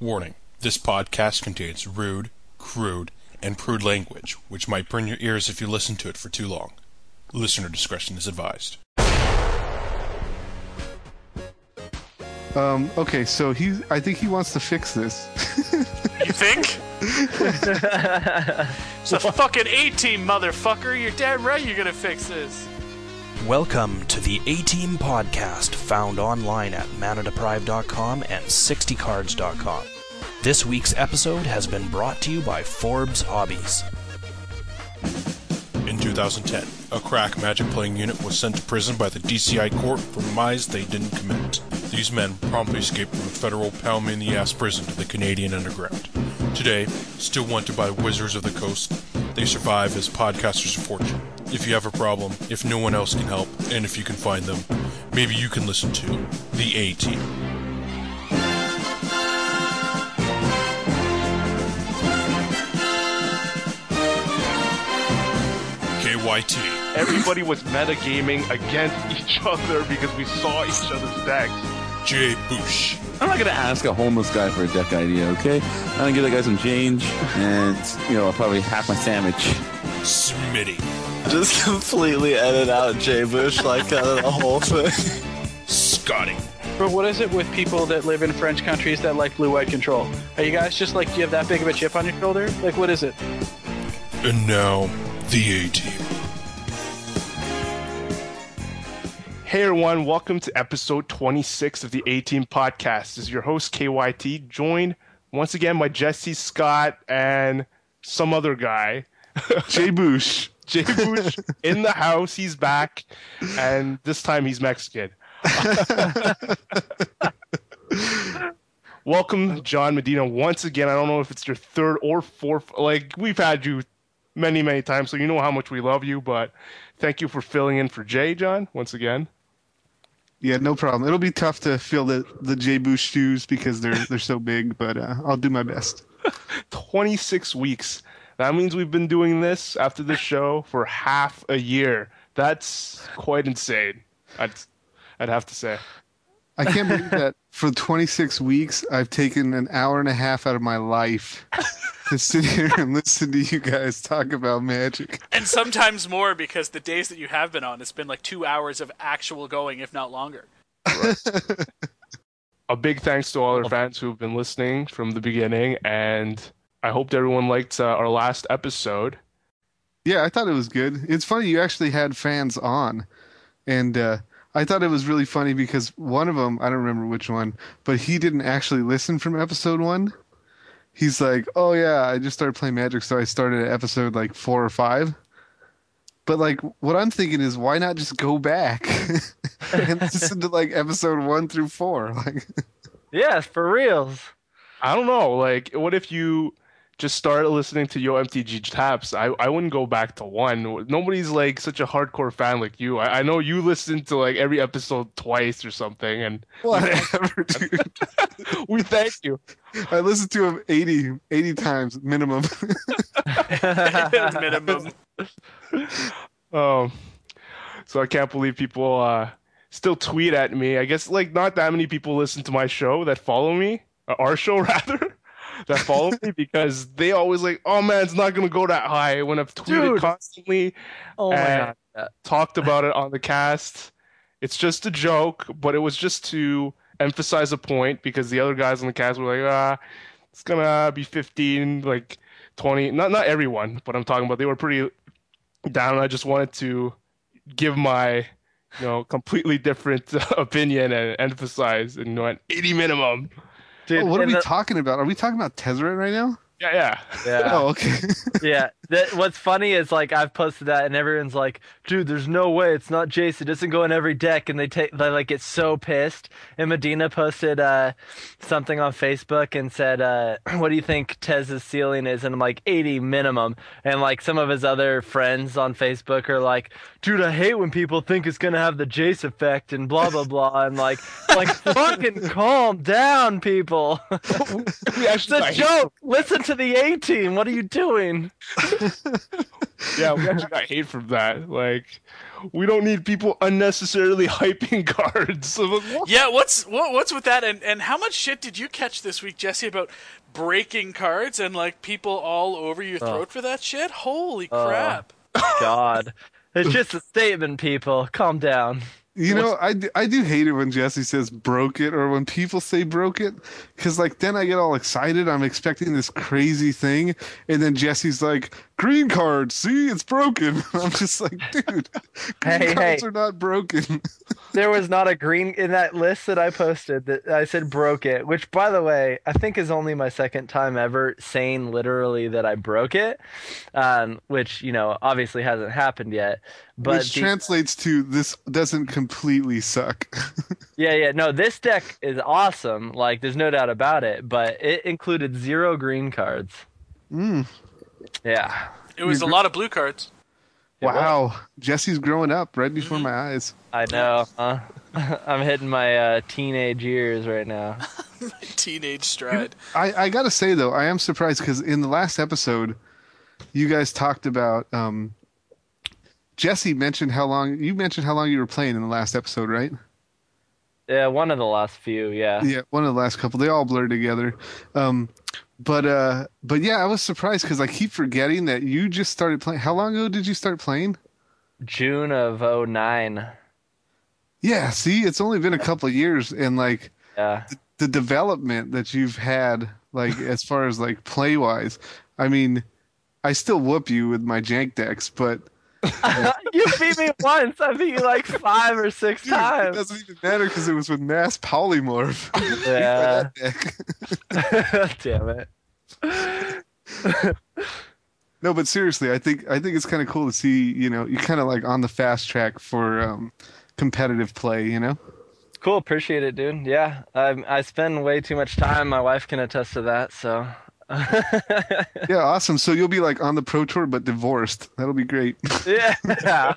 [0.00, 3.10] Warning this podcast contains rude, crude,
[3.42, 6.46] and prude language, which might burn your ears if you listen to it for too
[6.46, 6.72] long.
[7.32, 8.76] Listener discretion is advised.
[12.54, 15.26] Um, okay, so he, I think he wants to fix this.
[16.24, 16.78] You think?
[19.02, 21.00] it's a fucking A team, motherfucker.
[21.00, 22.68] You're damn right you're gonna fix this.
[23.48, 29.84] Welcome to the A Team Podcast, found online at manadeprived.com and 60cards.com.
[30.42, 33.84] This week's episode has been brought to you by Forbes Hobbies.
[35.86, 40.00] In 2010, a crack magic playing unit was sent to prison by the DCI court
[40.00, 41.62] for crimes they didn't commit.
[41.90, 45.54] These men promptly escaped from a federal pound in the ass prison to the Canadian
[45.54, 46.10] underground.
[46.54, 48.92] Today, still wanted by wizards of the coast,
[49.34, 51.22] they survive as podcasters of fortune.
[51.50, 54.16] If you have a problem, if no one else can help, and if you can
[54.16, 54.58] find them,
[55.14, 56.06] maybe you can listen to
[56.52, 57.18] The A Team.
[66.02, 66.96] KYT.
[66.96, 71.52] Everybody was metagaming against each other because we saw each other's decks.
[72.06, 72.98] Jay Bush.
[73.20, 75.60] I'm not gonna ask a homeless guy for a deck idea, okay?
[75.62, 77.04] I'm gonna give that guy some change,
[77.36, 77.76] and
[78.10, 79.34] you know, I'll probably half my sandwich.
[80.04, 81.07] Smitty.
[81.28, 84.90] Just completely edit out Jay Bush like out of the whole thing.
[85.66, 86.34] Scotty.
[86.78, 90.08] But what is it with people that live in French countries that like blue-white control?
[90.38, 92.14] Are you guys just like, do you have that big of a chip on your
[92.18, 92.48] shoulder?
[92.62, 93.14] Like, what is it?
[94.22, 94.88] And now,
[95.28, 95.92] The A Team.
[99.44, 103.16] Hey everyone, welcome to episode 26 of the A Team Podcast.
[103.16, 104.96] This is your host KYT, joined
[105.30, 107.66] once again by Jesse Scott and
[108.02, 109.04] some other guy.
[109.68, 110.48] Jay Bush.
[110.68, 113.04] Jay Bush in the house, he's back,
[113.58, 115.10] and this time he's Mexican.
[119.04, 120.88] Welcome, Jon Medina, once again.
[120.88, 122.70] I don't know if it's your third or fourth.
[122.76, 123.82] Like we've had you
[124.34, 126.20] many, many times, so you know how much we love you.
[126.20, 126.52] But
[126.98, 129.26] thank you for filling in for Jay, John, once again.
[130.40, 131.04] Yeah, no problem.
[131.04, 134.76] It'll be tough to fill the the Jay Bush shoes because they're they're so big,
[134.76, 136.04] but uh, I'll do my best.
[136.70, 138.02] 26 weeks.
[138.38, 142.08] That means we've been doing this after the show for half a year.
[142.34, 144.00] That's quite insane.
[144.38, 144.52] I'd,
[145.18, 145.78] I'd have to say.
[146.56, 150.56] I can't believe that for 26 weeks I've taken an hour and a half out
[150.56, 151.46] of my life
[152.08, 155.20] to sit here and listen to you guys talk about magic.
[155.32, 158.46] And sometimes more because the days that you have been on, it's been like two
[158.46, 160.46] hours of actual going, if not longer.
[162.68, 166.52] A big thanks to all our fans who've been listening from the beginning, and
[166.82, 169.18] I hope everyone liked uh, our last episode.
[170.04, 171.04] Yeah, I thought it was good.
[171.08, 173.06] It's funny you actually had fans on,
[173.66, 174.18] and uh,
[174.54, 177.54] I thought it was really funny because one of them, I don't remember which one,
[177.84, 180.12] but he didn't actually listen from episode one.
[180.94, 184.34] He's like, "Oh yeah, I just started playing Magic, so I started at episode like
[184.34, 185.14] four or five.
[186.24, 188.86] But like, what I'm thinking is, why not just go back
[189.72, 192.12] and listen to like episode one through four?
[192.26, 192.46] Like,
[193.12, 194.20] Yeah, for reals.
[194.82, 195.36] I don't know.
[195.36, 196.54] Like, what if you
[196.98, 199.14] just start listening to Yo MTG Taps?
[199.14, 200.84] I, I wouldn't go back to one.
[200.88, 202.98] Nobody's like such a hardcore fan like you.
[202.98, 207.92] I, I know you listen to like every episode twice or something, and whatever, dude.
[208.68, 209.38] we thank you.
[209.90, 212.42] I listened to him 80, 80 times minimum.
[214.40, 214.88] Minimum.
[216.52, 216.92] Um,
[217.84, 219.30] so I can't believe people uh,
[219.70, 220.78] still tweet at me.
[220.78, 224.14] I guess like not that many people listen to my show that follow me, uh,
[224.18, 225.16] our show rather,
[225.66, 229.22] that follow me because they always like, oh man, it's not gonna go that high
[229.22, 230.00] when I've tweeted Dude.
[230.00, 230.74] constantly,
[231.18, 232.08] Oh my and god.
[232.24, 233.92] talked about it on the cast.
[234.40, 238.54] It's just a joke, but it was just to emphasize a point because the other
[238.54, 239.78] guys on the cast were like, ah,
[240.32, 242.18] it's gonna be 15, like
[242.56, 242.92] 20.
[242.92, 244.90] Not not everyone, but I'm talking about they were pretty
[245.72, 245.98] down.
[245.98, 246.94] I just wanted to
[247.56, 248.24] give my, you
[248.86, 253.30] know, completely different opinion and emphasize, and you know, an 80 minimum.
[253.88, 254.98] Dude, Oh, what are we the- talking about?
[254.98, 256.38] Are we talking about Tezzeret right now?
[256.60, 257.00] Yeah, yeah.
[257.24, 257.50] Yeah.
[257.52, 257.94] Oh, okay.
[258.42, 258.70] yeah.
[258.88, 262.74] That, what's funny is like I've posted that and everyone's like, dude, there's no way
[262.74, 263.40] it's not Jace.
[263.40, 266.30] It doesn't go in every deck, and they take they like get so pissed.
[266.56, 267.92] And Medina posted uh,
[268.40, 272.40] something on Facebook and said, uh, "What do you think Tez's ceiling is?" And I'm
[272.40, 273.54] like, 80 minimum.
[273.84, 276.72] And like some of his other friends on Facebook are like,
[277.02, 280.24] dude, I hate when people think it's gonna have the Jace effect and blah blah
[280.24, 280.64] blah.
[280.64, 280.98] And like,
[281.36, 284.00] like fucking calm down, people.
[284.96, 285.92] We It's actually a joke.
[286.02, 287.34] Listen to the A team.
[287.34, 288.30] What are you doing?
[289.98, 291.50] yeah, we actually got hate from that.
[291.50, 292.00] Like,
[292.52, 295.58] we don't need people unnecessarily hyping cards.
[295.58, 296.08] Like, what?
[296.08, 297.44] Yeah, what's what, what's with that?
[297.44, 299.90] And and how much shit did you catch this week, Jesse, about
[300.32, 303.90] breaking cards and like people all over your throat for that shit?
[303.90, 305.12] Holy crap!
[305.60, 306.14] God.
[306.54, 308.08] It's just a statement, people.
[308.10, 308.80] Calm down.
[309.18, 312.84] You know, I do hate it when Jesse says broke it or when people say
[312.84, 313.34] broke it
[313.74, 315.28] because, like, then I get all excited.
[315.28, 317.16] I'm expecting this crazy thing.
[317.48, 320.62] And then Jesse's like, green card, see, it's broken.
[320.72, 321.88] I'm just like, dude,
[322.40, 323.08] green Hey, cards hey.
[323.08, 324.00] are not broken.
[324.52, 328.06] There was not a green in that list that I posted that I said broke
[328.06, 332.28] it, which by the way, I think is only my second time ever saying literally
[332.28, 333.20] that I broke it.
[333.74, 336.40] Um, which, you know, obviously hasn't happened yet.
[336.78, 340.06] But Which the- translates to this doesn't completely suck.
[340.76, 341.10] Yeah, yeah.
[341.10, 342.92] No, this deck is awesome.
[342.92, 344.28] Like, there's no doubt about it.
[344.28, 346.54] But it included zero green cards.
[347.12, 347.48] Mm.
[348.24, 348.68] Yeah.
[348.96, 350.12] It was a lot of blue cards.
[350.80, 351.34] wow.
[351.58, 353.54] Jesse's growing up right before my eyes.
[353.72, 354.26] I know.
[354.38, 354.60] Huh?
[355.26, 357.78] I'm hitting my uh, teenage years right now.
[358.54, 359.56] Teenage stride.
[359.74, 362.76] I, I gotta say though, I am surprised because in the last episode,
[363.52, 365.12] you guys talked about um,
[366.38, 369.50] Jesse mentioned how long you mentioned how long you were playing in the last episode,
[369.50, 369.72] right?
[370.88, 372.08] Yeah, one of the last few.
[372.08, 372.42] Yeah.
[372.42, 373.38] Yeah, one of the last couple.
[373.38, 374.36] They all blur together.
[374.74, 375.08] Um,
[375.58, 379.40] but uh, but yeah, I was surprised because I keep forgetting that you just started
[379.40, 379.58] playing.
[379.60, 380.96] How long ago did you start playing?
[381.64, 383.26] June of 09.
[384.40, 387.44] Yeah, see, it's only been a couple of years, and like Yeah.
[387.78, 391.80] the development that you've had, like as far as like play wise,
[392.16, 392.62] I mean,
[393.24, 395.40] I still whoop you with my jank decks, but
[396.52, 397.60] you beat me once.
[397.60, 399.76] I beat you like five or six Dude, it times.
[399.76, 402.30] doesn't even matter because it was with mass polymorph.
[402.66, 403.30] Yeah.
[405.02, 405.48] Damn it.
[408.42, 410.72] no, but seriously, I think I think it's kind of cool to see.
[410.72, 413.32] You know, you're kind of like on the fast track for um,
[413.76, 414.66] competitive play.
[414.66, 414.98] You know.
[415.60, 415.76] Cool.
[415.76, 416.66] Appreciate it, dude.
[416.66, 417.02] Yeah.
[417.14, 418.88] I I spend way too much time.
[418.88, 420.12] My wife can attest to that.
[420.12, 420.46] So.
[422.08, 422.56] Yeah, awesome.
[422.56, 424.74] So you'll be like on the pro tour, but divorced.
[424.76, 425.36] That'll be great.
[425.66, 425.94] yeah.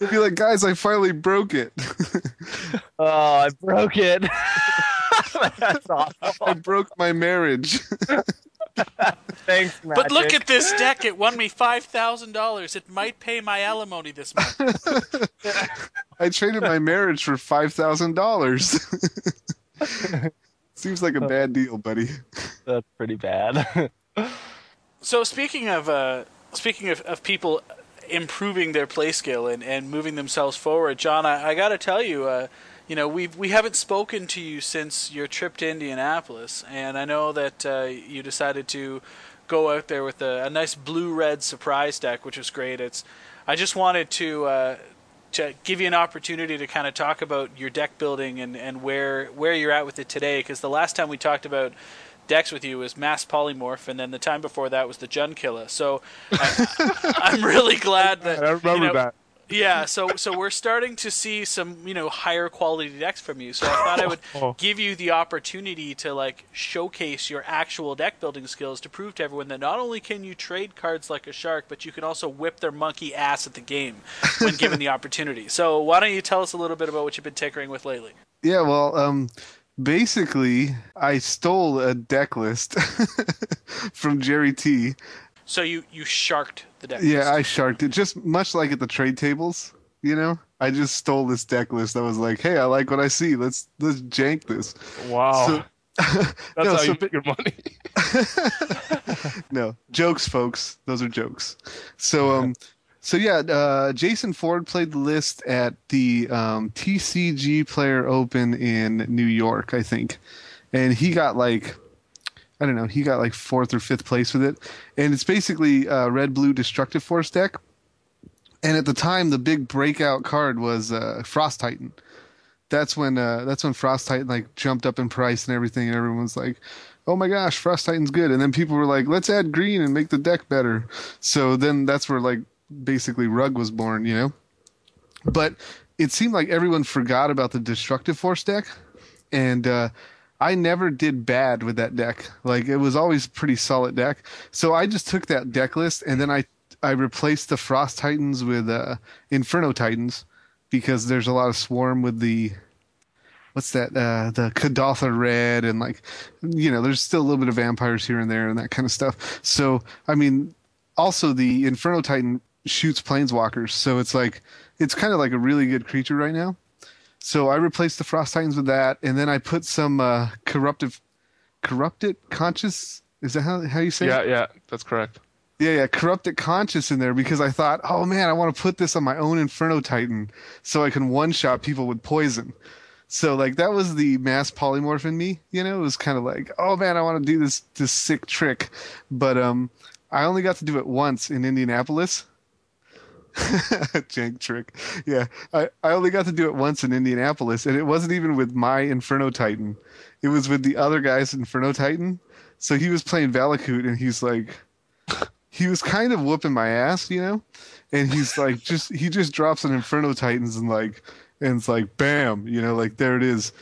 [0.00, 1.72] You'll be like, guys, I finally broke it.
[2.98, 4.22] oh, I broke it.
[5.58, 6.46] That's awful.
[6.46, 7.80] I broke my marriage.
[9.44, 11.04] Thanks, But look at this deck.
[11.04, 12.74] It won me five thousand dollars.
[12.74, 14.60] It might pay my alimony this month.
[16.18, 18.78] I traded my marriage for five thousand dollars.
[20.82, 22.08] Seems like a bad deal, buddy.
[22.64, 23.90] That's pretty bad.
[25.04, 27.60] So speaking of uh, speaking of, of people
[28.08, 32.00] improving their play skill and, and moving themselves forward, Jon, I, I got to tell
[32.00, 32.46] you, uh,
[32.86, 37.04] you know, we we haven't spoken to you since your trip to Indianapolis, and I
[37.04, 39.02] know that uh, you decided to
[39.48, 42.80] go out there with a, a nice blue red surprise deck, which was great.
[42.80, 43.02] It's
[43.44, 44.44] I just wanted to.
[44.44, 44.76] Uh,
[45.32, 48.82] to give you an opportunity to kind of talk about your deck building and, and
[48.82, 51.72] where where you're at with it today, because the last time we talked about
[52.28, 55.36] decks with you was Mass Polymorph, and then the time before that was the Jund
[55.36, 55.68] Killer.
[55.68, 56.02] So
[56.32, 59.14] I, I'm really glad that I remember you know, that.
[59.52, 63.52] Yeah, so so we're starting to see some you know higher quality decks from you.
[63.52, 64.54] So I thought I would Oh.
[64.58, 69.24] give you the opportunity to like showcase your actual deck building skills to prove to
[69.24, 72.28] everyone that not only can you trade cards like a shark, but you can also
[72.28, 73.96] whip their monkey ass at the game
[74.40, 75.48] when given the opportunity.
[75.48, 77.84] So why don't you tell us a little bit about what you've been tinkering with
[77.84, 78.12] lately?
[78.42, 79.28] Yeah, well, um,
[79.80, 82.74] basically, I stole a deck list
[83.92, 84.94] from Jerry T.
[85.44, 87.00] So you you sharked the deck.
[87.02, 87.28] Yeah, list.
[87.32, 89.72] I sharked it, just much like at the trade tables.
[90.02, 91.96] You know, I just stole this deck list.
[91.96, 93.36] I was like, "Hey, I like what I see.
[93.36, 94.74] Let's let's jank this."
[95.08, 95.46] Wow.
[95.46, 95.64] So-
[95.98, 97.54] That's no, how so- you make your money.
[99.50, 101.56] no jokes folks those are jokes
[101.96, 102.54] so um
[103.00, 108.98] so yeah uh jason ford played the list at the um tcg player open in
[109.08, 110.18] new york i think
[110.72, 111.76] and he got like
[112.62, 114.58] i don't know he got like fourth or fifth place with it
[114.96, 117.56] and it's basically uh red blue destructive force deck
[118.62, 121.92] and at the time the big breakout card was uh frost titan
[122.70, 125.96] that's when uh that's when frost titan like jumped up in price and everything and
[125.96, 126.56] everyone was like
[127.06, 128.30] oh my gosh, Frost Titan's good.
[128.30, 130.86] And then people were like, let's add green and make the deck better.
[131.20, 132.40] So then that's where like
[132.84, 134.32] basically Rug was born, you know?
[135.24, 135.54] But
[135.98, 138.66] it seemed like everyone forgot about the Destructive Force deck.
[139.32, 139.88] And uh,
[140.42, 142.28] I never did bad with that deck.
[142.42, 144.26] Like it was always pretty solid deck.
[144.50, 146.44] So I just took that deck list and then I
[146.82, 148.96] I replaced the Frost Titans with uh,
[149.30, 150.24] Inferno Titans
[150.68, 152.52] because there's a lot of swarm with the
[153.52, 153.96] what's that?
[153.96, 156.02] Uh, the Kuldotha Red, and like,
[156.42, 158.86] you know, there's still a little bit of vampires here and there and that kind
[158.86, 159.40] of stuff.
[159.42, 160.54] So, I mean,
[160.96, 164.42] also the Inferno Titan shoots planeswalkers, so it's like
[164.78, 166.56] it's kind of like a really good creature right now.
[167.24, 171.00] So I replaced the Frost Titans with that, and then I put some uh, corruptive,
[171.62, 173.02] corrupted conscious.
[173.22, 174.28] Is that how how you say Yeah, it?
[174.28, 175.20] yeah, that's correct.
[175.60, 178.78] Yeah, yeah, corrupted conscious in there because I thought, oh man, I want to put
[178.78, 180.32] this on my own Inferno Titan
[180.64, 182.52] so I can one shot people with poison.
[183.06, 185.76] So like that was the mass polymorph in me, you know.
[185.78, 188.70] It was kind of like, oh man, I want to do this this sick trick,
[189.12, 189.70] but um,
[190.10, 192.24] I only got to do it once in Indianapolis.
[193.34, 195.26] Jank trick, yeah.
[195.52, 198.54] I I only got to do it once in Indianapolis, and it wasn't even with
[198.54, 199.76] my Inferno Titan.
[200.22, 202.20] It was with the other guy's Inferno Titan.
[202.58, 204.54] So he was playing Valakut, and he's like,
[205.50, 207.42] he was kind of whooping my ass, you know,
[207.92, 211.02] and he's like, just he just drops an Inferno Titans and like,
[211.40, 213.52] and it's like, bam, you know, like there it is,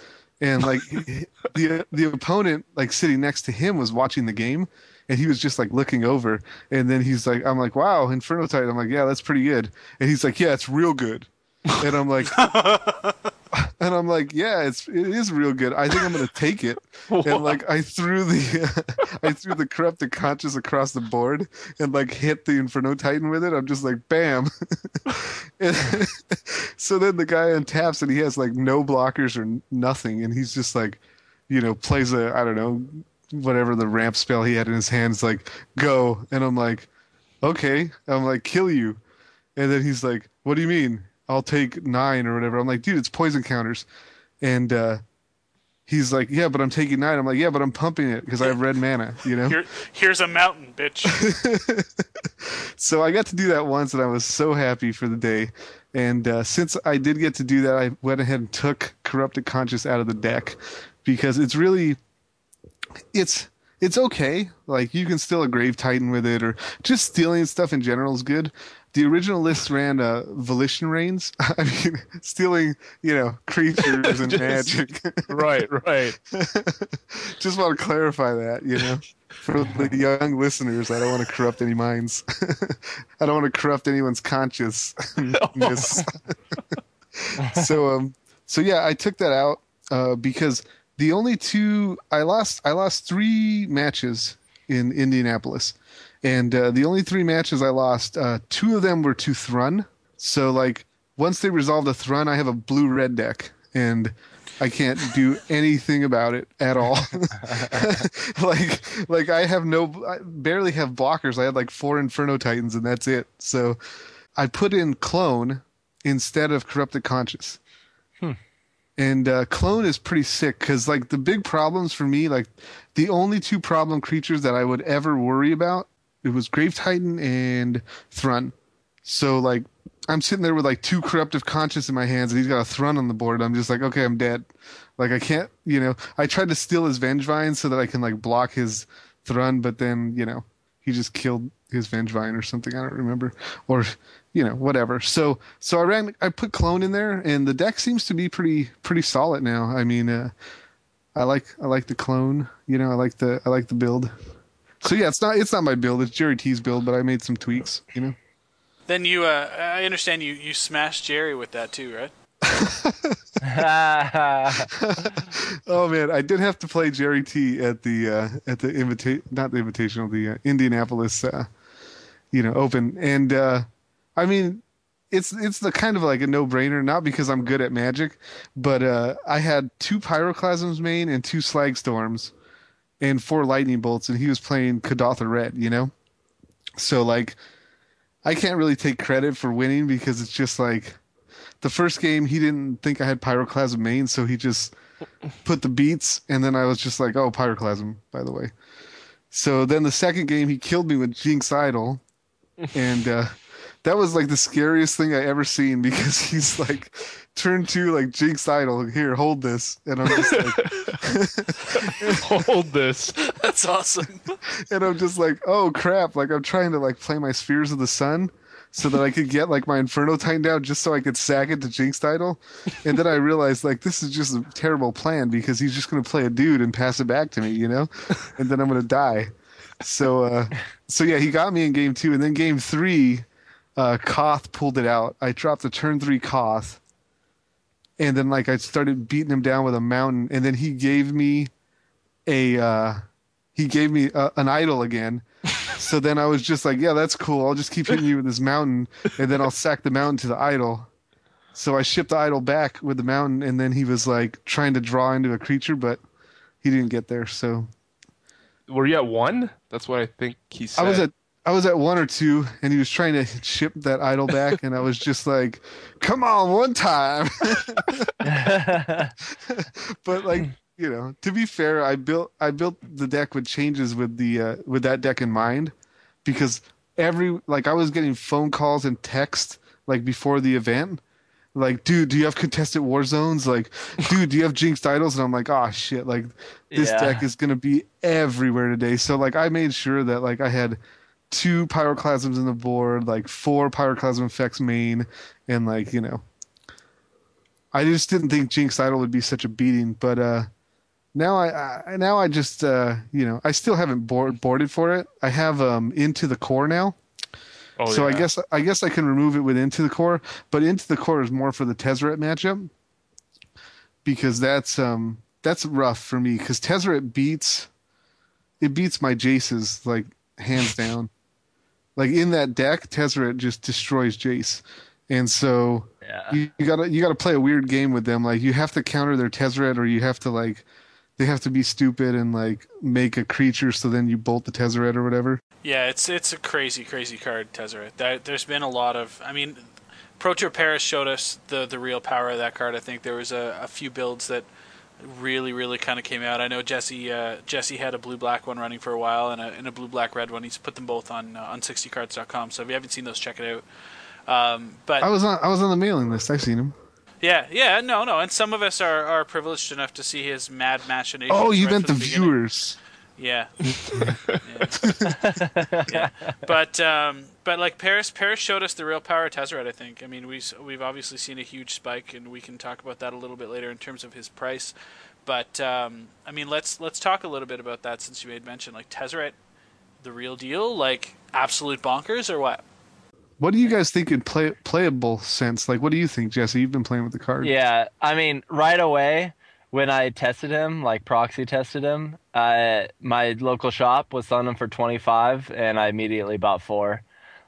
[0.40, 0.80] and like
[1.54, 4.68] the the opponent like sitting next to him was watching the game,
[5.10, 6.40] and he was just like looking over,
[6.70, 9.68] and then he's like, I'm like, wow, Inferno Titan, I'm like, yeah, that's pretty good,
[9.98, 11.26] and he's like, yeah, it's real good,
[11.84, 12.28] and I'm like.
[13.82, 15.72] And I'm like, yeah, it's it is real good.
[15.72, 16.78] I think I'm gonna take it.
[17.08, 21.48] and like I threw the I threw the corrupted conscious across the board
[21.80, 23.54] and like hit the Inferno Titan with it.
[23.54, 24.48] I'm just like bam.
[25.60, 25.74] and
[26.76, 30.54] so then the guy untaps and he has like no blockers or nothing, and he's
[30.54, 31.00] just like,
[31.48, 32.86] you know, plays a I don't know
[33.32, 36.24] whatever the ramp spell he had in his hands, like go.
[36.30, 36.88] And I'm like,
[37.42, 37.90] okay.
[38.08, 38.96] I'm like, kill you.
[39.56, 41.02] And then he's like, what do you mean?
[41.28, 42.58] I'll take nine or whatever.
[42.58, 43.86] I'm like, dude, it's poison counters.
[44.42, 44.98] And uh,
[45.86, 47.18] he's like, yeah, but I'm taking nine.
[47.18, 49.48] I'm like, yeah, but I'm pumping it because I have red mana, you know?
[49.48, 51.06] Here, here's a mountain, bitch.
[52.76, 55.50] so I got to do that once and I was so happy for the day.
[55.94, 59.46] And uh, since I did get to do that, I went ahead and took Corrupted
[59.46, 60.56] Conscious out of the deck
[61.04, 61.96] because it's really,
[63.14, 63.48] it's
[63.80, 64.50] it's okay.
[64.66, 68.14] Like you can still a Grave Titan with it, or just stealing stuff in general
[68.14, 68.52] is good.
[68.92, 71.32] The original list ran uh, Volition Reins.
[71.40, 75.00] I mean, stealing, you know, creatures and Just- magic.
[75.28, 76.18] Right, right.
[77.38, 80.90] Just want to clarify that, you know, for the young listeners.
[80.90, 82.24] I don't want to corrupt any minds.
[83.20, 86.02] I don't want to corrupt anyone's consciousness.
[87.64, 88.14] so, um,
[88.46, 89.60] so yeah, I took that out
[89.92, 90.64] uh, because
[91.00, 94.36] the only two I lost, I lost three matches
[94.68, 95.72] in Indianapolis,
[96.22, 99.86] and uh, the only three matches I lost, uh, two of them were to Thrun.
[100.18, 100.84] So, like,
[101.16, 104.12] once they resolved the Thrun, I have a blue red deck, and
[104.60, 106.98] I can't do anything about it at all.
[108.42, 111.38] like, like I have no, I barely have blockers.
[111.38, 113.26] I had like four Inferno Titans, and that's it.
[113.38, 113.78] So,
[114.36, 115.62] I put in Clone
[116.04, 117.58] instead of Corrupted Conscious.
[119.00, 122.46] And uh, Clone is pretty sick because, like, the big problems for me, like,
[122.96, 125.88] the only two problem creatures that I would ever worry about,
[126.22, 127.80] it was Grave Titan and
[128.10, 128.52] Thrun.
[129.02, 129.64] So, like,
[130.10, 132.64] I'm sitting there with like two corruptive conscious in my hands, and he's got a
[132.64, 133.40] Thrun on the board.
[133.40, 134.44] I'm just like, okay, I'm dead.
[134.98, 135.94] Like, I can't, you know.
[136.18, 138.86] I tried to steal his Vengevine so that I can like block his
[139.24, 140.44] Thrun, but then, you know,
[140.80, 142.74] he just killed his Vengevine or something.
[142.74, 143.32] I don't remember,
[143.66, 143.86] or
[144.32, 145.00] you know, whatever.
[145.00, 148.28] So, so I ran, I put Clone in there, and the deck seems to be
[148.28, 149.64] pretty, pretty solid now.
[149.64, 150.30] I mean, uh,
[151.16, 152.48] I like, I like the Clone.
[152.66, 154.10] You know, I like the, I like the build.
[154.82, 156.02] So yeah, it's not, it's not my build.
[156.02, 157.82] It's Jerry T's build, but I made some tweaks.
[157.94, 158.14] You know.
[158.86, 162.10] then you, uh, I understand you, you smashed Jerry with that too, right?
[165.66, 169.22] Oh man, I did have to play Jerry T at the uh, at the invita-
[169.30, 171.44] not the invitational, the uh, Indianapolis, uh,
[172.32, 173.62] you know, Open, and uh,
[174.20, 174.62] I mean,
[175.10, 178.18] it's it's the kind of like a no brainer, not because I'm good at Magic,
[178.54, 182.32] but uh, I had two Pyroclasms main and two Slag Storms,
[183.00, 185.90] and four Lightning Bolts, and he was playing Kuldotha Red, you know,
[186.76, 187.34] so like,
[188.24, 190.94] I can't really take credit for winning because it's just like.
[191.62, 194.74] The first game, he didn't think I had Pyroclasm main, so he just
[195.44, 198.50] put the beats, and then I was just like, oh, Pyroclasm, by the way.
[199.28, 202.00] So then the second game, he killed me with Jinxed Idol,
[202.74, 203.26] and uh,
[203.84, 206.94] that was like the scariest thing I ever seen because he's like,
[207.34, 210.70] turn to like Jinxed Idol, here, hold this, and I'm just like,
[212.46, 213.12] Hold this.
[213.42, 214.20] That's awesome.
[214.70, 216.16] and I'm just like, oh crap!
[216.16, 218.30] Like I'm trying to like play my Spheres of the Sun.
[218.72, 221.50] So that I could get like my Inferno Titan down just so I could sack
[221.50, 222.38] it to Jinxed Idol.
[222.84, 226.04] And then I realized like this is just a terrible plan because he's just gonna
[226.04, 227.88] play a dude and pass it back to me, you know?
[228.38, 229.26] And then I'm gonna die.
[229.82, 230.46] So uh
[230.86, 233.24] so yeah, he got me in game two, and then game three,
[233.76, 235.16] uh Koth pulled it out.
[235.20, 236.80] I dropped a turn three Koth.
[237.98, 241.12] and then like I started beating him down with a mountain, and then he gave
[241.12, 241.46] me
[242.26, 242.94] a uh,
[243.52, 245.22] he gave me a, an idol again.
[245.76, 247.46] so then I was just like, yeah, that's cool.
[247.46, 250.26] I'll just keep hitting you with this mountain, and then I'll sack the mountain to
[250.28, 250.86] the idol.
[251.52, 254.74] So I shipped the idol back with the mountain, and then he was like trying
[254.74, 255.98] to draw into a creature, but
[256.60, 257.26] he didn't get there.
[257.26, 257.66] So
[258.68, 259.50] Were you at one?
[259.68, 260.84] That's what I think he said.
[260.84, 261.12] I was at
[261.50, 264.62] I was at one or two, and he was trying to ship that idol back,
[264.62, 265.60] and I was just like,
[265.98, 267.28] "Come on, one time."
[270.04, 270.44] but like
[270.78, 274.40] you know, to be fair, I built I built the deck with changes with the
[274.40, 275.72] uh, with that deck in mind,
[276.22, 276.60] because
[276.96, 281.00] every like I was getting phone calls and text like before the event.
[281.56, 283.44] Like, dude, do you have contested war zones?
[283.48, 283.70] Like,
[284.08, 285.16] dude, do you have jinxed idols?
[285.16, 286.26] And I'm like, oh shit, like
[286.76, 287.00] this Yeah.
[287.00, 288.96] deck is gonna be everywhere today.
[288.96, 290.78] So like I made sure that like I had
[291.30, 295.06] two pyroclasms in the board, like four pyroclasm effects main,
[295.48, 296.20] and like, you know.
[297.72, 300.42] I just didn't think Jinxed Idol would be such a beating, but uh
[301.14, 304.94] now I, I now I just uh you know, I still haven't board, boarded for
[304.94, 305.06] it.
[305.22, 306.96] I have um into the core now.
[307.78, 310.20] Oh, so I guess I guess I can remove it with into the core,
[310.50, 312.68] but into the core is more for the Tezzeret matchup
[314.04, 317.68] because that's um that's rough for me because Tezzeret beats
[318.60, 320.06] it beats my Jaces like
[320.38, 321.08] hands down.
[322.00, 324.62] Like in that deck, Tezzeret just destroys Jace,
[325.10, 326.32] and so yeah.
[326.32, 328.24] you, you gotta you gotta play a weird game with them.
[328.24, 330.64] Like you have to counter their Tezzeret, or you have to like
[331.18, 334.50] they have to be stupid and like make a creature so then you bolt the
[334.50, 335.40] Tezzeret or whatever.
[335.62, 337.90] Yeah, it's it's a crazy, crazy card, Tezzeret.
[337.98, 339.20] That, there's been a lot of.
[339.22, 339.58] I mean,
[340.18, 342.74] Pro Tour Paris showed us the the real power of that card.
[342.74, 344.44] I think there was a, a few builds that
[345.20, 346.40] really, really kind of came out.
[346.40, 349.40] I know Jesse uh, Jesse had a blue black one running for a while and
[349.40, 350.42] a, and a blue black red one.
[350.42, 352.50] He's put them both on uh, on 60cards.com.
[352.50, 353.62] So if you haven't seen those, check it
[354.26, 354.56] out.
[354.56, 356.30] Um, but I was on I was on the mailing list.
[356.30, 356.74] I've seen him.
[357.20, 360.48] yeah, yeah, no, no, and some of us are, are privileged enough to see his
[360.50, 361.38] mad machinations.
[361.38, 362.76] Oh, you right meant the viewers.
[362.76, 362.89] beginning.
[363.20, 363.90] Viewers.
[363.90, 364.14] Yeah.
[365.70, 365.84] yeah.
[365.92, 366.10] yeah.
[366.46, 370.02] But um, but like Paris Paris showed us the real power of Tezzeret, I think.
[370.02, 373.12] I mean, we we've obviously seen a huge spike and we can talk about that
[373.12, 374.74] a little bit later in terms of his price.
[375.24, 378.44] But um, I mean, let's let's talk a little bit about that since you made
[378.44, 379.32] mention like Tezzeret
[380.02, 382.64] the real deal, like absolute bonkers or what?
[383.38, 385.68] What do you guys think in play playable sense?
[385.68, 386.60] Like, what do you think, Jesse?
[386.60, 387.46] You've been playing with the card.
[387.46, 389.32] Yeah, I mean, right away
[389.70, 394.54] when I tested him, like proxy tested him, uh, my local shop was selling him
[394.56, 397.02] for twenty five, and I immediately bought four.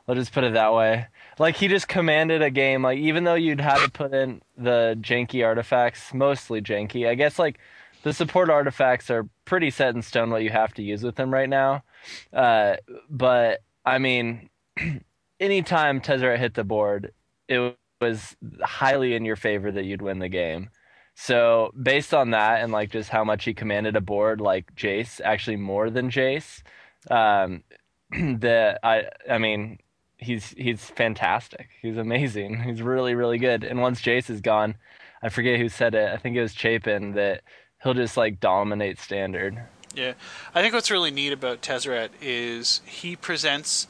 [0.07, 1.07] Let's just put it that way.
[1.39, 2.83] Like he just commanded a game.
[2.83, 7.09] Like even though you'd had to put in the janky artifacts, mostly janky.
[7.09, 7.59] I guess like
[8.03, 11.33] the support artifacts are pretty set in stone what you have to use with them
[11.33, 11.85] right now.
[12.33, 12.77] Uh,
[13.09, 14.51] but I mean,
[15.41, 17.13] anytime Tezzeret hit the board,
[17.49, 20.71] it was highly in your favor that you'd win the game.
[21.14, 25.20] So based on that and like just how much he commanded a board like Jace,
[25.22, 26.62] actually more than Jace,
[27.11, 27.62] um,
[28.11, 29.79] the I I mean
[30.16, 31.68] he's he's fantastic.
[31.81, 32.62] He's amazing.
[32.62, 33.64] He's really really good.
[33.64, 34.77] And once Jace is gone,
[35.22, 36.11] I forget who said it.
[36.12, 37.42] I think it was Chapin that
[37.83, 39.62] he'll just like dominate standard.
[39.94, 40.14] Yeah,
[40.55, 43.87] I think what's really neat about Tezzeret is he presents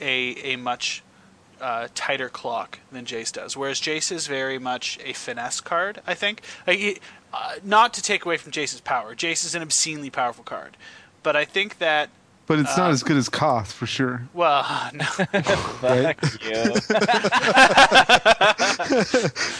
[0.00, 1.02] a a much
[1.64, 6.00] uh, tighter clock than Jace does, whereas Jace is very much a finesse card.
[6.06, 6.98] I think, like, he,
[7.32, 9.14] uh, not to take away from Jace's power.
[9.14, 10.76] Jace is an obscenely powerful card,
[11.22, 12.10] but I think that
[12.46, 14.28] But it's Uh, not as good as Koth for sure.
[14.34, 16.64] well, no, Fuck you.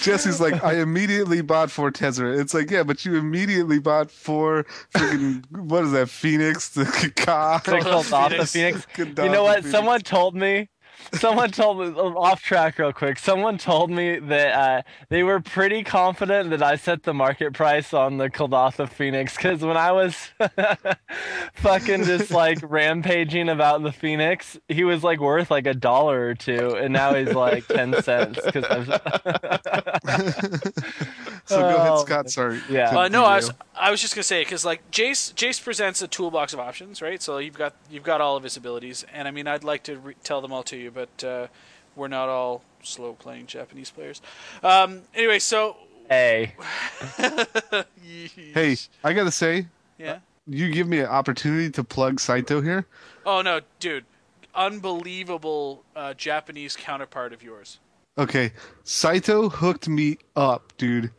[0.05, 2.39] Jesse's like, I immediately bought four Tezzeret.
[2.39, 6.09] It's like, yeah, but you immediately bought four freaking what is that?
[6.11, 6.85] Phoenix, the
[7.17, 7.65] Koth.
[7.65, 8.53] They called off the Phoenix.
[8.53, 8.87] Phoenix.
[8.95, 9.57] Good You know what?
[9.61, 9.71] Phoenix.
[9.71, 10.69] Someone told me.
[11.13, 13.19] Someone told me off track real quick.
[13.19, 17.93] Someone told me that uh, they were pretty confident that I set the market price
[17.95, 20.15] on the Kuldotha Phoenix because when I was
[21.55, 26.35] fucking just like rampaging about the Phoenix, he was like worth like a dollar or
[26.35, 28.87] two, and now he's like ten cents because
[31.47, 32.31] So go ahead, Oh, Scott.
[32.31, 32.61] Sorry.
[32.71, 32.97] yeah.
[32.99, 33.51] Uh, no, I was.
[33.77, 37.21] I was just gonna say because like Jace Jace presents a toolbox of options, right?
[37.21, 39.99] So you've got you've got all of his abilities, and I mean I'd like to
[39.99, 41.47] re- tell them all to you, but uh,
[41.97, 44.21] we're not all slow playing Japanese players.
[44.63, 45.77] Um, anyway, so
[46.09, 46.55] hey,
[48.53, 49.67] Hey, I gotta say,
[49.99, 50.19] yeah.
[50.47, 52.87] you give me an opportunity to plug Saito here.
[53.25, 54.05] Oh no, dude,
[54.55, 57.79] unbelievable uh, Japanese counterpart of yours.
[58.17, 58.53] Okay,
[58.85, 61.11] Saito hooked me up, dude.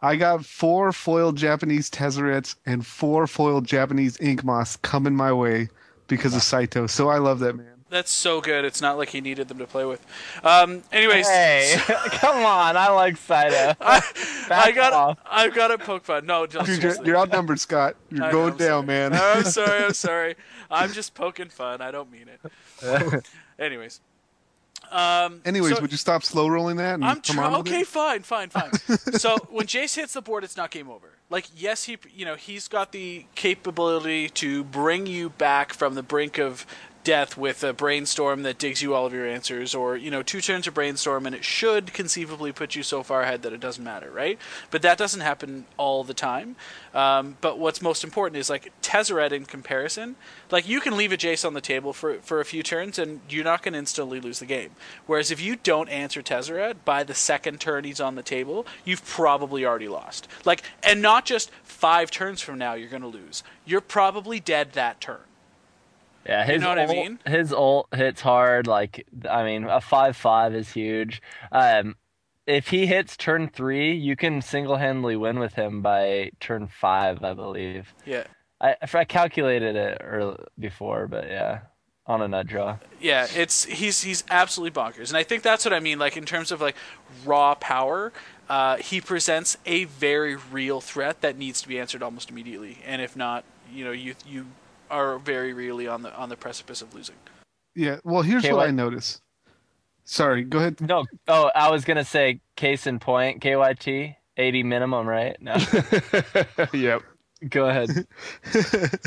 [0.00, 5.68] I got four foiled Japanese Tezzerets and four foiled Japanese Inkmoths coming my way
[6.06, 6.86] because of Saito.
[6.86, 7.75] So I love that man.
[7.88, 8.64] That's so good.
[8.64, 10.04] It's not like he needed them to play with.
[10.42, 12.76] Um, anyways, Hey, come on!
[12.76, 13.74] I like Saito.
[13.80, 14.02] I,
[14.50, 15.18] I got off.
[15.24, 16.26] I've got to poke fun.
[16.26, 17.94] No, just Dude, you're, you're outnumbered, Scott.
[18.10, 18.86] You're I going I'm down, sorry.
[18.86, 19.12] man.
[19.14, 19.84] I'm sorry.
[19.84, 20.34] I'm sorry.
[20.68, 21.80] I'm just poking fun.
[21.80, 23.24] I don't mean it.
[23.58, 24.00] Anyways.
[24.90, 26.94] Um, Anyways, so- would you stop slow rolling that?
[26.94, 27.54] And I'm come trying.
[27.54, 27.86] on Okay, it?
[27.88, 28.72] fine, fine, fine.
[29.14, 31.10] so when Jace hits the board, it's not game over.
[31.28, 36.02] Like, yes, he, you know, he's got the capability to bring you back from the
[36.04, 36.66] brink of
[37.06, 40.40] death with a brainstorm that digs you all of your answers, or you know, two
[40.40, 43.84] turns of brainstorm, and it should conceivably put you so far ahead that it doesn't
[43.84, 44.40] matter, right?
[44.72, 46.56] But that doesn't happen all the time.
[46.94, 50.16] Um, but what's most important is like Tezzeret in comparison.
[50.50, 53.20] Like you can leave a Jace on the table for for a few turns, and
[53.28, 54.70] you're not going to instantly lose the game.
[55.06, 59.04] Whereas if you don't answer Tezzeret by the second turn he's on the table, you've
[59.04, 60.26] probably already lost.
[60.44, 63.44] Like, and not just five turns from now you're going to lose.
[63.64, 65.25] You're probably dead that turn.
[66.28, 67.20] Yeah, his know what I mean?
[67.24, 68.66] His ult hits hard.
[68.66, 71.22] Like, I mean, a five-five is huge.
[71.52, 71.94] Um,
[72.46, 77.34] if he hits turn three, you can single-handedly win with him by turn five, I
[77.34, 77.94] believe.
[78.04, 78.24] Yeah.
[78.60, 81.60] I I calculated it early, before, but yeah,
[82.06, 82.78] on a nut draw.
[83.00, 85.98] Yeah, it's he's he's absolutely bonkers, and I think that's what I mean.
[85.98, 86.74] Like in terms of like
[87.24, 88.12] raw power,
[88.48, 93.02] uh, he presents a very real threat that needs to be answered almost immediately, and
[93.02, 94.46] if not, you know, you you
[94.90, 97.16] are very really on the on the precipice of losing.
[97.74, 97.98] Yeah.
[98.04, 99.20] Well, here's Okay, what what- I notice.
[100.04, 100.44] Sorry.
[100.44, 100.80] Go ahead.
[100.80, 105.36] No, oh, I was gonna say case in point, KYT, eighty minimum, right?
[105.42, 105.56] No,
[106.72, 107.02] yep.
[107.48, 108.06] go ahead.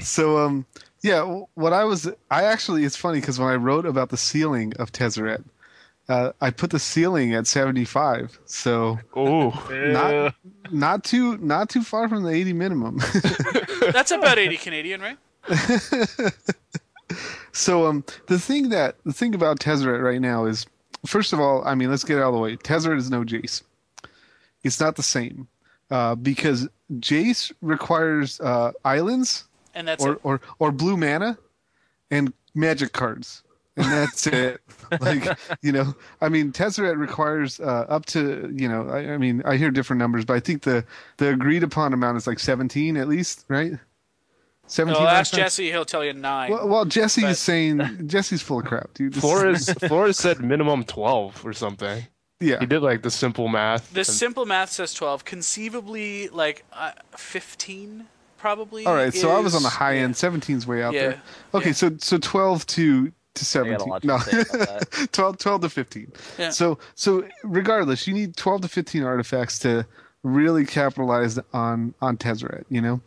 [0.00, 0.66] So, um,
[1.02, 1.22] yeah,
[1.54, 4.92] what I was, I actually, it's funny because when I wrote about the ceiling of
[4.92, 5.42] Tezzeret,
[6.08, 8.38] uh, I put the ceiling at 75.
[8.44, 9.52] So Ooh.
[9.70, 10.34] not,
[10.70, 13.00] not too, not too far from the 80 minimum.
[13.92, 15.18] That's about eighty Canadian, right?
[17.52, 20.66] so, um, the thing that, the thing about Tezzeret right now is,
[21.06, 22.56] first of all, I mean, let's get it out of the way.
[22.56, 23.62] Tezzeret is no Jace.
[24.64, 25.46] It's not the same,
[25.90, 31.38] uh, because Jace requires, uh, islands And that's or, or or blue mana
[32.10, 33.42] and magic cards
[33.76, 34.60] and that's it
[35.00, 39.42] like you know i mean tezzeret requires uh, up to you know I, I mean
[39.44, 40.84] i hear different numbers but i think the
[41.18, 43.72] the agreed upon amount is like 17 at least right
[44.68, 45.32] 17 No, ask?
[45.32, 46.50] Jesse; he'll tell you nine.
[46.50, 50.16] well, well jesse but- is saying jesse's full of crap dude This is- Flores Flores
[50.18, 52.04] said minimum twelve or something.
[52.40, 53.92] yeah He did like the simple math.
[53.92, 55.24] the and- simple math says twelve.
[55.24, 58.06] Conceivably, like uh, fifteen,
[58.38, 58.86] probably.
[58.86, 60.02] all right so i was on the high yeah.
[60.02, 61.22] end 17's way out Yeah, there
[61.54, 61.72] okay yeah.
[61.74, 64.18] so so 12 to to I got a 17 lot to no.
[64.18, 66.50] say 12, 12 to 15 Yeah.
[66.50, 69.86] so so regardless you need 12 to 15 artifacts to
[70.22, 73.00] really capitalize on on tezzeret you know?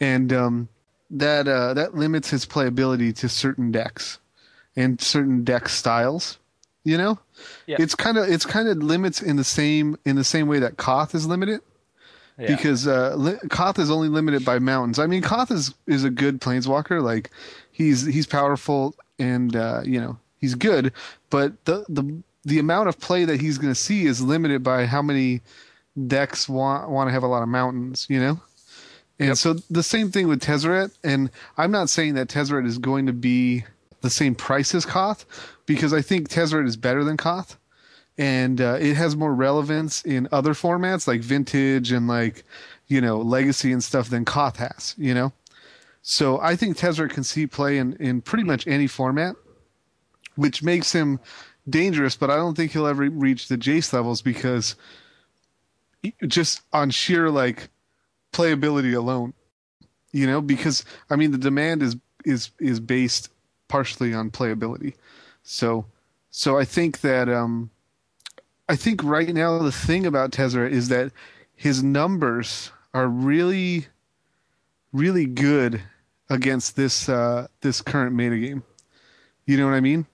[0.00, 0.68] And um
[1.10, 4.18] that uh that limits his playability to certain decks
[4.74, 6.38] and certain deck styles
[6.84, 7.18] you know?
[7.66, 7.76] Yeah.
[7.78, 10.76] it's kind of it's kind of limits in the same in the same way that
[10.78, 11.60] koth is limited
[12.38, 12.54] Yeah.
[12.54, 14.98] because uh, li- Koth is only limited by mountains.
[14.98, 17.02] I mean, Koth is is a good planeswalker.
[17.02, 17.30] Like
[17.72, 20.92] he's he's powerful and uh, you know he's good,
[21.30, 24.86] but the the the amount of play that he's going to see is limited by
[24.86, 25.40] how many
[26.06, 28.06] decks want want to have a lot of mountains.
[28.10, 28.40] You know.
[29.18, 33.06] And so the same thing with Tezzeret, and I'm not saying that Tezzeret is going
[33.06, 33.64] to be
[34.02, 35.24] the same price as Koth,
[35.64, 37.56] because I think Tezzeret is better than Koth
[38.18, 42.44] and uh, it has more relevance in other formats like vintage and like
[42.86, 45.32] you know legacy and stuff than koth has you know?
[46.02, 49.36] So i think tezzeret can see play in, in pretty much any format
[50.36, 51.18] which makes him
[51.68, 54.76] dangerous but i don't think he'll ever reach the jace levels because
[56.26, 57.68] just on sheer like
[58.32, 59.34] playability alone
[60.16, 60.40] you know?
[60.40, 63.28] Because i mean the demand is is is based
[63.68, 64.94] partially on playability.
[65.42, 65.86] So
[66.30, 67.70] so i think that um
[68.68, 71.12] I think right now the thing about Tezzeret is that
[71.54, 73.86] his numbers are really,
[74.92, 75.82] really good
[76.28, 78.62] against this uh, this current metagame.
[79.44, 80.06] You know what I mean?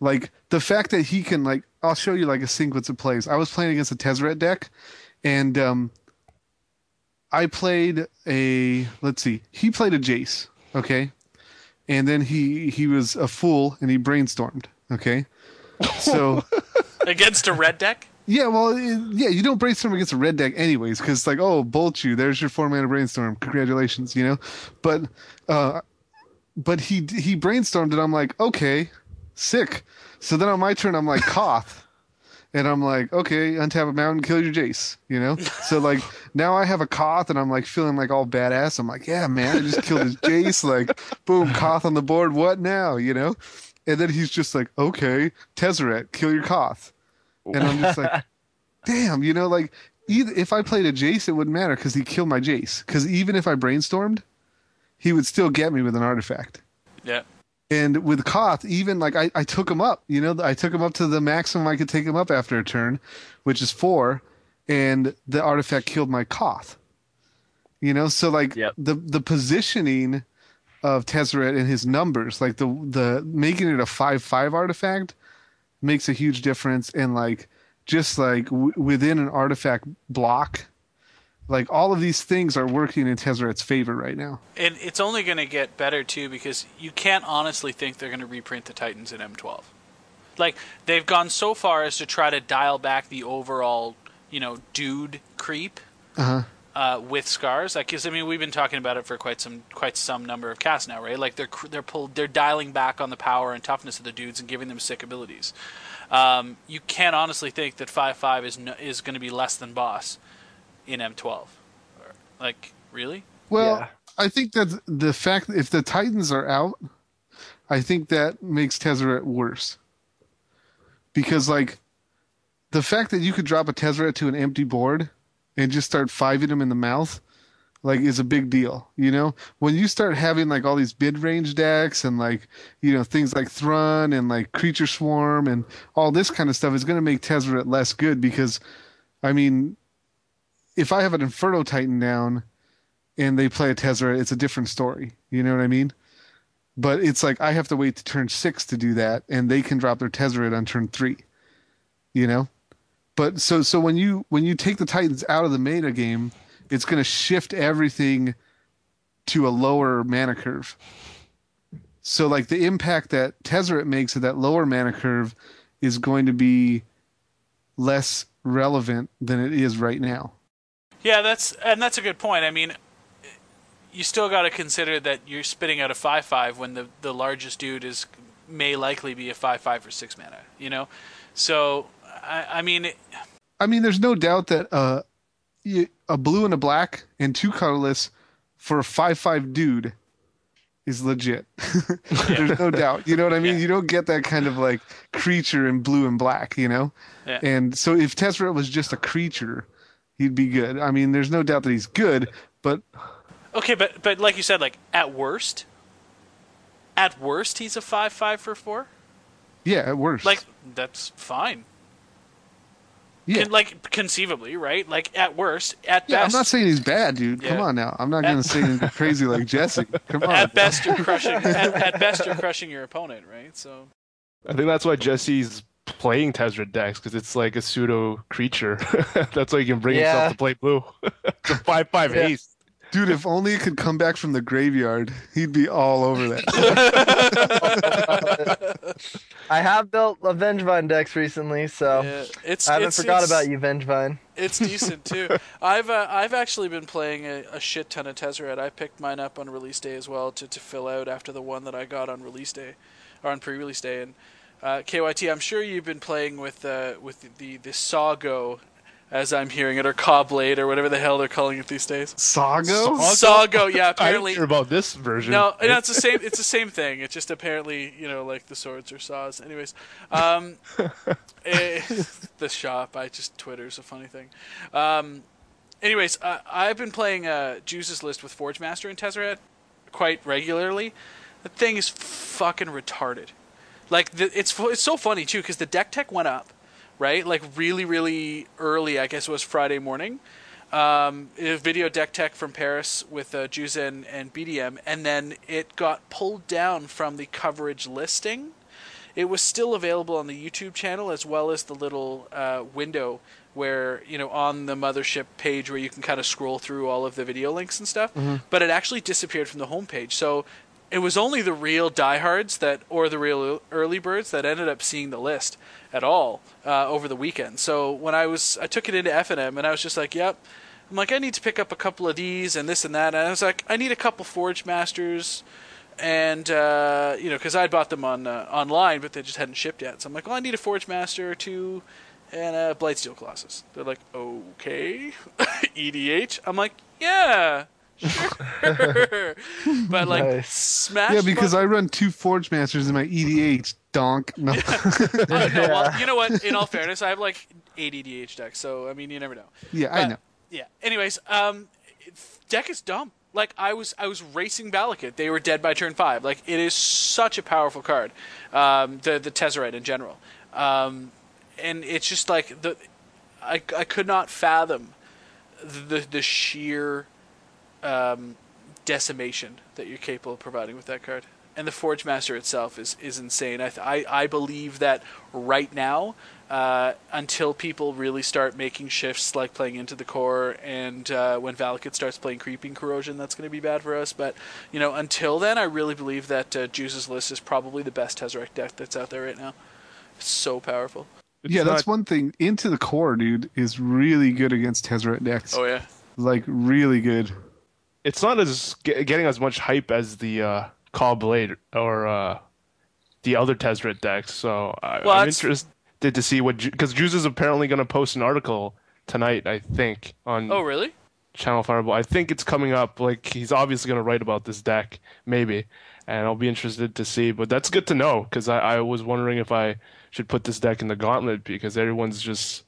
[0.00, 3.28] Like the fact that he can like I'll show you like a sequence of plays.
[3.28, 4.70] I was playing against a Tezzeret deck,
[5.22, 5.90] and um,
[7.30, 11.12] I played a let's see, he played a Jace, okay,
[11.88, 15.26] and then he he was a fool and he brainstormed, okay,
[15.98, 16.44] so.
[17.08, 18.08] against a red deck.
[18.26, 22.02] Yeah, well, yeah, you don't brainstorm against a red deck anyways, because like, oh, bolt
[22.04, 24.38] you, there's your four mana brainstorm, congratulations, you know.
[24.80, 25.02] But,
[25.48, 25.82] uh,
[26.56, 28.90] but he he brainstormed, and I'm like, okay,
[29.34, 29.84] sick.
[30.20, 31.84] So then on my turn, I'm like Koth,
[32.54, 35.36] and I'm like, okay, untap a mountain, kill your Jace, you know?
[35.36, 36.00] So like
[36.32, 38.78] now I have a Koth and I'm like feeling like all badass.
[38.78, 42.32] I'm like, yeah, man, I just killed his Jace, like boom, Koth on the board,
[42.32, 43.34] what now, you know?
[43.86, 46.93] And then he's just like, okay, Tezzeret, kill your Koth.
[47.46, 48.24] And I'm just like,
[48.86, 49.72] damn, you know, like
[50.08, 52.84] either if I played a Jace, it wouldn't matter because he killed my Jace.
[52.84, 54.22] Because even if I brainstormed,
[54.98, 56.62] he would still get me with an artifact.
[57.02, 57.22] Yeah.
[57.70, 60.82] And with Koth, even like I, I took him up, you know, I took him
[60.82, 63.00] up to the maximum I could take him up after a turn,
[63.42, 64.22] which is four,
[64.68, 66.76] and the artifact killed my Koth.
[67.80, 68.74] You know, so like Yep.
[68.78, 70.24] the the positioning
[70.82, 75.14] of Tezzeret and his numbers, like the the making it a five five artifact,
[75.84, 76.90] makes a huge difference.
[76.90, 77.48] And like
[77.86, 80.66] just like w- within an artifact block,
[81.46, 84.40] like all of these things are working in Tezzeret's favor right now.
[84.56, 88.20] And it's only going to get better too because you can't honestly think they're going
[88.20, 89.62] to reprint the Titans in M12.
[90.38, 93.94] Like they've gone so far as to try to dial back the overall,
[94.30, 95.78] you know, dude creep
[96.16, 96.42] Uh-huh.
[96.74, 97.76] Uh, with scars.
[97.76, 100.50] Like, 'cause, I mean, we've been talking about it for quite some quite some number
[100.50, 101.18] of casts now, right?
[101.18, 104.40] Like they're they're pulled they're dialing back on the power and toughness of the dudes
[104.40, 105.52] and giving them sick abilities.
[106.10, 109.56] Um, you can't honestly think that five five is no, is going to be less
[109.56, 110.18] than boss
[110.86, 111.46] in M12.
[112.40, 113.24] Like, really?
[113.48, 113.86] Well, Yeah.
[114.16, 116.78] I think that the fact if the Titans are out,
[117.70, 119.78] I think that makes Tezzeret worse.
[121.14, 121.78] Because like
[122.72, 125.08] the fact that you could drop a Tezzeret to an empty board
[125.56, 127.20] and just start fiving them in the mouth,
[127.82, 128.88] like is a big deal.
[128.96, 132.48] You know, when you start having like all these mid range decks and like
[132.82, 135.64] you know things like Thrun and like Creature Swarm and
[135.94, 138.60] all this kind of stuff is going to make Tezzeret less good because,
[139.22, 139.76] I mean,
[140.76, 142.42] if I have an Inferno Titan down
[143.16, 145.12] and they play a Tezzeret, it's a different story.
[145.30, 145.92] You know what I mean?
[146.76, 149.62] But it's like I have to wait to turn six to do that, and they
[149.62, 151.18] can drop their Tezzeret on turn three.
[152.12, 152.48] You know?
[153.16, 156.32] But so so when you when you take the Titans out of the meta game,
[156.70, 158.34] it's gonna shift everything
[159.26, 160.76] to a lower mana curve.
[162.02, 165.34] So like the impact that Tezzeret makes at that lower mana curve
[165.80, 166.82] is going to be
[167.76, 170.32] less relevant than it is right now.
[171.02, 172.44] Yeah, that's and that's a good point.
[172.44, 172.74] I mean,
[173.92, 177.14] you still got to consider that you're spitting out a five five when the the
[177.14, 178.06] largest dude is
[178.48, 180.40] may likely be a five five or six mana.
[180.58, 180.88] You know,
[181.34, 181.86] so
[182.26, 182.96] I, I mean, it-
[183.60, 185.02] I mean, there's no doubt that uh,
[186.08, 188.10] a blue and a black and two colorless
[188.56, 189.92] for a five-five dude
[190.86, 191.46] is legit.
[192.28, 193.06] there's no doubt.
[193.08, 193.54] You know what I mean?
[193.54, 193.60] Yeah.
[193.62, 194.80] You don't get that kind of like
[195.12, 196.58] creature in blue and black.
[196.58, 196.92] You know?
[197.26, 197.38] Yeah.
[197.42, 199.66] And so if Tezzeret was just a creature,
[200.18, 200.78] he'd be good.
[200.78, 202.28] I mean, there's no doubt that he's good,
[202.60, 202.82] but
[203.54, 205.64] okay, but but like you said, like at worst,
[206.96, 208.88] at worst he's a five five for four.
[209.64, 211.64] yeah, at worst, Like that's fine.
[213.26, 213.42] Yeah.
[213.42, 214.88] Con- like conceivably, right?
[214.88, 217.42] Like at worst, at yeah, I'm not saying he's bad, dude.
[217.42, 217.96] Come on now.
[217.98, 219.84] I'm not going to say anything crazy like Jesse.
[220.08, 220.30] Come on.
[220.30, 221.32] at best you're crushing.
[221.32, 223.56] at, at best you're crushing your opponent, right?
[223.56, 223.88] So
[224.46, 228.76] I think that's why Jesse's playing Tezzeret decks because it's like a pseudo creature.
[229.34, 230.12] that's why he can bring Yeah.
[230.12, 230.82] himself to play blue.
[231.02, 232.28] it's a five five Yeah.
[232.28, 232.53] haste.
[232.94, 236.44] Dude, if only he could come back from the graveyard, he'd be all over that.
[239.50, 243.32] I have built a Vengevine decks recently, so yeah, it's I haven't it's, forgot it's,
[243.32, 244.20] about you, Vengevine.
[244.36, 245.28] It's decent too.
[245.60, 248.60] I've uh, I've actually been playing a, a shit ton of Tezzeret.
[248.60, 251.42] I picked mine up on release day as well to, to fill out after the
[251.42, 252.76] one that I got on release day,
[253.24, 254.02] or on pre-release day.
[254.02, 254.14] And
[254.62, 258.60] uh, KYT, I'm sure you've been playing with uh, with the the, the Sawgo,
[259.14, 262.14] as I'm hearing it, or Cobblade, or whatever the hell they're calling it these days.
[262.18, 262.96] Sago?
[262.98, 263.86] Sawgo, yeah.
[263.86, 265.30] I didn't Apparently, hear about this version.
[265.30, 266.18] no, no, it's the same.
[266.20, 267.00] It's the same thing.
[267.00, 269.40] It's just apparently, you know, like the swords or saws.
[269.40, 269.72] Anyways,
[270.10, 270.56] um,
[271.46, 271.80] eh,
[272.38, 272.96] the shop.
[272.96, 274.30] I just Twitter's a funny thing.
[274.72, 275.22] Um,
[275.80, 279.38] anyways, uh, I've been playing uh, Juice's list with Forge Master and Tezzeret
[279.92, 280.92] quite regularly.
[281.44, 283.28] The thing is fucking retarded.
[283.90, 286.52] Like the, it's it's so funny too because the deck tech went up,
[286.98, 287.26] right?
[287.26, 288.98] Like really really early.
[288.98, 290.20] I guess it was Friday morning
[290.74, 296.08] um, video deck tech from Paris with uh, Juice and, BDM, and then it got
[296.10, 298.50] pulled down from the coverage listing.
[299.14, 303.20] It was still available on the YouTube channel as well as the little uh, window
[303.54, 307.06] where you know on the mothership page where you can kind of scroll through all
[307.06, 308.12] of the video links and stuff.
[308.50, 310.10] But it actually disappeared from the homepage.
[310.10, 310.44] So
[310.90, 314.82] it was only the real diehards that, or the real early birds that ended up
[314.82, 315.56] seeing the list
[315.92, 317.58] at all uh, over the weekend.
[317.58, 319.96] So when I was, I took it into F and M, and I was just
[319.96, 320.36] like, "Yep."
[320.90, 323.14] I'm like, I need to pick up a couple of these and this and that.
[323.14, 325.42] And I was like, I need a couple Forge Masters,
[325.98, 329.54] and uh, you know, because I bought them on uh, online, but they just hadn't
[329.54, 330.02] shipped yet.
[330.02, 331.82] So I'm like, well, I need a Forge Master or two,
[332.32, 333.64] and uh, Blightsteel Colossus.
[333.72, 336.40] They're like, okay, EDH.
[336.44, 337.64] I'm like, yeah,
[338.62, 339.34] sure.
[339.88, 340.52] but like, Nice.
[340.52, 341.12] smash.
[341.14, 343.74] Yeah, because button- I run two Forge Masters in my EDH.
[343.92, 344.36] Donk.
[344.36, 344.52] No.
[345.30, 346.42] Oh, no, well, you know what?
[346.44, 347.46] In all fairness, I have like
[347.78, 349.44] eight EDH decks, so I mean, you never know.
[349.72, 350.16] yeah, I know.
[350.50, 350.64] Yeah.
[350.82, 351.68] Anyways, um,
[352.48, 353.12] deck is dumb.
[353.32, 355.14] Like I was, I was racing Valakut.
[355.16, 356.24] They were dead by turn five.
[356.24, 358.10] Like it is such a powerful card.
[358.52, 360.18] Um, the the Tezzeret in general,
[360.52, 361.12] um,
[361.62, 362.76] and it's just like the,
[363.42, 364.94] I I could not fathom
[365.62, 367.06] the the sheer
[367.84, 368.36] um,
[368.84, 371.24] decimation that you're capable of providing with that card.
[371.56, 373.60] And the Forge Master itself is, is insane.
[373.60, 376.16] I, th- I I believe that right now,
[376.50, 381.54] uh, until people really start making shifts like playing into the core, and uh, when
[381.54, 384.12] Valakut starts playing Creeping Corrosion, that's going to be bad for us.
[384.12, 384.34] But
[384.72, 388.18] you know, until then, I really believe that uh, Juice's list is probably the best
[388.18, 389.54] Tezzeret deck that's out there right now.
[390.16, 391.06] It's so powerful.
[391.44, 392.34] It's yeah, that's one thing.
[392.40, 395.56] Into the core, dude, is really good against Tezzeret decks.
[395.56, 395.82] Oh yeah.
[396.16, 397.30] Like really good.
[398.04, 402.38] It's not as ge- getting as much hype as the uh, Caw-Blade or uh,
[403.22, 404.32] the other Tezzeret decks.
[404.32, 405.68] So I, Well, I'm interested
[406.00, 408.74] to see what because Juza is apparently going to post an article
[409.06, 409.46] tonight.
[409.46, 410.92] I think on Oh really?
[411.32, 411.94] Channel Fireball.
[411.94, 413.00] I think it's coming up.
[413.00, 415.64] Like he's obviously going to write about this deck, maybe,
[416.06, 417.32] and I'll be interested to see.
[417.32, 419.76] But that's good to know because I, I was wondering if I
[420.10, 422.64] should put this deck in the gauntlet because everyone's just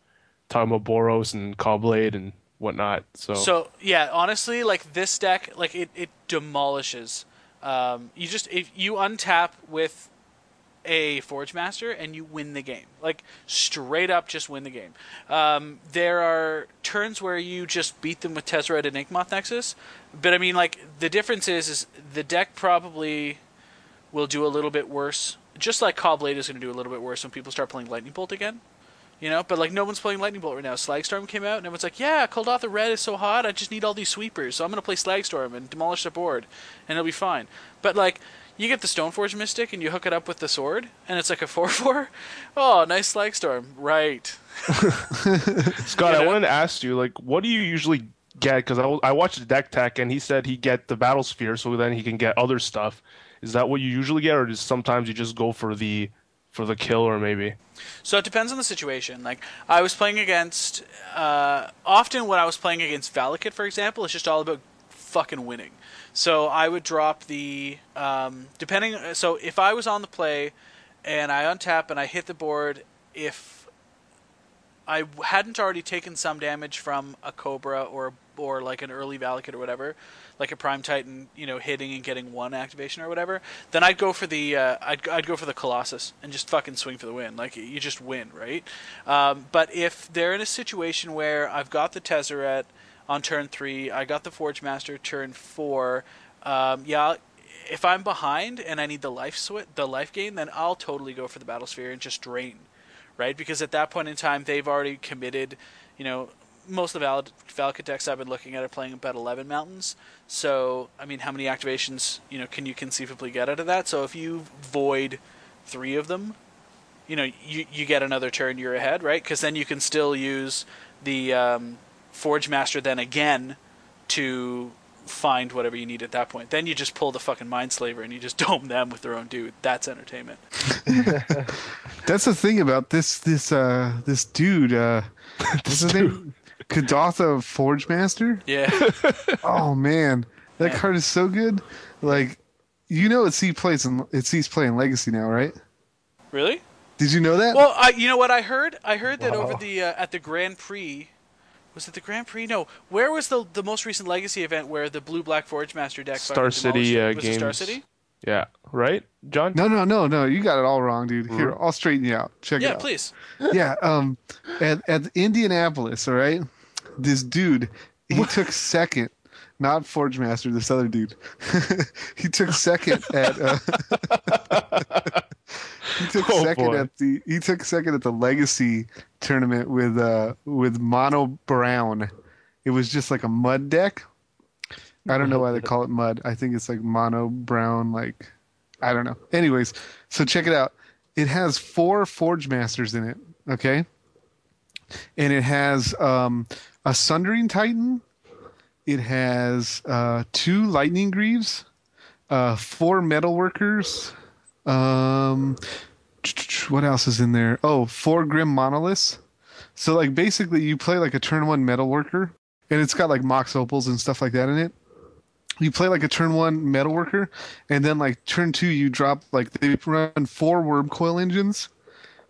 [0.48, 3.04] talking about Boros and Caw-Blade and whatnot.
[3.14, 7.24] So, So yeah, honestly, like this deck, like it, it demolishes.
[7.62, 10.08] Um, you just if you untap with
[10.84, 14.94] a Forge Master and you win the game, like straight up, just win the game.
[15.28, 19.74] Um, there are turns where you just beat them with Tezzeret and Inkmoth Nexus,
[20.20, 23.38] but I mean, like the difference is, is the deck probably
[24.12, 25.36] will do a little bit worse.
[25.58, 27.88] Just like Caw-Blade is going to do a little bit worse when people start playing
[27.88, 28.60] Lightning Bolt again.
[29.18, 30.74] You know, but like no one's playing Lightning Bolt right now.
[30.74, 33.46] Slagstorm came out, and everyone's like, "Yeah, Kuldotha Red is so hot.
[33.46, 36.46] I just need all these sweepers, so I'm gonna play Slagstorm and demolish the board,
[36.86, 37.48] and it'll be fine."
[37.80, 38.20] But like,
[38.58, 41.30] you get the Stoneforge Mystic and you hook it up with the sword, and it's
[41.30, 42.10] like a four-four.
[42.56, 44.26] Oh, nice Slagstorm, right?
[45.86, 48.56] Scott, you I wanted to ask you, like, what do you usually get?
[48.56, 51.56] Because I, I watched the deck tech, and he said he get the Battle Sphere,
[51.56, 53.02] so then he can get other stuff.
[53.42, 56.10] Is that what you usually get, or is sometimes you just go for the
[56.56, 57.52] for the kill, or maybe?
[58.02, 59.22] So it depends on the situation.
[59.22, 60.82] Like I was playing against,
[61.14, 65.44] uh, often when I was playing against Valakut, for example, it's just all about fucking
[65.44, 65.72] winning.
[66.14, 68.96] So I would drop the um, depending.
[69.12, 70.52] So if I was on the play
[71.04, 73.65] and I untap and I hit the board, if
[74.88, 79.54] I hadn't already taken some damage from a Cobra or or like an early Valakut
[79.54, 79.96] or whatever,
[80.38, 83.98] like a Prime Titan, you know, hitting and getting one activation or whatever, then I'd
[83.98, 87.06] go for the uh, I'd I'd go for the Colossus and just fucking swing for
[87.06, 87.36] the win.
[87.36, 88.64] Like you just win, right?
[89.06, 92.64] Um, but if they're in a situation where I've got the Tezzeret
[93.08, 96.04] on turn three, I got the Forge Master turn four,
[96.42, 97.16] um, yeah.
[97.68, 101.14] If I'm behind and I need the life swi the life gain, then I'll totally
[101.14, 102.60] go for the Battle Sphere and just drain
[103.16, 103.36] right?
[103.36, 105.56] Because at that point in time, they've already committed.
[105.96, 106.28] You know,
[106.68, 109.96] most of the Val- Valakut decks I've been looking at are playing about 11 mountains.
[110.26, 113.88] So, I mean, how many activations you know can you conceivably get out of that?
[113.88, 115.18] So if you void
[115.64, 116.34] three of them,
[117.06, 118.58] you know, you you get another turn.
[118.58, 119.22] You're ahead, right?
[119.22, 120.66] Because then you can still use
[121.04, 121.78] the um,
[122.10, 123.56] Forge Master then again
[124.08, 124.72] to
[125.08, 126.50] find whatever you need at that point.
[126.50, 129.26] Then you just pull the fucking Mindslaver and you just dome them with their own
[129.26, 129.54] dude.
[129.62, 130.38] That's entertainment.
[132.06, 134.72] That's the thing about this this uh this dude.
[134.72, 135.02] Uh,
[135.38, 136.34] what's his name?
[136.68, 138.40] Kuldotha Forge Master.
[138.46, 138.70] Yeah.
[139.44, 140.26] Oh man,
[140.58, 141.60] that card is so good.
[142.02, 142.38] Like,
[142.88, 145.54] you know, it's he plays in it's he's playing Legacy now, right?
[146.36, 146.60] really?
[146.98, 147.54] Did you know that?
[147.54, 148.76] Well, I, you know what I heard?
[148.82, 151.10] I heard that over the uh, at the Grand Prix.
[151.76, 152.46] Was it the Grand Prix?
[152.46, 152.66] No.
[152.88, 156.16] Where was the the most recent Legacy event where the Blue Black Forge Master deck?
[156.16, 157.00] Star City, demolished it?
[157.00, 157.52] uh, was it Star.
[157.52, 157.84] City?
[158.26, 159.52] Yeah, right, Jon.
[159.54, 160.24] no, no, no, no.
[160.24, 161.30] You got it all wrong, dude.
[161.30, 162.32] Here, I'll straighten you out.
[162.40, 162.80] Check it Yeah, out.
[162.80, 163.12] please.
[163.52, 164.16] yeah um
[164.60, 166.40] at, at Indianapolis all right
[166.98, 167.68] this dude
[168.08, 169.10] he took second
[169.58, 171.14] not Forge Master this other dude
[172.16, 175.20] he took second at uh,
[175.98, 176.76] he took Oh, second boy.
[176.78, 178.86] at the he took second at the legacy
[179.20, 182.10] tournament with uh with mono brown.
[182.64, 184.04] It was just like a mud deck.
[185.08, 186.20] I don't know why they call it mud.
[186.24, 188.32] I think it's like mono brown like
[188.82, 189.16] i don't know.
[189.32, 189.72] Anyways
[190.08, 190.72] so check it out.
[191.14, 193.16] It has four forge masters in it
[193.48, 193.84] okay?
[195.16, 196.46] And it has um,
[196.84, 198.02] a sundering titan.
[198.84, 201.64] It has uh, two lightning greaves
[202.30, 204.12] uh, four metal workers
[204.66, 205.56] um,
[206.68, 209.18] what else is in there oh four grim monoliths
[209.74, 212.32] So like basically you play like a turn one metal worker
[212.70, 214.72] and it's got like mox opals and stuff like that in it.
[215.60, 217.30] You play like a turn one metal worker
[217.70, 221.68] and then like turn two you drop like they run four Wurmcoil engines.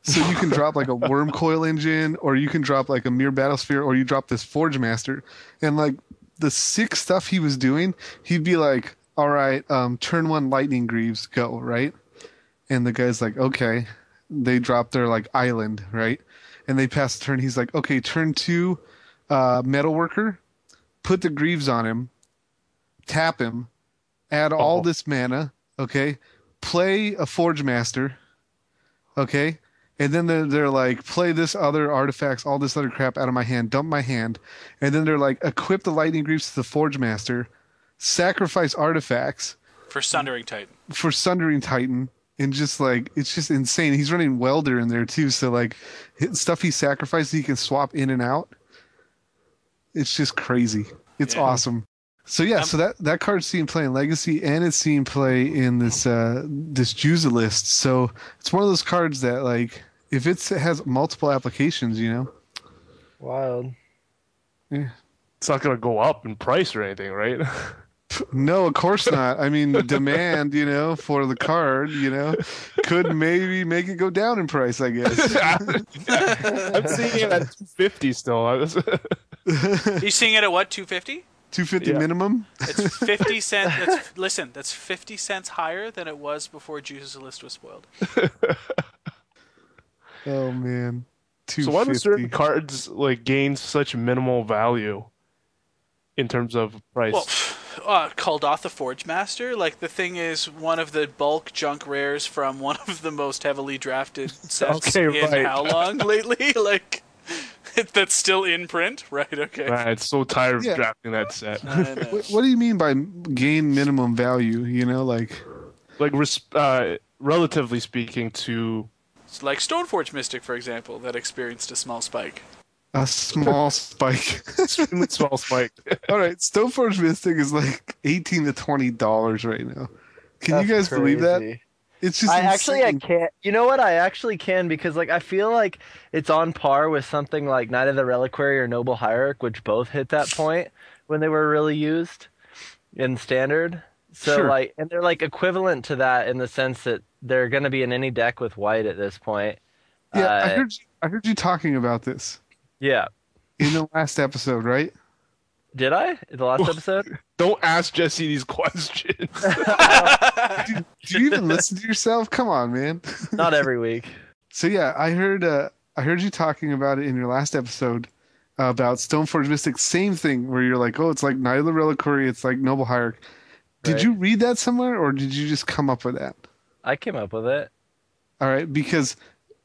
[0.02, 3.32] So you can drop like a Wurmcoil engine or you can drop like a Myr
[3.32, 5.24] battlesphere or you drop this forge master.
[5.62, 5.94] And like
[6.38, 10.86] the sick stuff he was doing, he'd be like, All right, um, turn one lightning
[10.86, 11.92] greaves, go, right?
[12.68, 13.86] And the guy's like, Okay.
[14.28, 16.20] They drop their like island, right?
[16.68, 17.38] and they pass the turn.
[17.38, 18.80] He's like, okay, turn two,
[19.30, 20.40] uh, metal worker,
[21.04, 22.10] put the greaves on him,
[23.06, 23.68] tap him,
[24.32, 24.82] add all Oh.
[24.82, 26.18] this mana, okay,
[26.60, 28.18] play a forge master,
[29.16, 29.60] okay,
[30.00, 33.34] and then they're, they're like, play this other artifacts, all this other crap out of
[33.34, 34.40] my hand, dump my hand,
[34.80, 37.48] and then they're like, equip the lightning greaves to the forge master,
[37.96, 39.56] sacrifice artifacts
[39.88, 40.74] For Sundering Titan.
[40.90, 42.08] for Sundering Titan
[42.38, 43.94] and just like it's just insane.
[43.94, 45.76] He's running welder in there too, so like
[46.32, 48.48] stuff he sacrificed he can swap in and out.
[49.94, 50.84] It's just crazy.
[51.18, 51.42] It's Yeah.
[51.42, 51.86] awesome.
[52.28, 55.46] So yeah, Um, so that that card's seen play in Legacy and it's seen play
[55.46, 57.68] in this uh this Juza list.
[57.72, 58.10] So
[58.40, 62.30] it's one of those cards that like if it's, it has multiple applications, you know.
[63.18, 63.72] Wild.
[64.70, 64.90] Yeah.
[65.38, 67.40] It's not gonna go up in price or anything, right?
[68.32, 69.38] No, of course not.
[69.40, 72.34] I mean, the demand, you know, for the card, you know,
[72.84, 74.80] could maybe make it go down in price.
[74.80, 75.36] I guess.
[76.08, 78.46] I'm seeing it at 250 still.
[78.46, 78.76] I was-
[80.02, 80.70] You seeing it at what?
[80.70, 81.24] Two fifty?
[81.52, 81.98] Two fifty Yeah.
[81.98, 82.46] minimum.
[82.62, 83.70] It's fifty cent.
[83.86, 87.86] That's, listen, that's fifty cents higher than it was before Juza's list was spoiled.
[90.28, 91.04] Oh man.
[91.48, 91.98] so why do 250.
[92.00, 95.04] certain cards like gain such minimal value
[96.16, 97.12] in terms of price?
[97.12, 97.26] Well,
[97.84, 99.56] uh, Kuldotha Forge Master.
[99.56, 103.42] Like the thing is one of the bulk junk rares from one of the most
[103.42, 105.46] heavily drafted sets Okay, in right.
[105.46, 106.52] how long lately?
[106.56, 107.02] like
[107.92, 109.38] that's still in print, right?
[109.38, 109.68] Okay.
[109.68, 110.76] Man, it's so tired of Yeah.
[110.76, 111.62] drafting that set.
[111.64, 114.60] What, what do you mean by gain minimum value?
[114.64, 115.42] You know, like
[115.98, 118.88] like res- uh, relatively speaking to
[119.24, 122.42] It's like Stoneforge Mystic, for example, that experienced a small spike.
[123.02, 124.42] A small spike.
[124.58, 125.72] extremely small spike.
[126.08, 129.88] All right, Stoneforge Mystic is like eighteen to twenty dollars right now.
[130.40, 131.58] Can That's you guys believe that?
[132.02, 133.32] It's just I actually I can't.
[133.42, 133.80] You know what?
[133.80, 135.78] I actually can because like I feel like
[136.12, 139.90] it's on par with something like Knight of the Reliquary or Noble Hierarch, which both
[139.90, 140.68] hit that point
[141.06, 142.28] when they were really used
[142.94, 143.82] in standard.
[144.12, 144.48] So Sure.
[144.48, 147.82] like, and they're like equivalent to that in the sense that they're going to be
[147.82, 149.58] in any deck with white at this point.
[150.14, 152.40] Yeah, I Uh, heard you, I heard you talking about this
[152.80, 153.06] Yeah.
[153.58, 154.92] in the last episode, right?
[155.74, 156.10] Did I?
[156.30, 157.18] In the last episode?
[157.36, 159.28] Don't ask Jesse these questions.
[161.04, 162.30] Do you even listen to yourself?
[162.30, 163.02] Come on, man.
[163.32, 164.06] Not every week.
[164.50, 168.08] So yeah, I heard uh, I heard you talking about it in your last episode
[168.58, 169.76] about Stoneforge Mystic.
[169.78, 173.20] Same thing where you're like, oh, it's like Nyla Reliquary, it's like Noble Hierarch.
[173.82, 174.02] Did Right.
[174.02, 176.34] you read that somewhere, or did you just come up with that?
[176.84, 177.70] I came up with it.
[178.40, 179.16] All right, because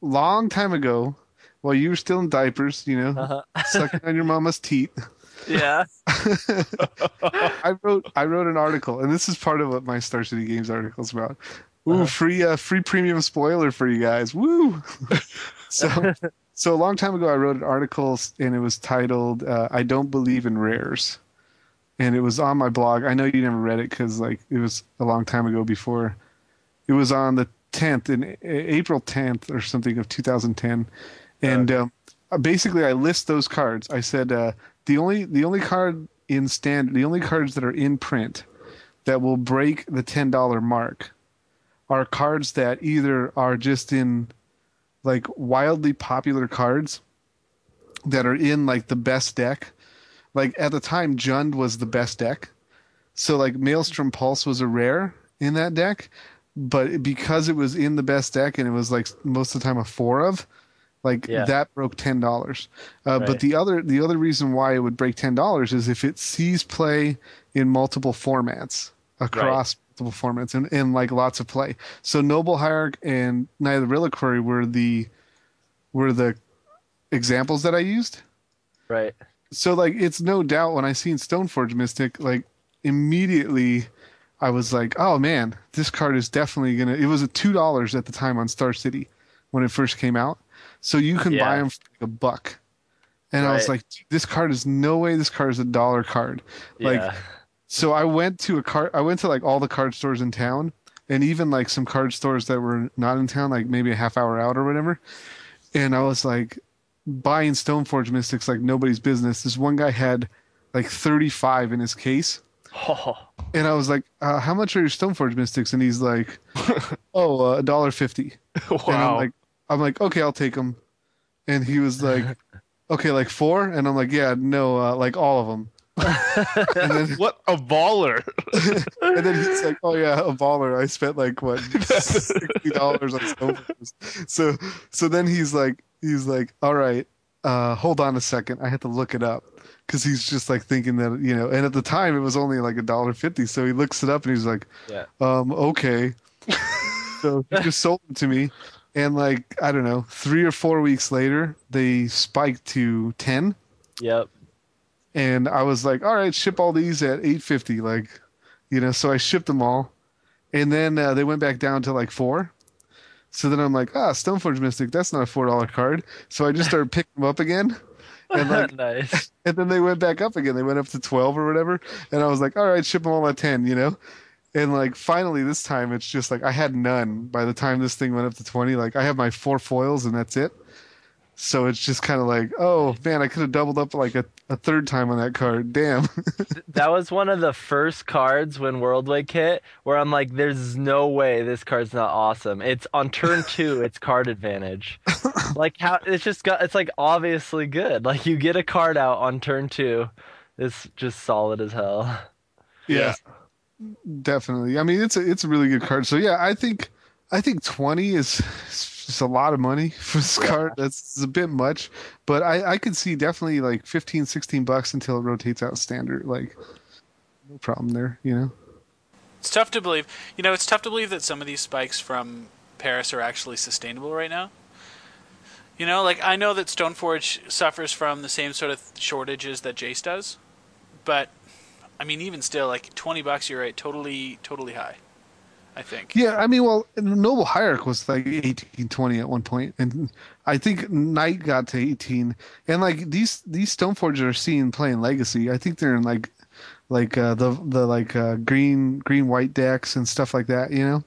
[0.02, 1.16] long time ago,
[1.62, 3.42] while you were still in diapers, you know, Uh-huh.
[3.66, 4.90] sucking on your mama's teat,
[5.48, 5.84] Yeah.
[6.06, 10.44] I wrote I wrote an article, and this is part of what my Star City
[10.44, 11.36] Games article is about.
[11.88, 14.34] Ooh, free uh, free premium spoiler for you guys.
[14.34, 14.82] Woo!
[15.68, 16.14] so
[16.54, 19.82] so a long time ago, I wrote an article, and it was titled uh, "I
[19.82, 21.18] Don't Believe in Rares,"
[21.98, 23.02] and it was on my blog.
[23.04, 25.64] I know you never read it because like it was a long time ago.
[25.64, 26.14] Before
[26.86, 30.86] it was on the 10th in April 10th or something of 2010,
[31.42, 31.92] and um,
[32.40, 33.88] basically I list those cards.
[33.90, 34.52] I said uh,
[34.86, 38.44] the only the only card in stand the only cards that are in print
[39.04, 41.12] that will break the ten dollar mark
[41.90, 44.28] are cards that either are just in
[45.04, 47.00] like wildly popular cards
[48.06, 49.72] that are in like the best deck.
[50.34, 52.50] Like at the time, Jund was the best deck.
[53.14, 56.08] So like Maelstrom Pulse was a rare in that deck,
[56.56, 59.64] but because it was in the best deck and it was like most of the
[59.64, 60.46] time a four of,
[61.02, 61.44] like Yeah.
[61.46, 62.68] that broke ten dollars.
[63.06, 63.26] Uh, Right.
[63.26, 66.18] But the other the other reason why it would break ten dollars is if it
[66.18, 67.16] sees play
[67.54, 68.90] in multiple formats
[69.20, 71.76] across multiple formats and, and like lots of play.
[72.02, 75.08] So Noble Hierarch and Knight of the Reliquary were the
[75.92, 76.36] were the
[77.10, 78.22] examples that I used
[78.88, 79.12] Right.
[79.50, 82.44] so like it's no doubt when I seen Stoneforge Mystic, like
[82.84, 83.86] immediately
[84.40, 86.94] I was like, oh man, this card is definitely gonna.
[86.94, 89.08] It was a two dollars at the time on Star City
[89.50, 90.38] when it first came out,
[90.82, 92.58] so you can buy them for like a buck.
[93.32, 95.16] And I was like, this card is no way.
[95.16, 96.42] This card is a dollar card.
[96.78, 97.14] Like, yeah.
[97.66, 98.90] so I went to a card.
[98.92, 100.70] I went to like all the card stores in town,
[101.08, 104.18] and even like some card stores that were not in town, like maybe a half
[104.18, 105.00] hour out or whatever.
[105.72, 106.58] And I was like,
[107.06, 109.42] buying Stoneforge Mystics like nobody's business.
[109.42, 110.28] This one guy had
[110.74, 112.42] like 35 in his case.
[112.88, 113.16] Oh,
[113.52, 116.38] And I was like, uh, "How much are your Stoneforge Mystics?" And he's like,
[117.14, 118.32] "Oh, a dollar fifty.
[118.54, 119.16] And I'm wow.
[119.16, 119.32] like,
[119.72, 120.76] "I'm like, okay, I'll take them."
[121.46, 122.24] And he was like,
[122.90, 123.68] "Okay, like four?
[123.68, 125.70] And I'm like, "Yeah, no, uh, like all of them."
[126.76, 128.22] and then what a baller!
[129.02, 130.80] and then he's like, "Oh yeah, a baller.
[130.80, 134.56] I spent like what sixty dollars on Stoneforge." So
[134.90, 137.06] so then he's like, he's like, "All right,
[137.44, 138.60] uh, hold on a second.
[138.62, 139.44] I had to look it up."
[139.86, 142.60] Because he's just like thinking that you know, and at the time it was only
[142.60, 143.44] like a dollar fifty.
[143.44, 145.04] So he looks it up and he's like, Yeah.
[145.20, 146.14] um, okay.
[147.20, 148.50] so he just sold them to me,
[148.94, 153.54] and like I don't know, three or four weeks later, they spiked to ten,
[154.00, 154.28] yep.
[155.14, 158.08] and I was like, all right, ship all these at eight fifty, like,
[158.70, 158.92] you know.
[158.92, 159.92] So I shipped them all,
[160.52, 162.52] and then uh, they went back down to like four.
[163.30, 166.04] So then I'm like, ah, Stoneforge Mystic, that's not a four dollar card.
[166.28, 167.76] So I just started picking them up again.
[168.30, 169.30] And like nice.
[169.44, 170.54] and then they went back up again.
[170.54, 171.80] They went up to 12 or whatever.
[172.12, 173.96] And I was like, all right, ship them all at 10, you know?
[174.54, 177.94] And like finally this time it's just like I had none by the time this
[177.94, 178.76] thing went up to 20.
[178.76, 180.52] Like I have my four foils and that's it.
[181.34, 184.24] So it's just kind of like, oh man, I could have doubled up like a,
[184.50, 185.72] a third time on that card.
[185.72, 186.06] Damn.
[186.68, 191.08] that was one of the first cards when Worldwake hit where I'm like, there's no
[191.08, 192.60] way this card's not awesome.
[192.60, 195.00] It's on turn two, it's card advantage.
[195.56, 198.04] like how it's just got it's like obviously good.
[198.04, 200.10] Like you get a card out on turn two,
[200.58, 202.20] it's just solid as hell.
[202.86, 203.14] yeah.
[204.22, 204.78] Definitely.
[204.78, 206.06] I mean, it's a it's a really good card.
[206.06, 206.90] So yeah, I think
[207.30, 210.72] I think 20 is is just a lot of money for this card.
[210.76, 211.90] That's a bit much,
[212.26, 216.24] but I I could see definitely like 15 16 bucks until it rotates out standard
[216.24, 216.56] like
[217.48, 218.52] no problem there, you know.
[219.40, 220.06] It's tough to believe.
[220.36, 223.56] You know, it's tough to believe that some of these spikes from Paris are actually
[223.56, 224.50] sustainable right now.
[225.76, 229.74] You know, like I know that Stoneforge suffers from the same sort of shortages that
[229.74, 230.36] Jace does,
[231.04, 231.28] but
[232.00, 234.96] I mean, even still, like twenty bucks, you're right, totally, totally high.
[235.74, 236.14] I think.
[236.14, 240.12] Yeah, I mean, well, Noble Hierarch was like 18 20 at one point and
[240.44, 242.36] I think Knight got to 18
[242.68, 245.50] and like these these Stoneforges are seen playing Legacy.
[245.50, 246.30] I think they're in like
[246.90, 250.84] like uh the the like uh green green white decks and stuff like that, you
[250.84, 251.04] know.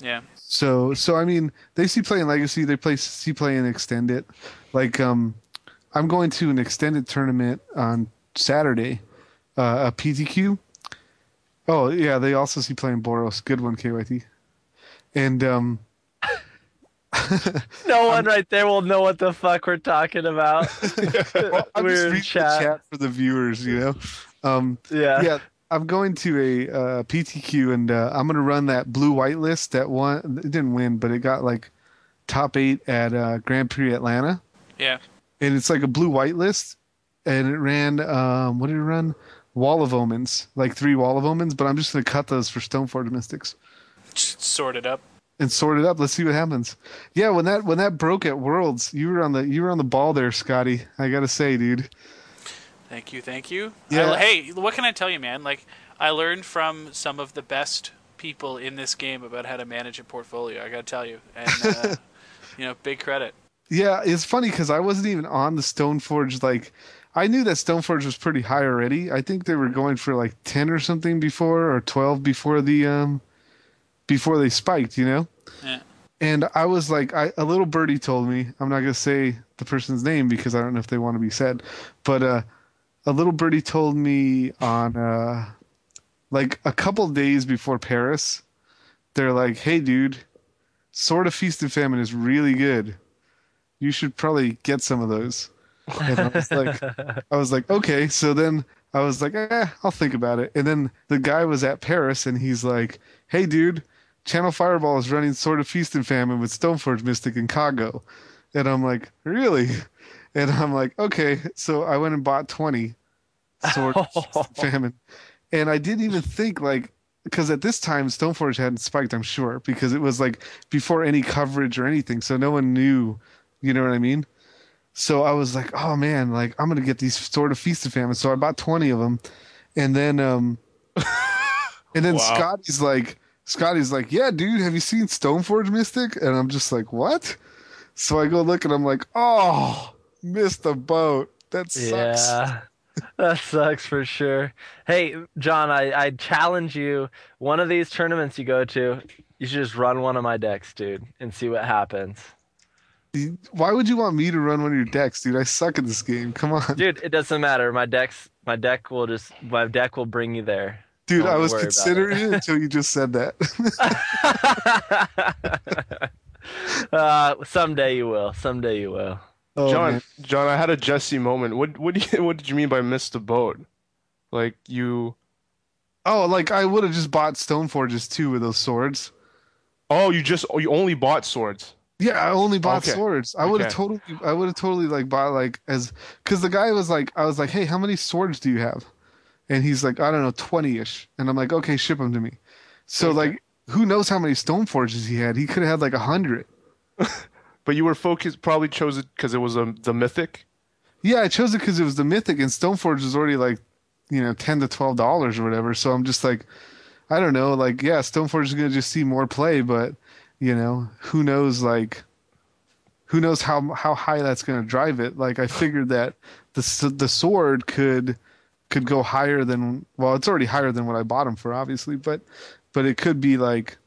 [0.00, 0.20] Yeah.
[0.36, 4.24] So so I mean, they see playing Legacy, they play see playing Extended.
[4.72, 5.34] Like um,
[5.94, 9.00] I'm going to an extended tournament on Saturday,
[9.56, 10.58] uh, a PTQ.
[11.68, 13.44] Oh yeah, they also see playing Boros.
[13.44, 14.22] Good one, KYT.
[15.14, 15.78] And um,
[17.86, 20.68] No one right there will know what the fuck we're talking about.
[21.34, 22.58] well, I'm We're just reading chat.
[22.60, 23.94] the chat for the viewers, you know.
[24.42, 25.22] Um, Yeah.
[25.22, 25.38] yeah,
[25.70, 29.38] I'm going to a uh, PTQ and uh, I'm going to run that blue white
[29.38, 30.38] list that won.
[30.44, 31.70] It didn't win, but it got like
[32.26, 34.42] top eight at uh, Grand Prix Atlanta.
[34.78, 34.98] Yeah.
[35.40, 36.76] and it's like a blue white list
[37.24, 39.14] and it ran um what did it run
[39.54, 42.60] wall of omens like three wall of omens but i'm just gonna cut those for
[42.60, 43.54] stoneforge mystics
[44.14, 45.00] Just sort it up.
[45.38, 46.76] and sort it up let's see what happens
[47.14, 49.78] yeah when that when that broke at worlds you were on the you were on
[49.78, 51.88] the ball there scotty i gotta say dude
[52.90, 53.72] Thank you, thank you.
[53.88, 54.12] Yeah.
[54.12, 55.42] I- hey, what can I tell you, man?
[55.42, 55.66] Like,
[55.98, 59.98] I learned from some of the best people in this game about how to manage
[59.98, 60.62] a portfolio.
[60.64, 61.96] I gotta tell you, and uh,
[62.58, 63.34] you know, big credit.
[63.70, 66.70] yeah it's funny because i wasn't even on the stoneforge like
[67.14, 70.34] i knew that stoneforge was pretty high already i think they were going for like
[70.44, 73.20] 10 or something before or 12 before the um
[74.06, 75.26] before they spiked you know
[75.62, 75.80] Yeah.
[76.20, 79.36] And I was like, I, a little birdie told me, I'm not going to say
[79.58, 81.62] the person's name because I don't know if they want to be said,
[82.02, 82.42] but uh,
[83.04, 85.44] a little birdie told me on uh,
[86.30, 88.42] like a couple days before Paris,
[89.14, 90.16] they're like, hey, dude,
[90.92, 92.94] Sword of Feast and Famine is really good.
[93.80, 95.50] You should probably get some of those.
[96.00, 96.82] And I was like,
[97.30, 98.08] I was like, okay.
[98.08, 100.52] So then I was like, eh, I'll think about it.
[100.54, 103.82] And then the guy was at Paris and he's like, hey, dude,
[104.24, 108.02] Channel Fireball is running Sword of Feast and Famine with Stoneforge Mystic and Caw-Go.
[108.54, 109.68] And I'm like, really?
[110.36, 111.38] And I'm like, okay.
[111.54, 112.96] So I went and bought 20
[113.72, 114.92] Sword of Famine.
[115.52, 116.90] And I didn't even think, like,
[117.22, 121.22] because at this time Stoneforge hadn't spiked, I'm sure, because it was like before any
[121.22, 122.20] coverage or anything.
[122.20, 123.18] So no one knew,
[123.60, 124.26] you know what I mean?
[124.94, 127.92] So I was like, oh man, like I'm gonna get these sword of feast of
[127.92, 128.14] famine.
[128.14, 129.18] So I bought twenty of them,
[129.76, 130.58] and then um,
[131.94, 132.34] and then Wow.
[132.34, 136.16] Scotty's like, Scotty's like, yeah, dude, have you seen Stoneforge Mystic?
[136.16, 137.36] And I'm just like, what?
[137.94, 141.30] So I go look, and I'm like, oh, missed the boat.
[141.50, 142.28] That sucks.
[142.28, 142.60] Yeah.
[143.16, 144.52] That sucks for sure.
[144.86, 147.08] Hey, Jon, I, I challenge you.
[147.38, 149.02] One of these tournaments you go to,
[149.38, 152.18] you should just run one of my decks, dude, and see what happens.
[153.52, 155.36] Why would you want me to run one of your decks, dude?
[155.36, 156.32] I suck at this game.
[156.32, 157.72] Come on, Dude, it doesn't matter.
[157.72, 160.84] My decks, my deck will just, my deck will bring you there.
[161.06, 161.24] dude.
[161.24, 163.34] don't I was considering it until you just said that.
[166.92, 168.32] uh, someday you will.
[168.32, 169.20] Someday you will.
[169.56, 170.02] oh, Jon, man.
[170.20, 171.56] Jon, I had a Jesse moment.
[171.56, 173.60] What what do you, what did you mean by missed the boat?
[174.32, 175.14] Like you
[176.06, 179.12] Oh, like I would have just bought Stoneforges too with those swords.
[179.88, 181.74] Oh, you just you only bought swords.
[181.98, 182.84] Yeah, I only bought Okay.
[182.84, 183.34] swords.
[183.38, 183.68] I would have Okay.
[183.68, 185.92] totally, I would have totally like bought like as
[186.22, 188.84] because the guy was like, I was like, hey, how many swords do you have?
[189.48, 191.08] And he's like, I don't know, twenty ish.
[191.18, 192.38] And I'm like, okay, ship them to me.
[192.86, 193.12] So Okay.
[193.12, 195.36] like, who knows how many stone forges he had?
[195.36, 196.46] He could have had like a hundred.
[197.66, 200.46] But you were focused probably chose it because it was a, the mythic.
[201.02, 203.58] Yeah, I chose it because it was the mythic, and Stoneforge was already like,
[204.10, 205.74] you know, ten to twelve dollars or whatever.
[205.74, 206.46] So I'm just like,
[207.10, 209.94] I don't know, like, yeah, Stoneforge is gonna just see more play, but
[210.38, 212.04] you know, who knows, like,
[213.06, 215.16] who knows how how high that's gonna drive it?
[215.16, 216.14] Like, I figured that
[216.54, 218.18] the the sword could
[218.70, 221.96] could go higher than well, it's already higher than what I bought him for, obviously,
[221.96, 222.22] but
[222.72, 223.78] but it could be like,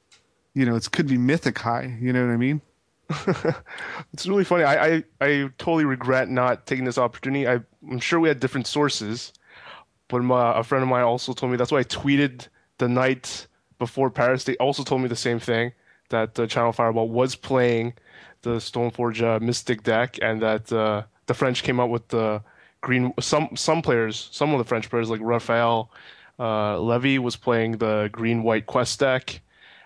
[0.53, 1.97] you know, it could be mythic high.
[1.99, 2.61] You know what I mean?
[4.13, 4.63] It's really funny.
[4.63, 7.47] I, I, I totally regret not taking this opportunity.
[7.47, 9.33] I, I'm sure we had different sources,
[10.07, 12.47] but my, a friend of mine also told me that's why I tweeted
[12.79, 14.45] the night before Paris.
[14.45, 15.73] They also told me the same thing
[16.09, 17.93] that uh, Channel Fireball was playing
[18.41, 22.41] the Stoneforge uh, Mystic deck, and that uh, the French came out with the
[22.81, 23.13] green.
[23.19, 25.91] Some some players, some of the French players like Raphael
[26.39, 29.41] uh, Levy was playing the green white quest deck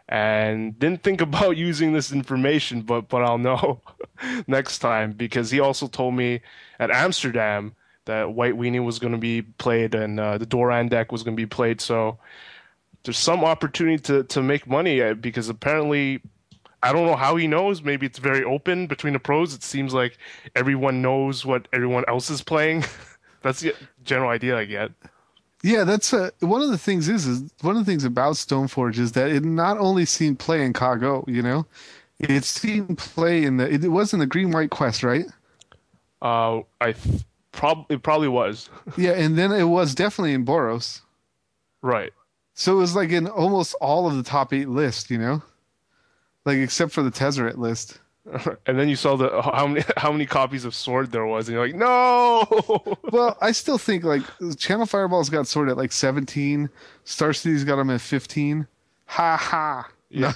[0.09, 3.81] and didn't think about using this information, but but I'll know
[4.47, 6.41] next time because he also told me
[6.79, 7.73] at Amsterdam
[8.05, 11.35] that White Weenie was going to be played and uh, the Doran deck was going
[11.35, 11.79] to be played.
[11.79, 12.17] So
[13.03, 16.21] there's some opportunity to to make money uh, because apparently.
[16.83, 17.83] I don't know how he knows.
[17.83, 19.53] Maybe it's very open between the pros.
[19.53, 20.17] It seems like
[20.55, 22.85] everyone knows what everyone else is playing.
[23.43, 24.91] That's the general idea I get.
[25.63, 28.97] Yeah, that's uh, one of the things is is one of the things about Stoneforge
[28.97, 31.67] is that it not only seen play in Caw-Go, you know,
[32.19, 35.25] it's seen play in the it, was in the Green White Quest, right?
[36.21, 37.23] Uh, I th-
[37.89, 41.01] it probably was Yeah, and then it was definitely in Boros.
[41.83, 42.11] right.
[42.61, 45.41] So it was like in almost all of the top eight lists, you know,
[46.45, 47.99] like except for the Tezzeret list.
[48.67, 51.55] and then you saw the how many how many copies of Sword there was, and
[51.55, 52.97] you're like, no.
[53.11, 54.21] Well, I still think like
[54.59, 56.69] Channel Fireball's got Sword at like seventeen,
[57.03, 58.67] Star City's got them at fifteen.
[59.07, 59.89] Ha ha.
[60.11, 60.31] Yeah.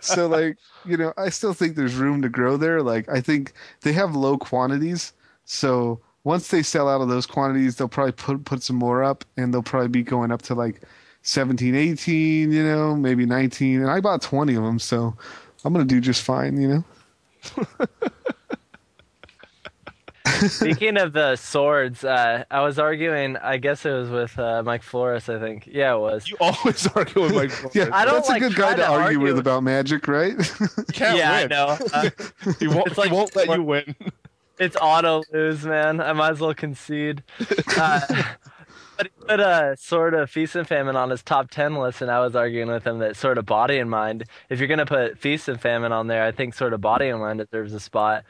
[0.00, 3.52] so like you know i still think there's room to grow there like i think
[3.82, 5.12] they have low quantities
[5.44, 9.24] so once they sell out of those quantities they'll probably put put some more up
[9.36, 10.82] and they'll probably be going up to like
[11.22, 15.14] 17 18 you know maybe 19 and i bought 20 of them so
[15.64, 16.84] i'm gonna do just fine you know
[20.48, 23.36] Speaking of the swords, uh, I was arguing.
[23.36, 25.28] I guess it was with uh, Mike Flores.
[25.28, 25.68] I think.
[25.70, 26.28] Yeah, it was.
[26.28, 27.50] you always argue with Mike.
[27.52, 27.74] Flores.
[27.74, 29.62] yeah I don't, that's like, a good guy to, to argue, argue with with- about
[29.62, 31.52] magic right You can't yeah, win.
[31.52, 31.78] I know.
[31.92, 32.10] Uh,
[32.58, 32.88] He won't.
[32.88, 33.94] It's like- he won't let you win.
[34.58, 36.00] It's auto lose, man.
[36.00, 37.22] I might as well concede.
[37.76, 38.00] Uh,
[38.96, 42.10] but he put a sword of feast and famine on his top ten list, and
[42.10, 44.24] I was arguing with him that sword of body and mind.
[44.48, 47.20] If you're gonna put feast and famine on there, I think sword of body and
[47.20, 48.24] mind deserves a spot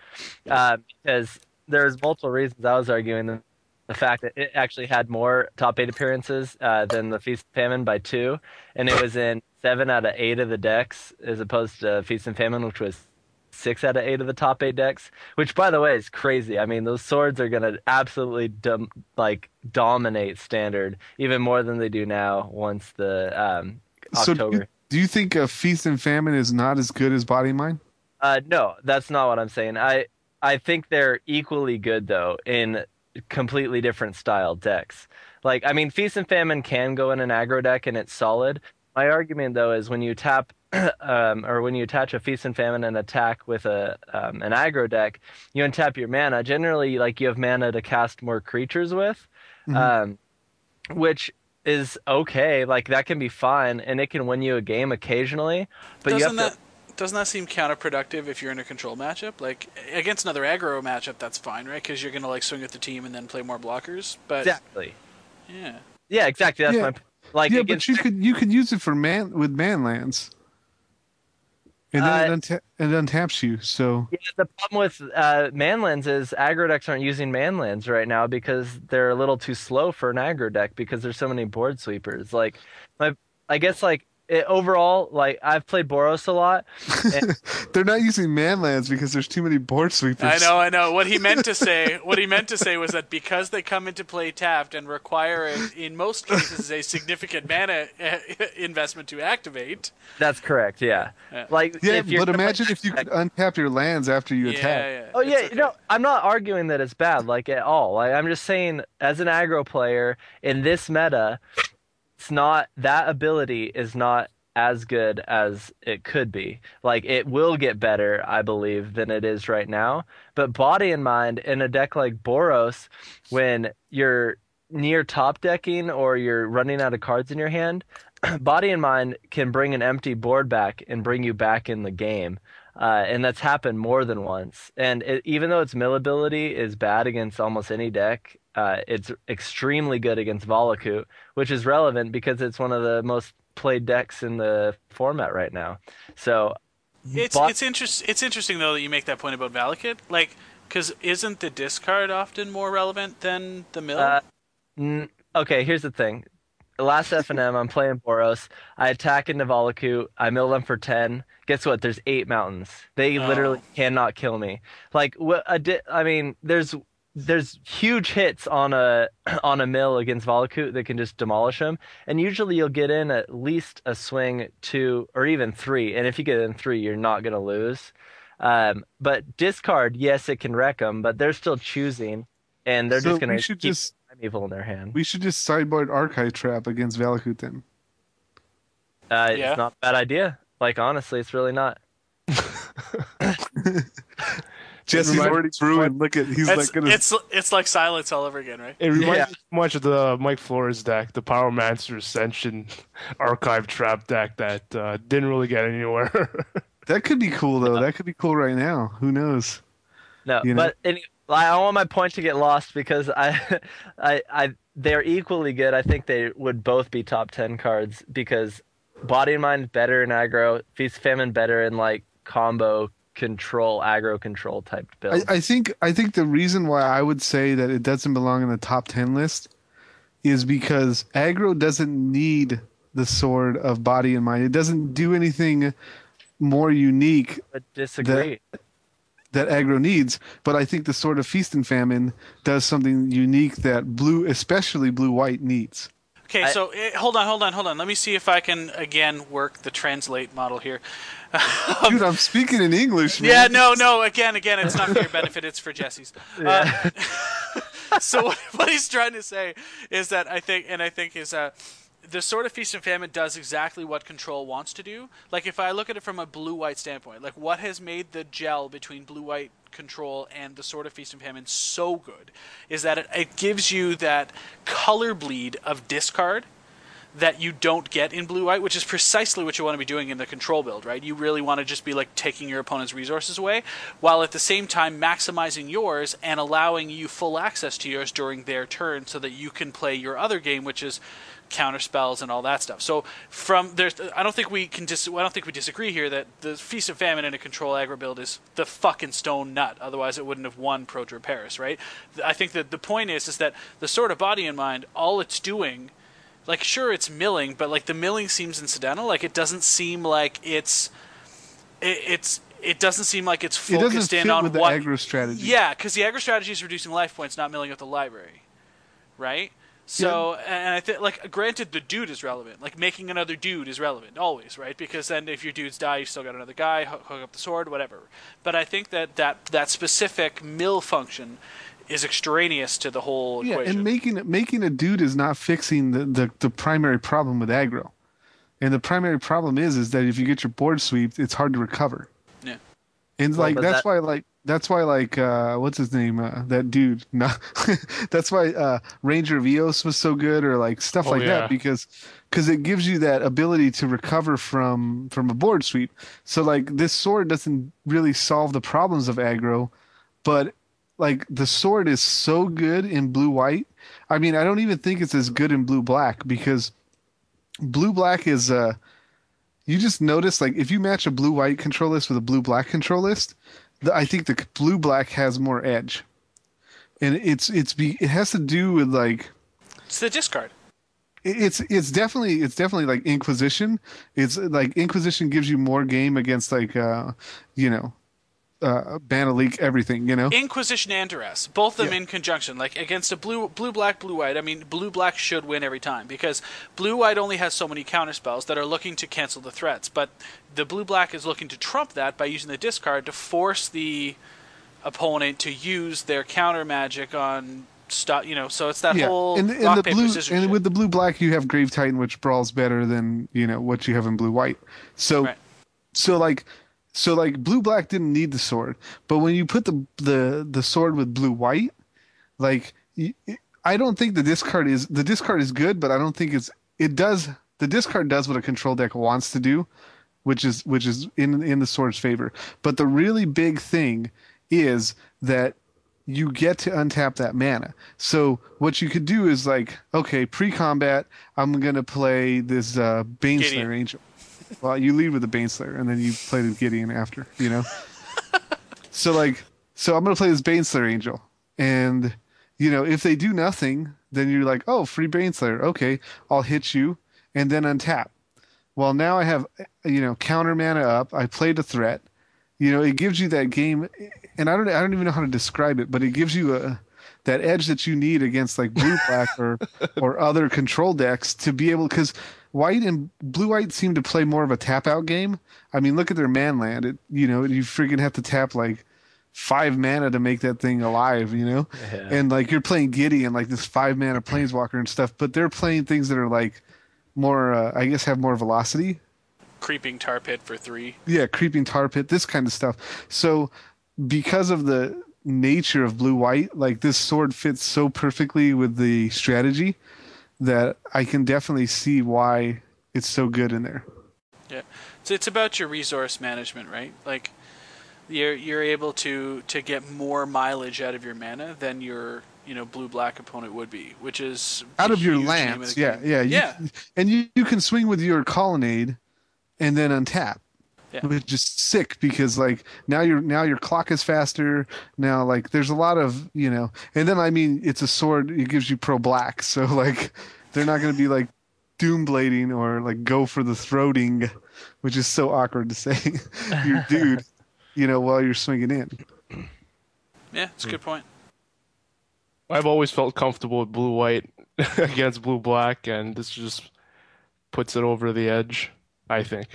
[0.48, 2.64] uh, because there's multiple reasons.
[2.64, 3.42] I was arguing the,
[3.86, 7.54] the fact that it actually had more top eight appearances uh, than the feast and
[7.54, 8.38] famine by two,
[8.74, 12.26] and it was in seven out of eight of the decks as opposed to feast
[12.26, 13.06] and famine, which was
[13.54, 16.58] six out of eight of the top eight decks, which by the way is crazy.
[16.58, 21.88] I mean, those swords are gonna absolutely dom- like dominate standard even more than they
[21.88, 22.48] do now.
[22.52, 23.80] Once the um,
[24.24, 27.58] so do you, think a feast and famine is not as good as body and
[27.58, 27.80] mind
[28.20, 29.76] Uh, no, that's not what I'm saying.
[29.76, 30.06] I
[30.42, 32.84] I think they're equally good though in
[33.28, 35.08] completely different style decks.
[35.42, 38.60] Like I mean, feast and famine can go in an aggro deck and it's solid.
[38.94, 40.52] My argument though is when you tap
[41.00, 44.52] um, or when you attach a feast and famine and attack with a um, an
[44.52, 45.20] aggro deck,
[45.52, 46.42] you untap your mana.
[46.42, 49.26] Generally, like you have mana to cast more creatures with,
[49.74, 50.18] um,
[50.90, 51.32] which
[51.64, 52.64] is okay.
[52.64, 55.66] Like that can be fine and it can win you a game occasionally.
[56.02, 56.42] But you have doesn't to.
[56.56, 59.40] that doesn't that seem counterproductive if you're in a control matchup?
[59.40, 61.82] Like against another aggro matchup, that's fine, right?
[61.82, 64.16] Because you're gonna like swing with the team and then play more blockers.
[64.28, 64.94] But Exactly.
[65.48, 66.64] yeah, Yeah, exactly.
[66.64, 66.82] That's Yeah.
[66.82, 67.00] my p-
[67.32, 67.50] like.
[67.50, 70.30] yeah against- but you could you could use it for man with man lands
[71.94, 76.06] and then Uh, it, unta- it untaps you so Yeah, the problem with uh, manlands
[76.06, 80.10] is aggro decks aren't using manlands right now because they're a little too slow for
[80.10, 82.32] an aggro deck because there's so many board sweepers.
[82.32, 82.58] Like,
[82.98, 83.14] my,
[83.48, 86.64] I guess like it, overall, like I've played Boros a lot.
[87.14, 87.36] And,
[87.72, 90.42] They're not using manlands because there's too many board sweepers.
[90.42, 90.92] I know, I know.
[90.92, 93.86] What he meant to say, what he meant to say was that because they come
[93.88, 98.18] into play tapped and require, it, in most cases, a significant mana uh,
[98.56, 99.90] investment to activate.
[100.18, 100.80] that's correct.
[100.80, 101.10] Yeah.
[101.32, 101.46] Yeah.
[101.50, 104.46] Like Yeah, if but gonna play imagine if you could untap your lands after you
[104.50, 104.84] Yeah, attack.
[104.92, 105.10] yeah.
[105.14, 105.48] Oh it's yeah, okay.
[105.50, 107.94] you know, I'm not arguing that it's bad, like at all.
[107.94, 111.38] Like I'm just saying, as an aggro player in this meta,
[112.24, 116.60] it's not that ability is not as good as it could be.
[116.82, 120.04] Like it will get better, I believe, than it is right now.
[120.34, 122.88] But body and mind in a deck like Boros,
[123.28, 124.38] when you're
[124.70, 127.84] near top decking or you're running out of cards in your hand,
[128.40, 131.90] body and mind can bring an empty board back and bring you back in the
[131.90, 132.38] game.
[132.74, 134.72] Uh, and that's happened more than once.
[134.78, 139.10] And it, even though its mill ability is bad against almost any deck, uh, it's
[139.28, 144.22] extremely good against Valakut, which is relevant because it's one of the most played decks
[144.22, 145.78] in the format right now.
[146.16, 146.54] So
[147.14, 150.36] It's But- it's interest it's interesting though that you make that point about Valakut, like
[150.68, 153.98] because isn't the discard often more relevant than the mill?
[153.98, 154.20] Uh,
[154.78, 156.24] N- okay, here's the thing.
[156.78, 158.48] Last FNM, I'm playing Boros.
[158.78, 160.06] I attack into Valakut.
[160.18, 161.22] I mill them for 10.
[161.46, 161.82] Guess what?
[161.82, 162.70] There's eight mountains.
[162.96, 163.28] They Oh.
[163.28, 164.60] literally cannot kill me.
[164.92, 165.14] Like?
[165.46, 166.74] A di- I mean, there's
[167.14, 169.08] there's huge hits on a
[169.44, 171.78] on a mill against Valakut that can just demolish them.
[172.06, 175.94] And usually you'll get in at least a swing, two, or even three.
[175.96, 177.92] And if you get in three, you're not going to lose.
[178.40, 182.26] Um, but discard, yes, it can wreck them, but they're still choosing,
[182.66, 184.92] and they're So just going we to should keep just evil in their hand.
[184.92, 187.62] we should just sideboard Archive Trap against Valakut then.
[189.10, 189.50] Uh, Yeah.
[189.50, 190.38] It's not a bad idea.
[190.60, 191.78] Like honestly, it's really not.
[194.86, 195.98] Jesse's reminds- already brewing.
[195.98, 196.90] Look at he's it's, like gonna.
[196.90, 198.76] it's it's like silence all over again, right?
[198.78, 199.24] It reminds Yeah.
[199.26, 202.66] me so much of the Mike Flores deck, the Pyromancer Ascension
[203.18, 206.10] archive trap deck that uh, didn't really get anywhere.
[206.86, 207.80] that could be cool though.
[207.80, 208.92] That could be cool right now.
[209.00, 209.62] Who knows?
[210.26, 210.62] No, You know?
[210.64, 213.60] but any, I don't want my point to get lost because I,
[213.98, 215.72] I, I, they're equally good.
[215.74, 218.60] I think they would both be top ten cards because
[219.02, 224.62] Body and Mind better in aggro, Feast Famine better in like combo control, aggro control
[224.62, 225.24] type I, build.
[225.28, 228.48] I think I think the reason why I would say that it doesn't belong in
[228.48, 229.48] the top ten list
[230.22, 232.60] is because aggro doesn't need
[232.94, 234.44] the sword of body and mind.
[234.44, 235.74] It doesn't do anything
[236.38, 238.40] more unique but disagree.
[239.32, 240.18] that aggro needs.
[240.42, 242.12] But I think the sword of feast and famine
[242.44, 245.88] does something unique that blue, especially blue white, needs.
[246.24, 247.78] Okay, I- so eh, hold on, hold on, hold on.
[247.78, 250.80] Let me see if I can again work the translate model here.
[251.88, 253.20] Dude, I'm speaking in English.
[253.20, 253.30] Man.
[253.30, 254.02] Yeah, no, no.
[254.02, 255.44] Again, again, it's not for your benefit.
[255.44, 256.12] It's for Jesse's.
[256.44, 256.90] Uh,
[258.00, 259.54] so what, what he's trying to say
[259.90, 261.50] is that I think, and I think is uh,
[262.10, 265.08] the sword of feast and famine does exactly what control wants to do.
[265.30, 268.24] Like if I look at it from a blue-white standpoint, like what has made the
[268.24, 272.30] gel between blue-white control and the sword of feast and famine so good
[272.68, 274.32] is that it, it gives you that
[274.64, 276.44] color bleed of discard
[277.16, 279.84] that you don't get in blue white, which is precisely what you want to be
[279.84, 281.02] doing in the control build, right?
[281.02, 283.62] You really want to just be like taking your opponent's resources away,
[284.00, 288.42] while at the same time maximizing yours and allowing you full access to yours during
[288.44, 290.98] their turn, so that you can play your other game, which is
[291.54, 292.82] counter spells and all that stuff.
[292.82, 296.10] So from there's, I don't think we can dis, I don't think we disagree here
[296.10, 299.78] that the feast of famine in a control aggro build is the fucking stone nut.
[299.80, 301.78] Otherwise, it wouldn't have won Pro Tour Paris, right?
[302.22, 305.20] I think that the point is is that the sword of body in mind, all
[305.20, 305.90] it's doing
[306.46, 310.38] like sure it's milling but like the milling seems incidental like it doesn't seem like
[310.42, 310.90] it's
[311.80, 314.98] it, it's it doesn't seem like it's focused doesn't in on with the what aggro
[314.98, 315.40] strategy.
[315.42, 318.42] yeah because the aggro strategy is reducing life points not milling at the library
[319.16, 319.52] right
[319.86, 322.62] so and i think like granted the dude is relevant.
[322.62, 324.76] Like making another dude is relevant always right?
[324.76, 327.38] Because then if your dudes die you still got another guy hook, hook up the
[327.38, 328.00] sword whatever.
[328.42, 331.38] But i think that that that specific mill function
[331.86, 333.76] is extraneous to the whole Yeah, equation.
[333.76, 337.90] and making making a dude is not fixing the, the, the primary problem with aggro.
[338.60, 341.52] And the primary problem is is that if you get your board swept, it's hard
[341.52, 342.08] to recover.
[343.18, 346.70] And like that's that- why like that's why like uh what's his name uh, that
[346.70, 347.30] dude no
[348.10, 351.28] that's why uh Ranger of Eos was so good or like stuff Oh, like yeah.
[351.40, 351.86] that because
[352.28, 355.90] because it gives you that ability to recover from from a board sweep.
[356.24, 359.70] So like this sword doesn't really solve the problems of aggro,
[360.24, 360.52] but
[360.98, 363.66] like the sword is so good in blue white.
[364.10, 366.70] I mean, I don't even think it's as good in blue black because
[367.60, 368.74] blue black is uh
[369.66, 372.42] you just notice like if you match a blue white control list with a blue
[372.42, 373.34] black control list,
[373.80, 376.04] the, I think the blue black has more edge.
[377.00, 379.30] And it's it's be it has to do with like
[379.86, 380.50] it's the discard
[381.24, 383.80] it- it's it's definitely it's definitely like Inquisition.
[384.14, 387.12] It's like Inquisition gives you more game against like uh
[387.54, 387.92] you know
[388.64, 390.28] uh Mana Leak everything, you know.
[390.30, 392.00] Inquisition and Duress, both of them Yeah.
[392.00, 394.36] in conjunction, like against a blue, blue, black, blue, white.
[394.36, 396.42] I mean, blue, black should win every time because
[396.76, 399.88] blue, white only has so many counter spells that are looking to cancel the threats,
[399.88, 400.08] but
[400.54, 404.14] the blue, black is looking to trump that by using the discard to force the
[404.82, 408.26] opponent to use their counter magic on stuff.
[408.26, 410.30] You know, so it's that yeah, whole and, and rock the paper blue scissors.
[410.30, 410.50] and shit.
[410.50, 413.86] with the blue black you have Grave Titan, which brawls better than you know what
[413.88, 414.58] you have in blue white.
[414.96, 415.38] So Right.
[415.94, 416.44] so like
[416.94, 418.76] so like blue black didn't need the sword,
[419.08, 421.72] but when you put the the the sword with blue white,
[422.38, 422.72] like
[423.64, 426.50] I don't think the discard is the discard is good, but I don't think it's
[426.78, 427.28] it does
[427.58, 429.66] the discard does what a control deck wants to do,
[430.22, 432.32] which is which is in in the sword's favor.
[432.62, 434.12] But the really big thing
[434.50, 435.54] is that
[436.06, 437.74] you get to untap that mana.
[437.96, 443.74] So what you could do is like, okay, pre-combat, I'm gonna play this uh, Baneslayer.
[443.74, 444.00] Angel.
[444.60, 447.64] Well, you lead with the Baneslayer, and then you play the Gideon after, you know.
[448.90, 449.42] so like,
[449.74, 451.22] so I'm gonna play this Baneslayer Angel,
[451.58, 452.14] and
[452.58, 455.60] you know, if they do nothing, then you're like, oh, free Baneslayer.
[455.60, 456.98] Okay, I'll hit you,
[457.34, 458.08] and then untap.
[458.76, 459.46] Well, now I have,
[459.84, 461.14] you know, counter mana up.
[461.14, 462.02] I played a threat.
[462.58, 463.88] You know, it gives you that game,
[464.38, 466.56] and I don't, I don't even know how to describe it, but it gives you
[466.56, 466.80] a
[467.24, 469.58] that edge that you need against like blue black or
[470.00, 472.12] or other control decks to be able because
[472.54, 475.40] white and blue white seem to play more of a tap out game.
[475.72, 476.84] I mean, look at their man land.
[476.84, 478.84] It you know you freaking have to tap like
[479.32, 481.34] five mana to make that thing alive.
[481.34, 485.32] You know, and like you're playing Gideon like this five mana planeswalker and stuff, but
[485.32, 486.62] they're playing things that are like
[487.16, 489.00] more uh, I guess have more velocity.
[489.58, 490.94] creeping tar pit for three.
[491.06, 493.06] Yeah, creeping tar pit, this kind of stuff.
[493.08, 493.50] So
[494.06, 499.10] because of the nature of blue white, like this sword fits so perfectly with the
[499.10, 499.74] strategy
[500.44, 503.84] that I can definitely see why it's so good in there.
[504.50, 504.62] Yeah,
[505.02, 506.92] so it's about your resource management, right?
[507.04, 507.30] Like
[508.08, 512.54] you're you're able to to get more mileage out of your mana than your you
[512.54, 515.98] know blue black opponent would be, which is Out of your name of lands, yeah,
[516.02, 516.56] yeah, you, yeah.
[516.96, 518.96] and you, you can swing with your colonnade
[519.58, 520.38] and then untap.
[520.94, 521.04] Yeah.
[521.08, 524.64] Which is sick because like now your now your clock is faster.
[524.96, 528.30] Now like there's a lot of you know, and then I mean it's a sword.
[528.30, 530.12] It gives you pro black, so like
[530.52, 531.26] they're not going to be like
[531.78, 534.30] doom blading or like go for the throating,
[534.82, 535.98] which is so awkward to say.
[536.64, 537.24] your dude,
[537.74, 538.88] you know, while you're swinging in.
[540.32, 541.04] Yeah, it's a good point.
[542.48, 544.30] I've always felt comfortable with blue white
[544.78, 546.70] against blue black, and this just
[547.50, 548.70] puts it over the edge.
[549.10, 549.48] I think.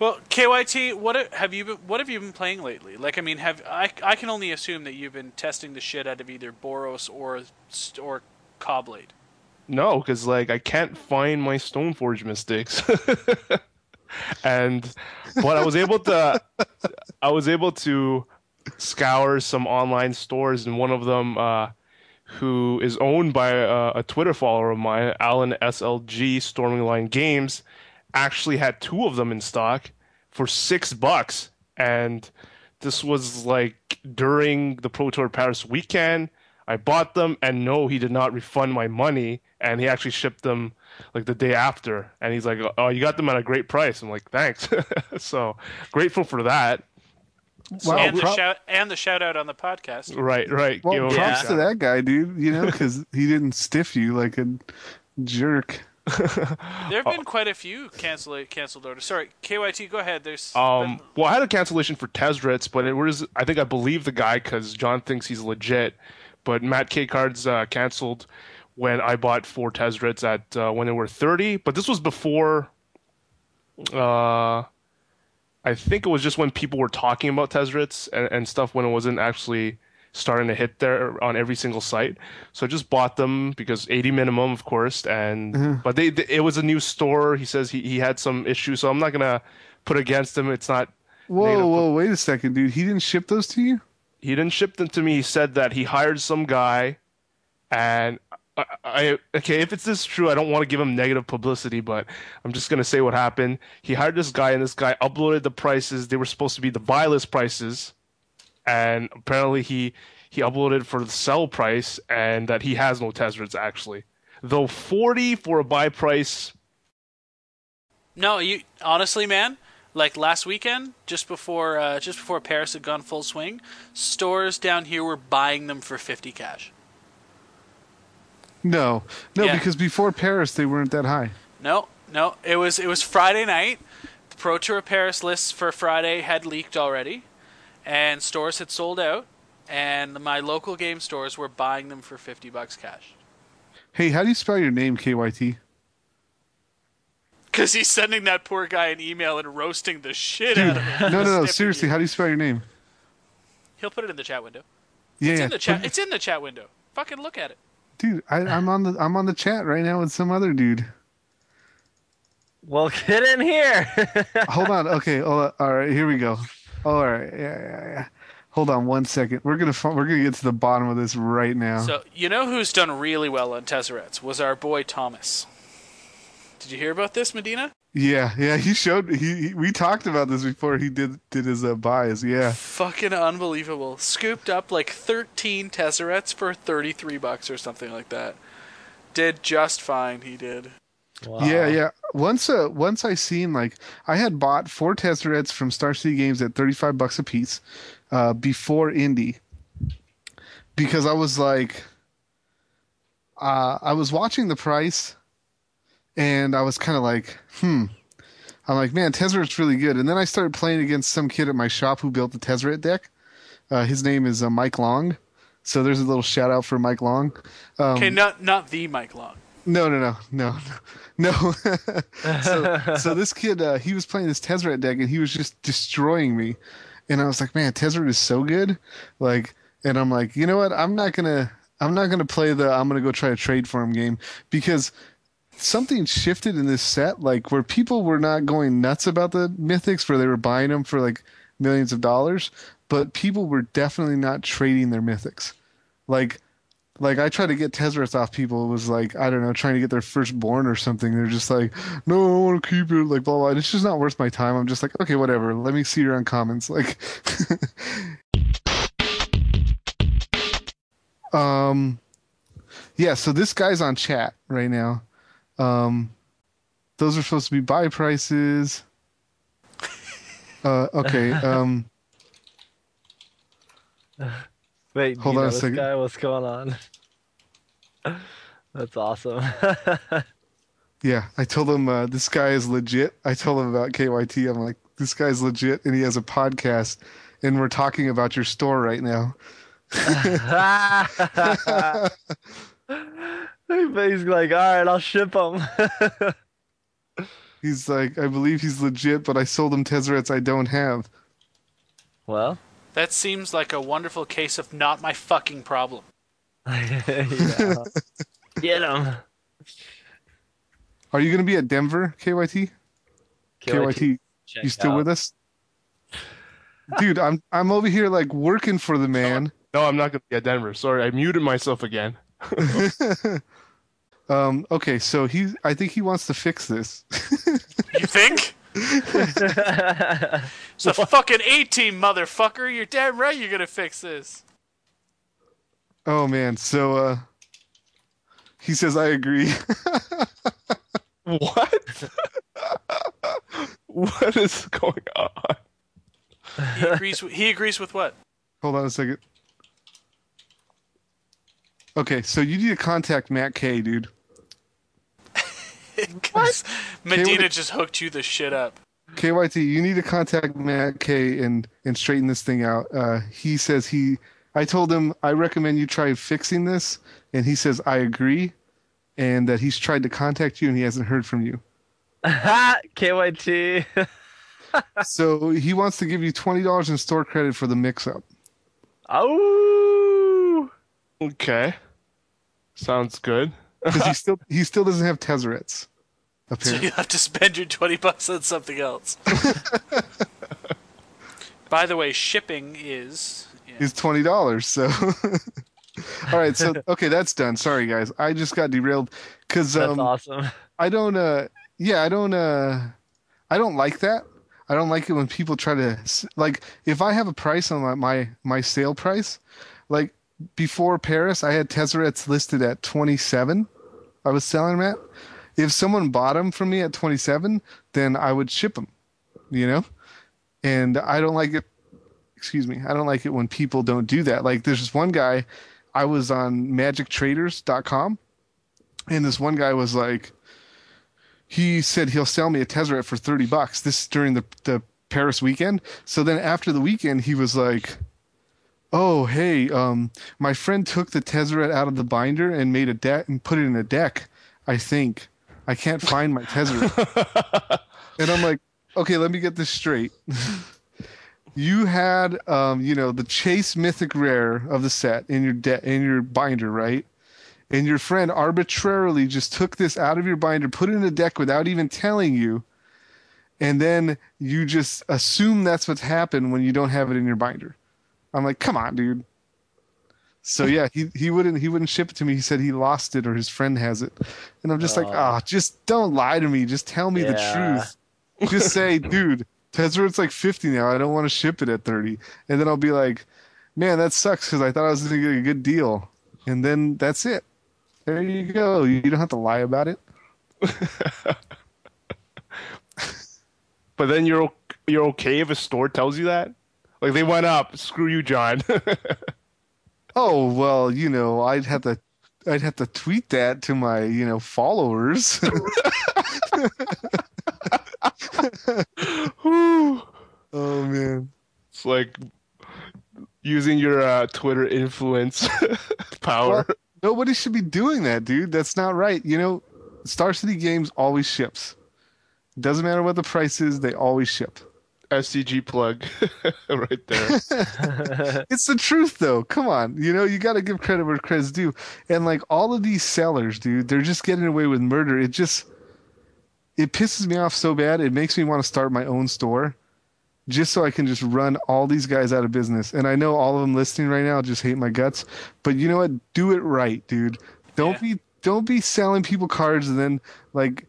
[0.00, 2.96] Well, KYT, what have you been, what have you been playing lately?
[2.96, 3.90] Like, I mean, have I?
[4.02, 7.42] I can only assume that you've been testing the shit out of either Boros or
[8.00, 8.22] or
[8.60, 9.12] Caw-Blade.
[9.68, 12.82] No, because like I can't find my Stoneforge mystics,
[14.44, 14.90] and
[15.42, 16.40] but I was able to,
[17.20, 18.26] I was able to
[18.78, 21.68] scour some online stores, and one of them, uh,
[22.24, 27.62] who is owned by uh, a Twitter follower of mine, Alan SLG Storming Line Games,
[28.14, 29.90] actually had two of them in stock
[30.30, 32.30] for six bucks, and
[32.80, 36.30] this was like during the Pro Tour Paris weekend.
[36.68, 40.42] I bought them, and no, he did not refund my money, and he actually shipped
[40.42, 40.72] them
[41.14, 42.12] like the day after.
[42.20, 44.68] And he's like, "Oh, you got them at a great price." I'm like, "Thanks."
[45.18, 45.56] so
[45.90, 46.84] grateful for that.
[47.84, 50.16] Wow, and the pro- shout and the shout out on the podcast.
[50.16, 50.82] Right, right.
[50.82, 52.36] well, Give him a props shout to that guy, dude.
[52.38, 54.46] You know, because he didn't stiff you like a
[55.22, 55.80] jerk.
[56.90, 59.04] There have been quite a few cancel canceled orders.
[59.04, 60.24] Sorry, KYT, go ahead.
[60.24, 63.58] There's Um, been- well, I had a cancellation for Tezzerets, but it was I think
[63.58, 65.94] I believe the guy because John thinks he's legit.
[66.44, 68.26] But Matt K cards uh, canceled
[68.74, 71.56] when I bought four Tezzerets at uh, when they were thirty.
[71.56, 72.68] But this was before.
[73.92, 74.64] Uh,
[75.64, 78.84] I think it was just when people were talking about Tezzerets and, and stuff when
[78.84, 79.78] it wasn't actually
[80.12, 82.16] starting to hit there on every single site.
[82.52, 85.06] So I just bought them because 80 minimum, of course.
[85.06, 85.74] And mm-hmm.
[85.82, 87.36] but they, they it was a new store.
[87.36, 89.42] He says he, he had some issues, so I'm not gonna
[89.84, 90.50] put against him.
[90.50, 90.92] It's not.
[91.28, 92.72] Whoa, negative- whoa, wait a second, dude.
[92.72, 93.80] He didn't ship those to you?
[94.20, 95.16] He didn't ship them to me.
[95.16, 96.98] He said that he hired some guy,
[97.70, 98.18] and
[98.56, 99.60] I, I okay.
[99.60, 102.06] If it's this true, I don't want to give him negative publicity, but
[102.44, 103.58] I'm just gonna say what happened.
[103.82, 106.08] He hired this guy, and this guy uploaded the prices.
[106.08, 107.94] They were supposed to be the buy list prices,
[108.66, 109.92] and apparently he
[110.28, 114.04] he uploaded for the sell price, and that he has no Tezzerets actually.
[114.42, 116.52] Though 40 for a buy price,
[118.16, 119.56] no, you honestly, man.
[119.92, 123.60] Like last weekend, just before uh, just before Paris had gone full swing,
[123.92, 126.72] stores down here were buying them for fifty cash.
[128.62, 129.02] No,
[129.36, 129.54] no, Yeah.
[129.54, 131.30] because before Paris they weren't that high.
[131.60, 132.36] No, no.
[132.44, 133.80] It was it was Friday night.
[134.30, 137.24] The Pro Tour Paris lists for Friday had leaked already,
[137.90, 139.26] and stores had sold out.
[139.68, 143.14] And my local game stores were buying them for fifty bucks cash.
[143.92, 145.56] Hey, how do you spell your name, KYT?
[147.46, 151.12] Because he's sending that poor guy an email and roasting the shit out of him.
[151.12, 151.46] No, no, no.
[151.46, 151.90] Seriously, you.
[151.92, 152.62] how do you spell your name?
[153.76, 154.62] He'll put it in the chat window.
[155.18, 155.44] Yeah, It's yeah.
[155.44, 155.84] in the chat.
[155.84, 156.66] It's in the chat window.
[156.94, 157.58] Fucking look at it.
[157.98, 158.22] dude.
[158.30, 160.84] I, I'm on the I'm on the chat right now with some other dude.
[162.66, 163.84] Well, get in here.
[164.48, 164.86] Hold on.
[164.88, 165.18] Okay.
[165.20, 165.52] Hold on.
[165.60, 165.90] All right.
[165.90, 166.38] Here we go.
[166.84, 167.32] All right.
[167.32, 168.08] Yeah, yeah, yeah.
[168.50, 169.40] Hold on one second.
[169.44, 171.82] We're gonna we're gonna get to the bottom of this right now.
[171.82, 175.46] So you know who's done really well on Tezzerets was our boy Thomas.
[176.58, 177.72] Did you hear about this, Medina?
[177.94, 178.56] yeah, yeah.
[178.56, 179.08] He showed.
[179.08, 182.24] He, he we talked about this before he did did his uh, buys.
[182.24, 182.52] Yeah.
[182.52, 183.96] Fucking unbelievable.
[183.98, 188.34] Scooped up like 13 Tezzerets for 33 bucks or something like that.
[189.14, 190.70] Did just fine, he did.
[191.26, 191.40] Wow.
[191.40, 191.90] Yeah, yeah.
[192.14, 196.40] Once, uh, once I seen like I had bought four Tezzerets from Star City Games
[196.40, 197.60] at thirty five bucks a piece,
[198.10, 199.38] uh, before Indy
[200.80, 201.82] because I was like,
[203.40, 205.16] uh, I was watching the price,
[206.16, 207.86] and I was kind of like, hmm.
[208.68, 209.96] I'm like, man, Tezzeret's really good.
[209.96, 212.80] And then I started playing against some kid at my shop who built the Tezzeret
[212.80, 213.10] deck.
[213.70, 215.16] Uh, his name is uh, Mike Long.
[215.62, 217.32] So there's a little shout out for Mike Long.
[217.78, 219.36] Um, Okay, not not the Mike Long.
[219.66, 220.56] No, no, no, no,
[221.18, 221.52] no.
[222.42, 225.60] so, so this kid, uh, he was playing this Tezzeret deck, and he was just
[225.62, 226.56] destroying me.
[227.08, 228.78] And I was like, man, Tezzeret is so good.
[229.18, 229.54] Like,
[229.84, 230.72] and I'm like, you know what?
[230.72, 231.50] I'm not gonna,
[231.80, 234.18] I'm not gonna play the, I'm gonna go try to trade for him game
[234.50, 234.92] because
[235.56, 240.08] something shifted in this set, like where people were not going nuts about the mythics,
[240.08, 241.22] where they were buying them for like
[241.58, 242.50] millions of dollars,
[242.88, 245.52] but people were definitely not trading their mythics.
[246.08, 246.40] Like,
[247.00, 248.66] like I try to get Tezzerets off people.
[248.66, 251.14] It was like I don't know, trying to get their firstborn or something.
[251.14, 251.72] They're just like,
[252.06, 253.04] no, I want to keep it.
[253.04, 253.48] Like blah blah.
[253.48, 254.54] And it's just not worth my time.
[254.54, 255.54] I'm just like, okay, whatever.
[255.54, 256.68] Let me see your uncommons.
[256.68, 256.98] Like,
[261.34, 261.98] um,
[262.96, 263.14] yeah.
[263.14, 265.02] So this guy's on chat right now.
[265.58, 266.10] Um,
[266.98, 268.84] those are supposed to be buy prices.
[270.62, 271.32] Uh, okay.
[271.42, 271.86] Um,
[274.94, 275.76] Wait, Hold on a this second.
[275.76, 275.94] guy?
[275.94, 276.44] What's going
[278.04, 278.04] on?
[278.74, 279.44] That's awesome.
[281.02, 283.14] Yeah, I told him uh, this guy is legit.
[283.24, 284.50] I told him about KYT.
[284.50, 286.98] I'm like, this guy's legit, and he has a podcast,
[287.42, 289.34] and we're talking about your store right now.
[293.68, 295.62] He's like, all right, I'll ship him.
[297.62, 301.08] He's like, I believe he's legit, but I sold him Tezzerets I don't have.
[302.26, 302.58] well,
[302.94, 306.04] That seems like a wonderful case of not my fucking problem.
[306.66, 307.74] yeah.
[308.60, 309.14] get him.
[311.12, 312.70] Are you going to be at Denver, KYT?
[313.64, 314.96] KYT, check you still out.
[314.96, 315.32] with us?
[316.98, 319.52] Dude, I'm I'm over here like working for the man.
[319.72, 320.74] No, I'm not gonna be at Denver.
[320.74, 322.16] Sorry, I muted myself again.
[324.30, 327.04] Um, okay, so he, I think he wants to fix this.
[327.98, 328.54] You think?
[328.74, 329.36] It's
[330.86, 332.74] a fucking A team, motherfucker.
[332.74, 334.44] You're damn right you're gonna fix this.
[336.06, 337.16] oh man, so uh,
[338.60, 339.52] he says I agree.
[341.24, 342.10] What?
[343.86, 345.28] what is going on?
[346.78, 347.22] He agrees.
[347.22, 348.14] With, he agrees with what?
[348.62, 349.18] Hold on a second.
[351.96, 354.08] Okay, so you need to contact Matt K, dude.
[356.22, 356.64] 'Cause
[357.04, 358.80] Medina what- just hooked you the shit up.
[359.16, 362.86] KYT, you need to contact Matt K and and straighten this thing out.
[362.94, 364.18] Uh, he says he.
[364.54, 366.98] I told him I recommend you try fixing this,
[367.32, 368.52] and he says I agree,
[369.18, 371.60] and that he's tried to contact you and he hasn't heard from you.
[372.24, 373.86] KYT.
[375.02, 378.22] So he wants to give you twenty dollars in store credit for the mix-up.
[379.08, 380.70] Oh.
[381.20, 381.74] Okay,
[382.76, 383.52] sounds good.
[383.84, 385.18] because he still he still doesn't have
[386.50, 386.64] Tezzerets.
[386.76, 389.16] So you have to spend your twenty bucks on something else.
[391.70, 393.46] By the way, shipping is.
[393.66, 393.74] yeah.
[393.78, 394.66] is twenty dollars.
[394.66, 394.86] So,
[396.32, 396.56] all right.
[396.56, 397.56] So okay, that's done.
[397.56, 399.10] Sorry guys, I just got derailed
[399.46, 400.46] because That's um, awesome.
[400.78, 401.16] I don't.
[401.16, 401.48] Uh,
[401.78, 402.34] yeah, I don't.
[402.34, 402.88] Uh,
[403.50, 404.24] I don't like that.
[404.68, 405.98] I don't like it when people try to
[406.36, 406.62] like.
[406.84, 409.38] If I have a price on my my, my sale price,
[409.88, 410.14] like
[410.56, 413.68] before Paris, I had Tezzerets listed at twenty seven.
[414.24, 414.96] I was selling them at.
[415.56, 418.88] If someone bought them from me at twenty seven, then I would ship them.
[419.50, 419.84] You know,
[420.62, 421.64] and I don't like it.
[422.36, 422.80] Excuse me.
[422.86, 424.44] I don't like it when people don't do that.
[424.44, 425.44] Like there's this one guy.
[425.94, 428.18] I was on MagicTraders.com
[429.08, 430.32] and this one guy was like,
[431.46, 433.80] he said he'll sell me a Tezzeret for thirty bucks.
[433.80, 435.82] This is during the the Paris weekend.
[436.04, 437.96] So then after the weekend, he was like,
[438.92, 442.94] "Oh, hey, um, my friend took the Tezzeret out of the binder and made a
[442.94, 444.28] deck and put it in a deck.
[444.68, 445.26] I think
[445.70, 447.80] I can't find my Tezzeret."
[448.18, 448.58] and I'm like,
[448.96, 450.12] "Okay, let me get this straight."
[451.54, 455.88] you had, um, you know, the Chase Mythic Rare of the set in your de-
[455.88, 457.04] in your binder, right?
[457.70, 461.10] And your friend arbitrarily just took this out of your binder, put it in a
[461.10, 462.64] deck without even telling you,
[463.60, 467.36] and then you just assume that's what's happened when you don't have it in your
[467.36, 467.76] binder.
[468.34, 469.24] I'm like, come on, dude.
[470.42, 472.34] So yeah, he he wouldn't he wouldn't ship it to me.
[472.34, 474.12] He said he lost it or his friend has it,
[474.62, 476.64] and I'm just like, ah, just don't lie to me.
[476.64, 477.32] Just tell me Yeah.
[477.32, 477.86] the
[478.38, 478.50] truth.
[478.50, 480.88] Just say, dude, Tezzeret's like 50 now.
[480.90, 482.18] I don't want to ship it at 30,
[482.48, 483.26] and then I'll be like,
[483.76, 486.08] man, that sucks because I thought I was going to get a good deal,
[486.46, 487.44] and then that's it.
[488.06, 488.84] There you go.
[488.84, 489.98] You don't have to lie about it.
[493.96, 494.50] But then you're
[494.86, 496.54] you're okay if a store tells you that?
[497.02, 498.62] Like they went up, screw you, Jon.
[500.16, 501.98] Oh well, you know, I'd have to,
[502.46, 505.40] I'd have to tweet that to my, you know, followers.
[510.52, 511.30] Oh man.
[511.70, 512.16] it's like
[513.42, 515.48] using your uh, Twitter influence
[516.20, 516.66] power.
[516.66, 518.52] Well, nobody should be doing that, dude.
[518.52, 519.24] That's not right.
[519.24, 519.62] You know,
[520.04, 521.76] Star City Games always ships.
[522.58, 524.58] Doesn't matter what the price is, they always ship.
[525.10, 526.04] SCG plug
[526.68, 527.28] right there.
[528.50, 529.42] It's the truth, though.
[529.44, 531.72] Come on, you know you got to give credit where credit's due.
[532.08, 535.18] And like all of these sellers, dude, they're just getting away with murder.
[535.18, 535.66] It just
[536.76, 538.00] it pisses me off so bad.
[538.00, 539.74] It makes me want to start my own store,
[540.48, 542.92] just so I can just run all these guys out of business.
[542.94, 545.24] And I know all of them listening right now just hate my guts,
[545.62, 546.12] but you know what?
[546.34, 547.38] Do it right, dude.
[547.76, 548.14] Don't Yeah.
[548.14, 550.18] be don't be selling people cards and then
[550.54, 550.86] like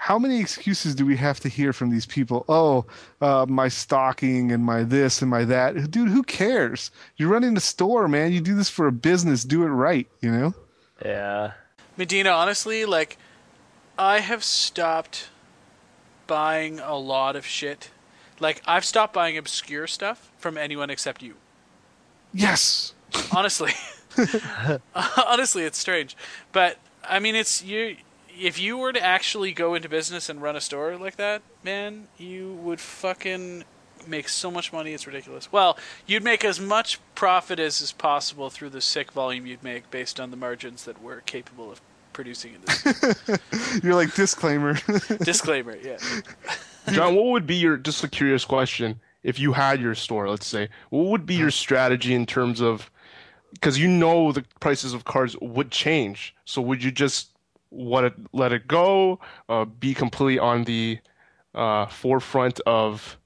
[0.00, 2.46] how many excuses do we have to hear from these people?
[2.48, 2.86] Oh,
[3.20, 5.90] uh, my stocking and my this and my that.
[5.90, 6.90] Dude, who cares?
[7.18, 8.32] You're running a store, man.
[8.32, 9.44] You do this for a business.
[9.44, 10.54] Do it right, you know?
[11.04, 11.52] Yeah.
[11.98, 13.18] Medina, honestly, like,
[13.98, 15.28] I have stopped
[16.26, 17.90] buying a lot of shit.
[18.40, 21.34] Like, I've stopped buying obscure stuff from anyone except you.
[22.32, 22.94] Yes.
[23.36, 23.72] Honestly.
[25.26, 26.16] honestly, it's strange.
[26.52, 27.96] But, I mean, it's you.
[28.40, 32.08] If you were to actually go into business and run a store like that, man,
[32.16, 33.64] you would fucking
[34.06, 34.92] make so much money.
[34.92, 35.52] It's ridiculous.
[35.52, 39.90] Well, you'd make as much profit as is possible through the sick volume you'd make
[39.90, 41.80] based on the margins that we're capable of
[42.12, 43.80] producing in this.
[43.82, 44.74] You're like disclaimer.
[45.22, 45.98] Disclaimer, yeah.
[46.92, 49.00] Jon, what would be your just a curious question?
[49.22, 52.90] If you had your store, let's say, what would be your strategy in terms of
[53.52, 56.34] because you know the prices of cards would change.
[56.44, 57.30] So would you just
[57.72, 60.98] let it let it go, uh, be completely on the
[61.54, 63.16] uh, forefront of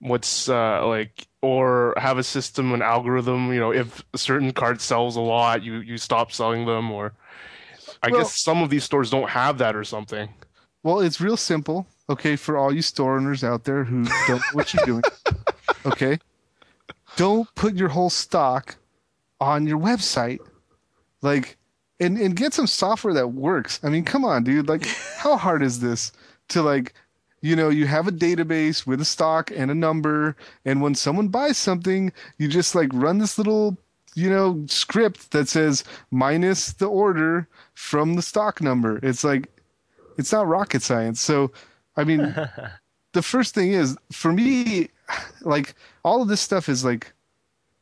[0.00, 3.52] what's uh, like, or have a system, an algorithm?
[3.52, 7.12] You know, if a certain card sells a lot, you you stop selling them, or
[8.02, 10.28] I Well- guess some of these stores don't have that or something.
[10.82, 11.86] Well, it's real simple.
[12.10, 15.02] Okay, for all you store owners out there who don't know what you're doing.
[15.86, 16.18] Okay,
[17.16, 18.76] don't put your whole stock
[19.38, 20.38] on your website.
[21.20, 21.58] Like,
[22.00, 23.80] and and get some software that works.
[23.82, 24.68] I mean, come on, dude.
[24.68, 24.86] Like,
[25.16, 26.12] how hard is this
[26.48, 26.94] to like,
[27.40, 31.28] you know, you have a database with a stock and a number, and when someone
[31.28, 33.78] buys something, you just like run this little
[34.14, 38.98] you know script that says minus the order from the stock number.
[39.02, 39.48] It's like
[40.16, 41.20] it's not rocket science.
[41.20, 41.52] So,
[41.96, 42.34] I mean,
[43.12, 44.88] the first thing is for me,
[45.42, 45.74] like
[46.04, 47.12] all of this stuff is like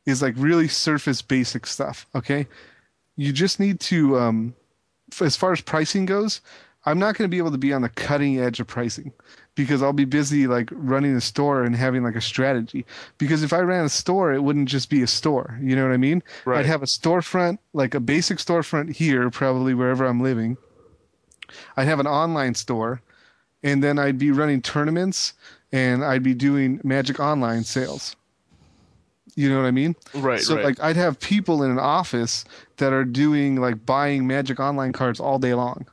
[0.05, 2.05] is like really surface basic stuff.
[2.15, 2.47] Okay,
[3.15, 4.55] you just need to, um,
[5.21, 6.41] as far as pricing goes,
[6.85, 9.13] I'm not going to be able to be on the cutting edge of pricing
[9.55, 12.85] because I'll be busy like running a store and having like a strategy.
[13.17, 15.57] Because if I ran a store, it wouldn't just be a store.
[15.61, 16.23] You know what I mean?
[16.45, 16.59] Right.
[16.59, 20.57] I'd have a storefront, like a basic storefront here, probably wherever I'm living.
[21.77, 23.01] I'd have an online store,
[23.61, 25.33] and then I'd be running tournaments
[25.71, 28.15] and I'd be doing Magic Online sales.
[29.35, 29.95] You know what I mean?
[30.13, 30.63] Right, So right.
[30.63, 32.45] like I'd have people in an office
[32.77, 35.87] that are doing like buying Magic Online cards all day long,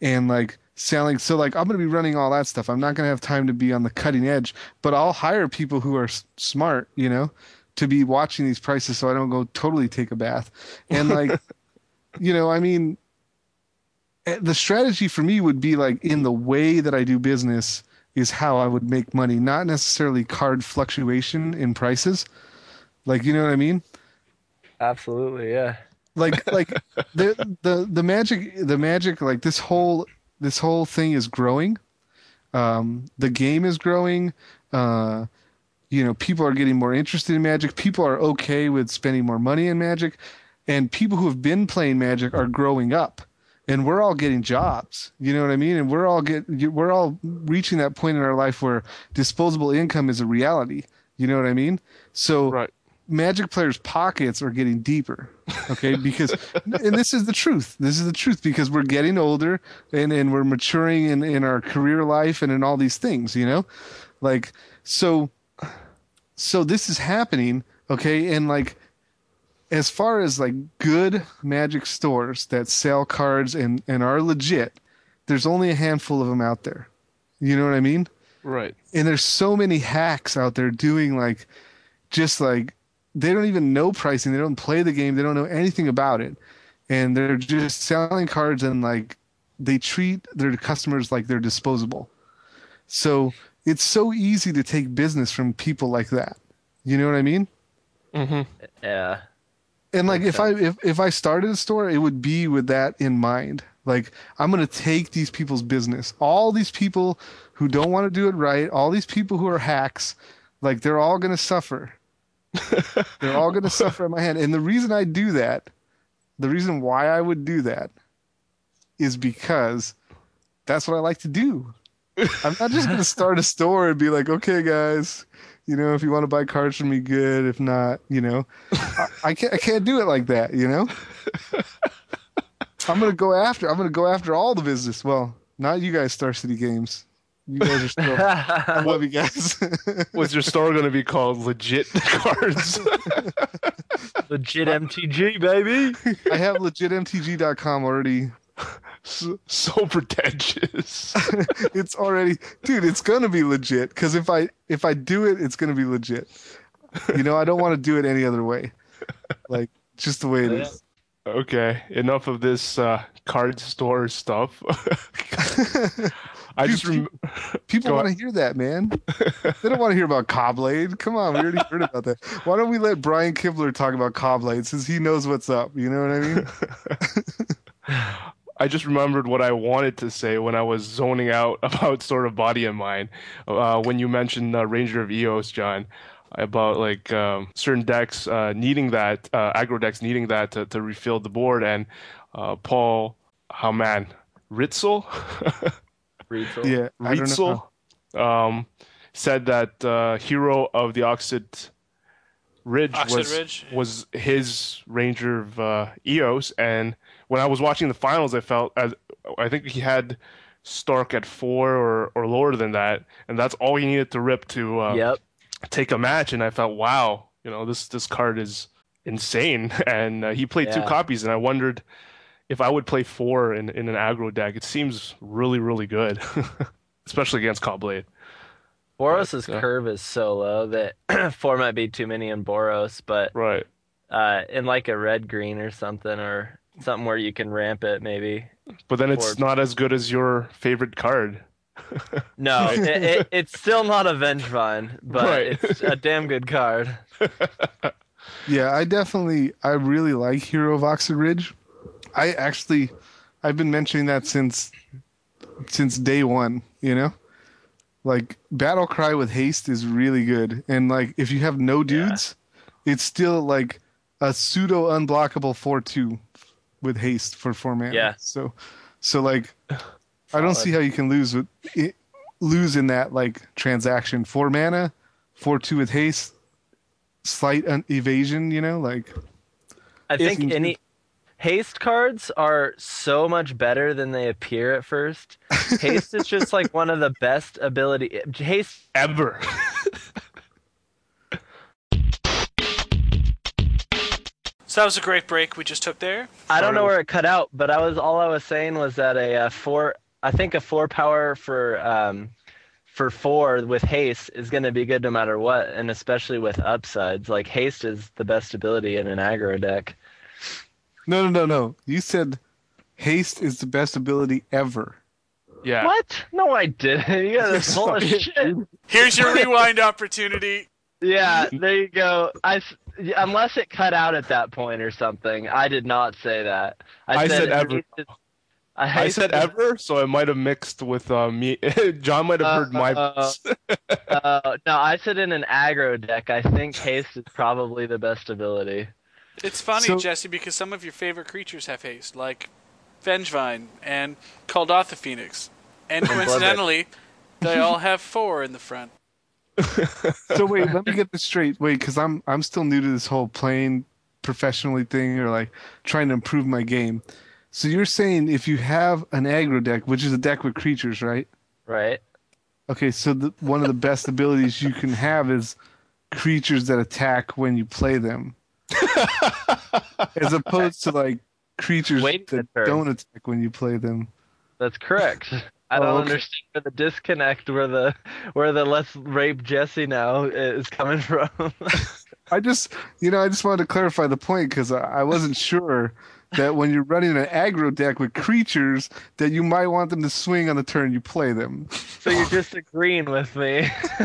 [0.00, 1.18] and like selling.
[1.18, 2.68] So like I'm gonna be running all that stuff.
[2.68, 5.80] I'm not gonna have time to be on the cutting edge, but I'll hire people
[5.80, 7.30] who are s- smart, you know,
[7.76, 10.50] to be watching these prices so I don't go totally take a bath.
[10.90, 11.40] And like,
[12.20, 12.98] you know, I mean,
[14.26, 17.82] eh, the strategy for me would be like in the way that I do business
[18.18, 22.24] is how I would make money, not necessarily card fluctuation in prices.
[23.04, 23.82] Like, you know what I mean?
[24.80, 25.76] Absolutely, yeah.
[26.18, 26.68] like like
[27.14, 30.06] the the the magic the magic like this whole
[30.40, 31.78] this whole thing is growing.
[32.54, 34.32] Um, the game is growing.
[34.72, 35.26] Uh,
[35.90, 37.76] you know, people are getting more interested in magic.
[37.76, 40.18] People are okay with spending more money in magic,
[40.66, 43.22] and people who have been playing magic are growing up.
[43.68, 45.76] And we're all getting jobs, you know what I mean?
[45.76, 48.82] And we're all get we're all reaching that point in our life where
[49.14, 50.84] disposable income is a reality.
[51.18, 51.78] You know what I mean?
[52.14, 52.70] So Right.
[53.08, 55.28] magic players' pockets are getting deeper.
[55.70, 56.34] Okay, because
[56.64, 57.76] and this is the truth.
[57.78, 59.60] This is the truth because we're getting older
[59.92, 63.44] and, and we're maturing in, in our career life and in all these things, you
[63.46, 63.66] know?
[64.22, 65.30] Like so
[66.36, 68.77] so this is happening, okay, and like
[69.70, 74.80] as far as like good magic stores that sell cards and, and are legit,
[75.26, 76.88] there's only a handful of them out there.
[77.40, 78.06] You know what I mean?
[78.44, 78.74] Right.
[78.94, 81.46] and there's so many hacks out there doing like
[82.08, 82.72] just like
[83.14, 86.20] they don't even know pricing they don't play the game they don't know anything about
[86.22, 86.36] it
[86.88, 89.16] and they're just selling cards and like
[89.58, 92.08] they treat their customers like they're disposable
[92.86, 93.34] so
[93.66, 96.36] it's so easy to take business from people like that
[96.84, 97.46] you know what i mean
[98.14, 98.42] Mm-hmm.
[98.82, 99.20] Yeah.
[99.92, 102.94] And like if I if, if I started a store, it would be with that
[102.98, 103.64] in mind.
[103.84, 106.14] Like I'm gonna take these people's business.
[106.20, 107.18] All these people
[107.54, 110.14] who don't want to do it right, all these people who are hacks,
[110.60, 111.94] like they're all gonna suffer.
[113.20, 114.38] they're all gonna suffer at my hand.
[114.38, 115.70] And the reason I do that,
[116.38, 117.90] the reason why I would do that
[118.98, 119.94] is because
[120.66, 121.74] that's what I like to do.
[122.16, 125.24] I'm not just gonna start a store and be like, okay guys,
[125.68, 127.44] you know, if you want to buy cards from me, good.
[127.44, 129.52] If not, you know, I, I can't.
[129.52, 130.54] I can't do it like that.
[130.54, 130.88] You know,
[132.88, 133.68] I'm gonna go after.
[133.68, 135.04] I'm gonna go after all the business.
[135.04, 137.04] Well, not you guys, Star City Games.
[137.46, 138.16] You guys are still.
[138.18, 139.58] I love you guys.
[140.14, 142.78] Was your store going to be called Legit Cards?
[144.28, 145.96] Legit MTG, baby.
[146.30, 148.30] I have legitmtg.com already.
[149.02, 151.14] so, so pretentious.
[151.74, 152.84] It's already, dude.
[152.84, 153.90] It's gonna be legit.
[153.90, 156.28] Because if I if I do it, it's gonna be legit.
[157.16, 158.72] You know, I don't want to do it any other way.
[159.48, 160.82] Like just the way it is.
[161.26, 164.62] Okay, enough of this uh, card store stuff.
[166.56, 167.06] I just rem-
[167.68, 168.88] People want to hear that, man.
[169.62, 170.98] they don't want to hear about Caw-Blade.
[170.98, 172.24] Come on, we already heard about that.
[172.44, 175.70] Why don't we let Brian Kibler talk about Caw-Blade since he knows what's up?
[175.76, 176.46] You know what I mean?
[178.58, 182.26] I just remembered what I wanted to say when I was zoning out about sort
[182.26, 183.08] of body and mind.
[183.46, 185.86] Uh, when you mentioned uh, Ranger of Eos, Jon,
[186.32, 190.82] about like um, certain decks uh, needing that, uh, aggro decks needing that to, to
[190.82, 191.86] refill the board, and
[192.34, 193.16] uh, Paul,
[193.62, 194.06] oh man,
[194.50, 195.04] Rietzl,
[196.28, 196.66] Rachel.
[196.66, 197.70] Yeah, I don't know.
[198.14, 198.66] Rietzl, um,
[199.12, 201.70] said that uh, Hero of the Oxid
[202.64, 206.96] Ridge Oxid was Ridge, was his Ranger of uh, Eos, and
[207.28, 208.94] when I was watching the finals, I felt as
[209.38, 210.16] I think he had
[210.64, 214.46] Stark at four or, or lower than that, and that's all he needed to rip
[214.48, 215.18] to uh, Yep.
[215.70, 216.32] take a match.
[216.32, 218.68] And I felt, wow, you know, this this card is
[219.04, 219.72] insane.
[219.86, 221.82] And uh, he played two copies, and I wondered
[222.48, 224.56] if I would play four in in an aggro deck.
[224.56, 226.20] It seems really really good,
[227.06, 228.04] especially against Caw-Blade.
[228.98, 230.96] Boros's uh, curve is so low that
[231.34, 233.64] four might be too many in Boros, but Right.
[234.10, 238.02] uh, in like a red green or something, or something where you can ramp it,
[238.02, 238.46] maybe.
[238.88, 241.42] But then it's Or- not as good as your favorite card.
[242.36, 245.58] No, it, it, it's still not a Vengevine, but Right.
[245.64, 246.96] it's a damn good card.
[248.46, 251.54] Yeah, I definitely, I really like Hero of Oxid Ridge.
[252.14, 252.90] I actually,
[253.42, 254.70] I've been mentioning that since
[255.66, 256.62] since day one.
[256.80, 257.12] You know,
[258.04, 262.36] like Battle Cry with haste is really good, and like if you have no dudes,
[262.86, 263.80] it's still like
[264.20, 266.18] a pseudo unblockable four two
[266.82, 267.94] with haste for four mana.
[267.94, 268.14] Yeah.
[268.18, 268.52] So,
[269.00, 269.54] so like,
[270.34, 271.96] I don't see how you can lose with it,
[272.40, 274.24] lose in that like transaction.
[274.24, 274.92] Four mana,
[275.34, 276.34] four two with haste,
[277.24, 278.50] slight un- evasion.
[278.50, 279.12] You know, like
[280.10, 280.76] I think any
[281.38, 285.38] haste cards are so much better than they appear at first.
[285.80, 288.20] Haste is just like one of the best ability.
[288.34, 289.40] Haste Ever.
[294.78, 296.28] So that was a great break we just took there.
[296.48, 298.94] I don't know where it cut out, but I was all I was saying was
[298.94, 302.28] that a, uh four, I think a four power for um
[302.84, 306.60] for four with haste is going to be good no matter what, and especially with
[306.60, 307.28] upsides.
[307.28, 309.96] Like haste is the best ability in an aggro deck.
[311.08, 311.74] no, no, no, no.
[311.84, 312.38] You said
[312.94, 314.94] haste is the best ability ever.
[315.64, 315.86] Yeah.
[315.86, 316.24] What?
[316.30, 317.08] No, I didn't.
[317.32, 318.56] You guys are full of shit.
[318.86, 320.68] Here's your rewind opportunity.
[321.00, 322.32] Yeah, there you go.
[322.42, 322.74] I s-
[323.16, 325.48] unless it cut out at that point or something.
[325.48, 326.82] I did not say that.
[327.06, 327.82] I said it ever.
[328.76, 331.56] I, I said ever, so I might have mixed with uh, me.
[332.00, 333.40] Jon might have heard my Uh, voice.
[334.08, 336.30] Uh, no, I said in an aggro deck.
[336.30, 338.86] I think haste is probably the best ability.
[339.42, 342.50] It's funny, So- Jesse, because some of your favorite creatures have haste, like
[343.04, 344.16] Vengevine and
[344.46, 345.50] Kuldotha Phoenix.
[345.90, 346.86] And coincidentally,
[347.40, 348.92] they all have four in the front.
[350.36, 351.58] So wait, let me get this straight.
[351.60, 353.84] Wait, because I'm I'm still new to this whole playing
[354.22, 355.50] professionally thing or like
[355.84, 357.02] trying to improve my game.
[357.50, 361.02] So you're saying if you have an aggro deck, which is a deck with creatures,
[361.02, 361.26] right?
[361.66, 362.00] Right?
[362.70, 365.56] Okay, so the, one of the best abilities you can have is
[366.10, 368.36] creatures that attack when you play them,
[370.16, 371.18] as opposed to like
[371.56, 374.08] creatures Waiting that don't attack when you play them.
[374.58, 375.32] That's correct.
[375.70, 376.00] I Oh, don't okay.
[376.12, 377.94] understand where the disconnect, where the
[378.32, 381.28] where the let's rape Jesse now is coming from.
[382.30, 385.36] I just, you know, I just wanted to clarify the point because I, I wasn't
[385.36, 385.92] sure
[386.36, 390.10] that when you're running an aggro deck with creatures, that you might want them to
[390.10, 391.66] swing on the turn you play them.
[391.70, 393.60] so you're disagreeing with me.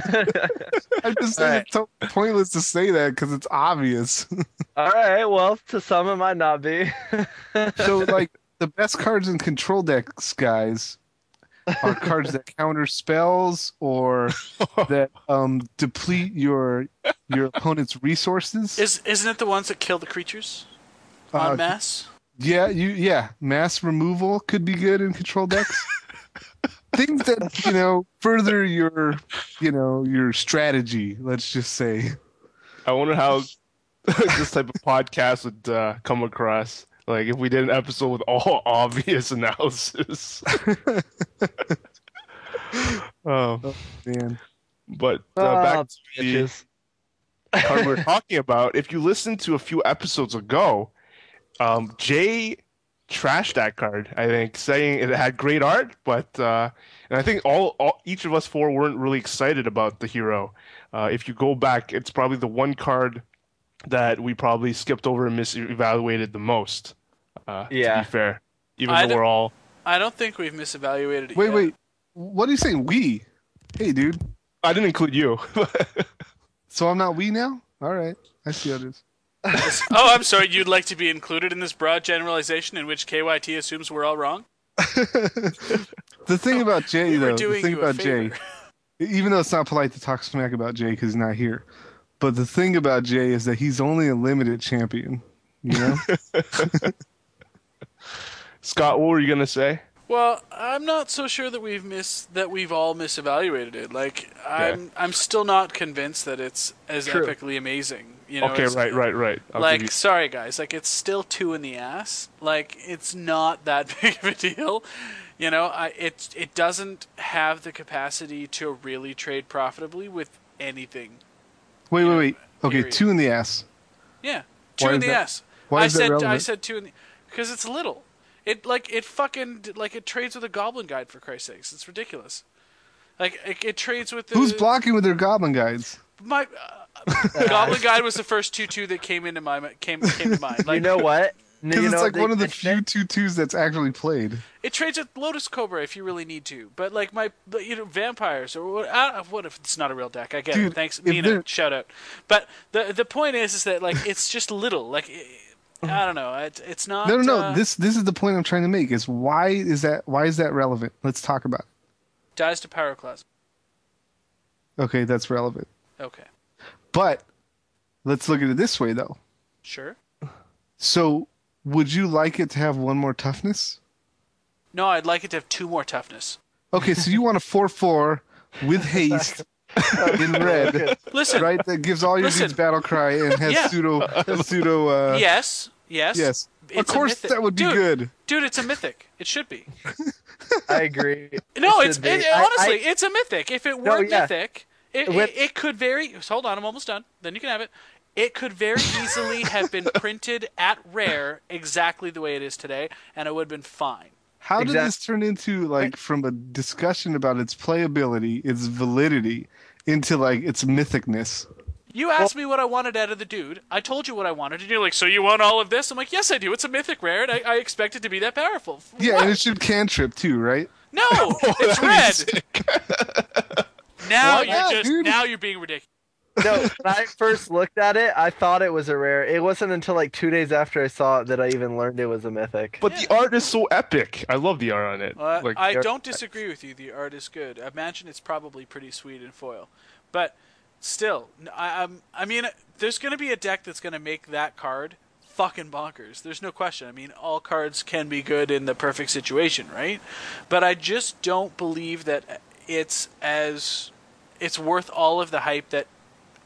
[1.03, 4.25] I just think it's so pointless to say that because it's obvious.
[4.77, 5.25] All right.
[5.25, 6.89] Well, to some it might not be.
[7.77, 10.97] so, like, the best cards in control decks, guys,
[11.83, 14.29] are cards that counter spells or
[14.89, 16.87] that um, deplete your
[17.29, 18.77] your opponent's resources.
[18.79, 20.65] Is isn't it the ones that kill the creatures
[21.33, 22.07] Uh, mass?
[22.37, 25.85] Yeah, you yeah, mass removal could be good in control decks.
[26.95, 29.15] Things that you know further your
[29.59, 31.17] you know your strategy.
[31.19, 32.11] Let's just say.
[32.85, 33.41] I wonder how
[34.05, 36.85] this type of podcast would uh, come across.
[37.07, 40.43] Like if we did an episode with all obvious analysis.
[43.25, 43.75] oh,
[44.05, 44.39] Man,
[44.87, 46.65] but uh, Oh, back to the bitches.
[47.53, 48.75] card we're talking about.
[48.75, 50.91] If you listened to a few episodes ago,
[51.59, 52.57] um, Jay
[53.09, 54.11] trashed that card.
[54.17, 56.69] I think saying it had great art, but uh,
[57.09, 60.53] and I think all, all each of us four weren't really excited about the hero.
[60.93, 63.21] Uh, if you go back, it's probably the one card
[63.87, 66.95] that we probably skipped over and misevaluated the most.
[67.47, 67.95] Uh, Yeah.
[67.95, 68.41] To be fair,
[68.77, 69.51] even I though we're all
[69.85, 71.53] I don't think we've misevaluated it wait, yet.
[71.53, 71.75] wait.
[72.13, 72.85] What are you saying?
[72.85, 73.23] We?
[73.77, 74.21] Hey, dude.
[74.63, 75.39] I didn't include you.
[76.73, 77.61] So I'm not we now.
[77.81, 78.15] All right,
[78.47, 79.03] I see how it is.
[79.91, 80.49] oh, I'm sorry.
[80.49, 84.17] You'd like to be included in this broad generalization in which KYT assumes we're all
[84.17, 84.45] wrong?
[86.25, 88.31] The thing about Jay, We were though, the thing you a about Jay,
[88.99, 91.65] even though it's not polite to talk smack about Jay because he's not here,
[92.23, 95.21] but the thing about Jay is that he's only a limited champion.
[95.61, 95.95] You know.
[98.61, 99.81] Scott, what were you gonna say?
[100.07, 103.91] Well, I'm not so sure that we've miss that we've all misevaluated it.
[103.91, 107.27] Like I'm I'm still not convinced that it's as True.
[107.27, 108.13] epically amazing.
[108.29, 109.41] You know, okay, as- right, right, right.
[109.53, 112.29] I'll like you- sorry guys, like it's still two in the ass.
[112.39, 114.81] Like it's not that big of a deal.
[115.37, 121.17] You know, I it it doesn't have the capacity to really trade profitably with anything.
[121.93, 122.35] Wait, wait, wait.
[122.63, 122.91] Okay, Period.
[122.91, 123.65] two in the ass.
[124.21, 124.43] Yeah,
[124.77, 125.43] two Why in the that- ass.
[125.69, 126.91] why I is that said I said two in the
[127.29, 128.03] because it's little.
[128.45, 131.71] It like it fucking like it trades with a goblin guide for Christ's sakes.
[131.73, 132.43] It's ridiculous.
[133.19, 135.99] Like it, it trades with the Who's blocking with their goblin guides?
[136.21, 136.47] my
[137.05, 140.39] uh, goblin guide was the first two two that came into my came came to
[140.41, 140.65] mind.
[140.67, 141.33] Like you know what?
[141.63, 143.91] Because You it's like what one of they the mentioned few two twos that's actually
[143.91, 144.37] played.
[144.73, 146.71] Trades with Lotus Cobra if you really need to.
[146.75, 148.89] But like my you know vampires or what?
[148.89, 150.33] I, what if it's not a real deck?
[150.33, 150.75] I get Dude, it.
[150.75, 151.27] Thanks, Nina.
[151.27, 151.87] they're- Shout out.
[152.27, 154.89] But the the point is is that like it's just little.
[154.89, 155.09] Like
[155.81, 156.33] I don't know.
[156.33, 157.07] It, it's not.
[157.07, 157.37] No, no, no.
[157.39, 158.91] uh, This this is the point I'm trying to make.
[158.91, 160.91] Is why is that why is that relevant?
[161.03, 161.65] Let's talk about it.
[162.35, 163.23] dies to pyroclasm.
[164.79, 165.67] Okay, that's relevant.
[165.99, 166.23] Okay,
[166.91, 167.21] But
[168.03, 169.17] let's look at it this way though.
[169.61, 169.95] sure.
[170.77, 171.27] So
[171.63, 173.79] would you like it to have one more toughness?
[174.73, 176.39] No, I'd like it to have two more toughness.
[176.73, 178.23] Okay, so you want a four four
[178.65, 179.43] with haste
[180.19, 181.63] in red, Listen, right?
[181.65, 182.41] That gives all your Listen.
[182.43, 183.67] dudes battle cry and has Yeah.
[183.67, 186.47] pseudo has pseudo uh yes, yes, yes.
[186.65, 187.29] Of It's a course mythic.
[187.31, 188.09] that would be Dude, good.
[188.25, 188.43] dude.
[188.43, 189.09] It's a mythic.
[189.19, 189.65] It should be.
[190.69, 191.29] I agree.
[191.57, 192.09] No, It it's should be.
[192.09, 193.51] it, I- honestly, I- it's a mythic.
[193.51, 194.21] If it were No, yeah.
[194.21, 196.13] mythic, it, With- it it could very.
[196.13, 197.03] Hold on, I'm almost done.
[197.21, 197.69] Then you can have it.
[198.15, 202.89] It could very easily have been printed at rare exactly the way it is today,
[203.15, 204.09] and it would have been fine.
[204.43, 209.47] How did this turn into like from a discussion about its playability, its validity,
[209.85, 211.45] into like its mythicness?
[211.93, 213.61] You asked me what I wanted out of the dude.
[213.71, 215.91] I told you what I wanted, and you're like, "So you want all of this?"
[215.91, 216.51] I'm like, "Yes, I do.
[216.51, 219.21] It's a mythic rare, and I, I expect it to be that powerful." Yeah, What?
[219.23, 220.69] and it should cantrip too, right?
[220.91, 221.03] No,
[221.43, 222.43] it's red.
[224.09, 225.05] now Why you're not, just dude?
[225.05, 225.87] now you're being ridiculous.
[226.43, 229.23] No, when I first looked at it, I thought it was a rare.
[229.23, 232.07] It wasn't until like two days after I saw it that I even learned it
[232.07, 232.79] was a mythic.
[232.81, 234.25] But the art is so epic.
[234.29, 235.15] I love the art on it.
[235.15, 236.73] Well, like, I don't disagree with you.
[236.73, 237.59] The art is good.
[237.59, 239.69] I imagine it's probably pretty sweet in foil,
[240.11, 240.35] but
[240.79, 242.45] still, n- I, am I mean,
[242.79, 244.97] there's going to be a deck that's going to make that card
[245.33, 246.21] fucking bonkers.
[246.21, 246.87] There's no question.
[246.87, 249.99] I mean, all cards can be good in the perfect situation, right?
[250.49, 253.91] But I just don't believe that it's as
[254.39, 255.87] it's worth all of the hype that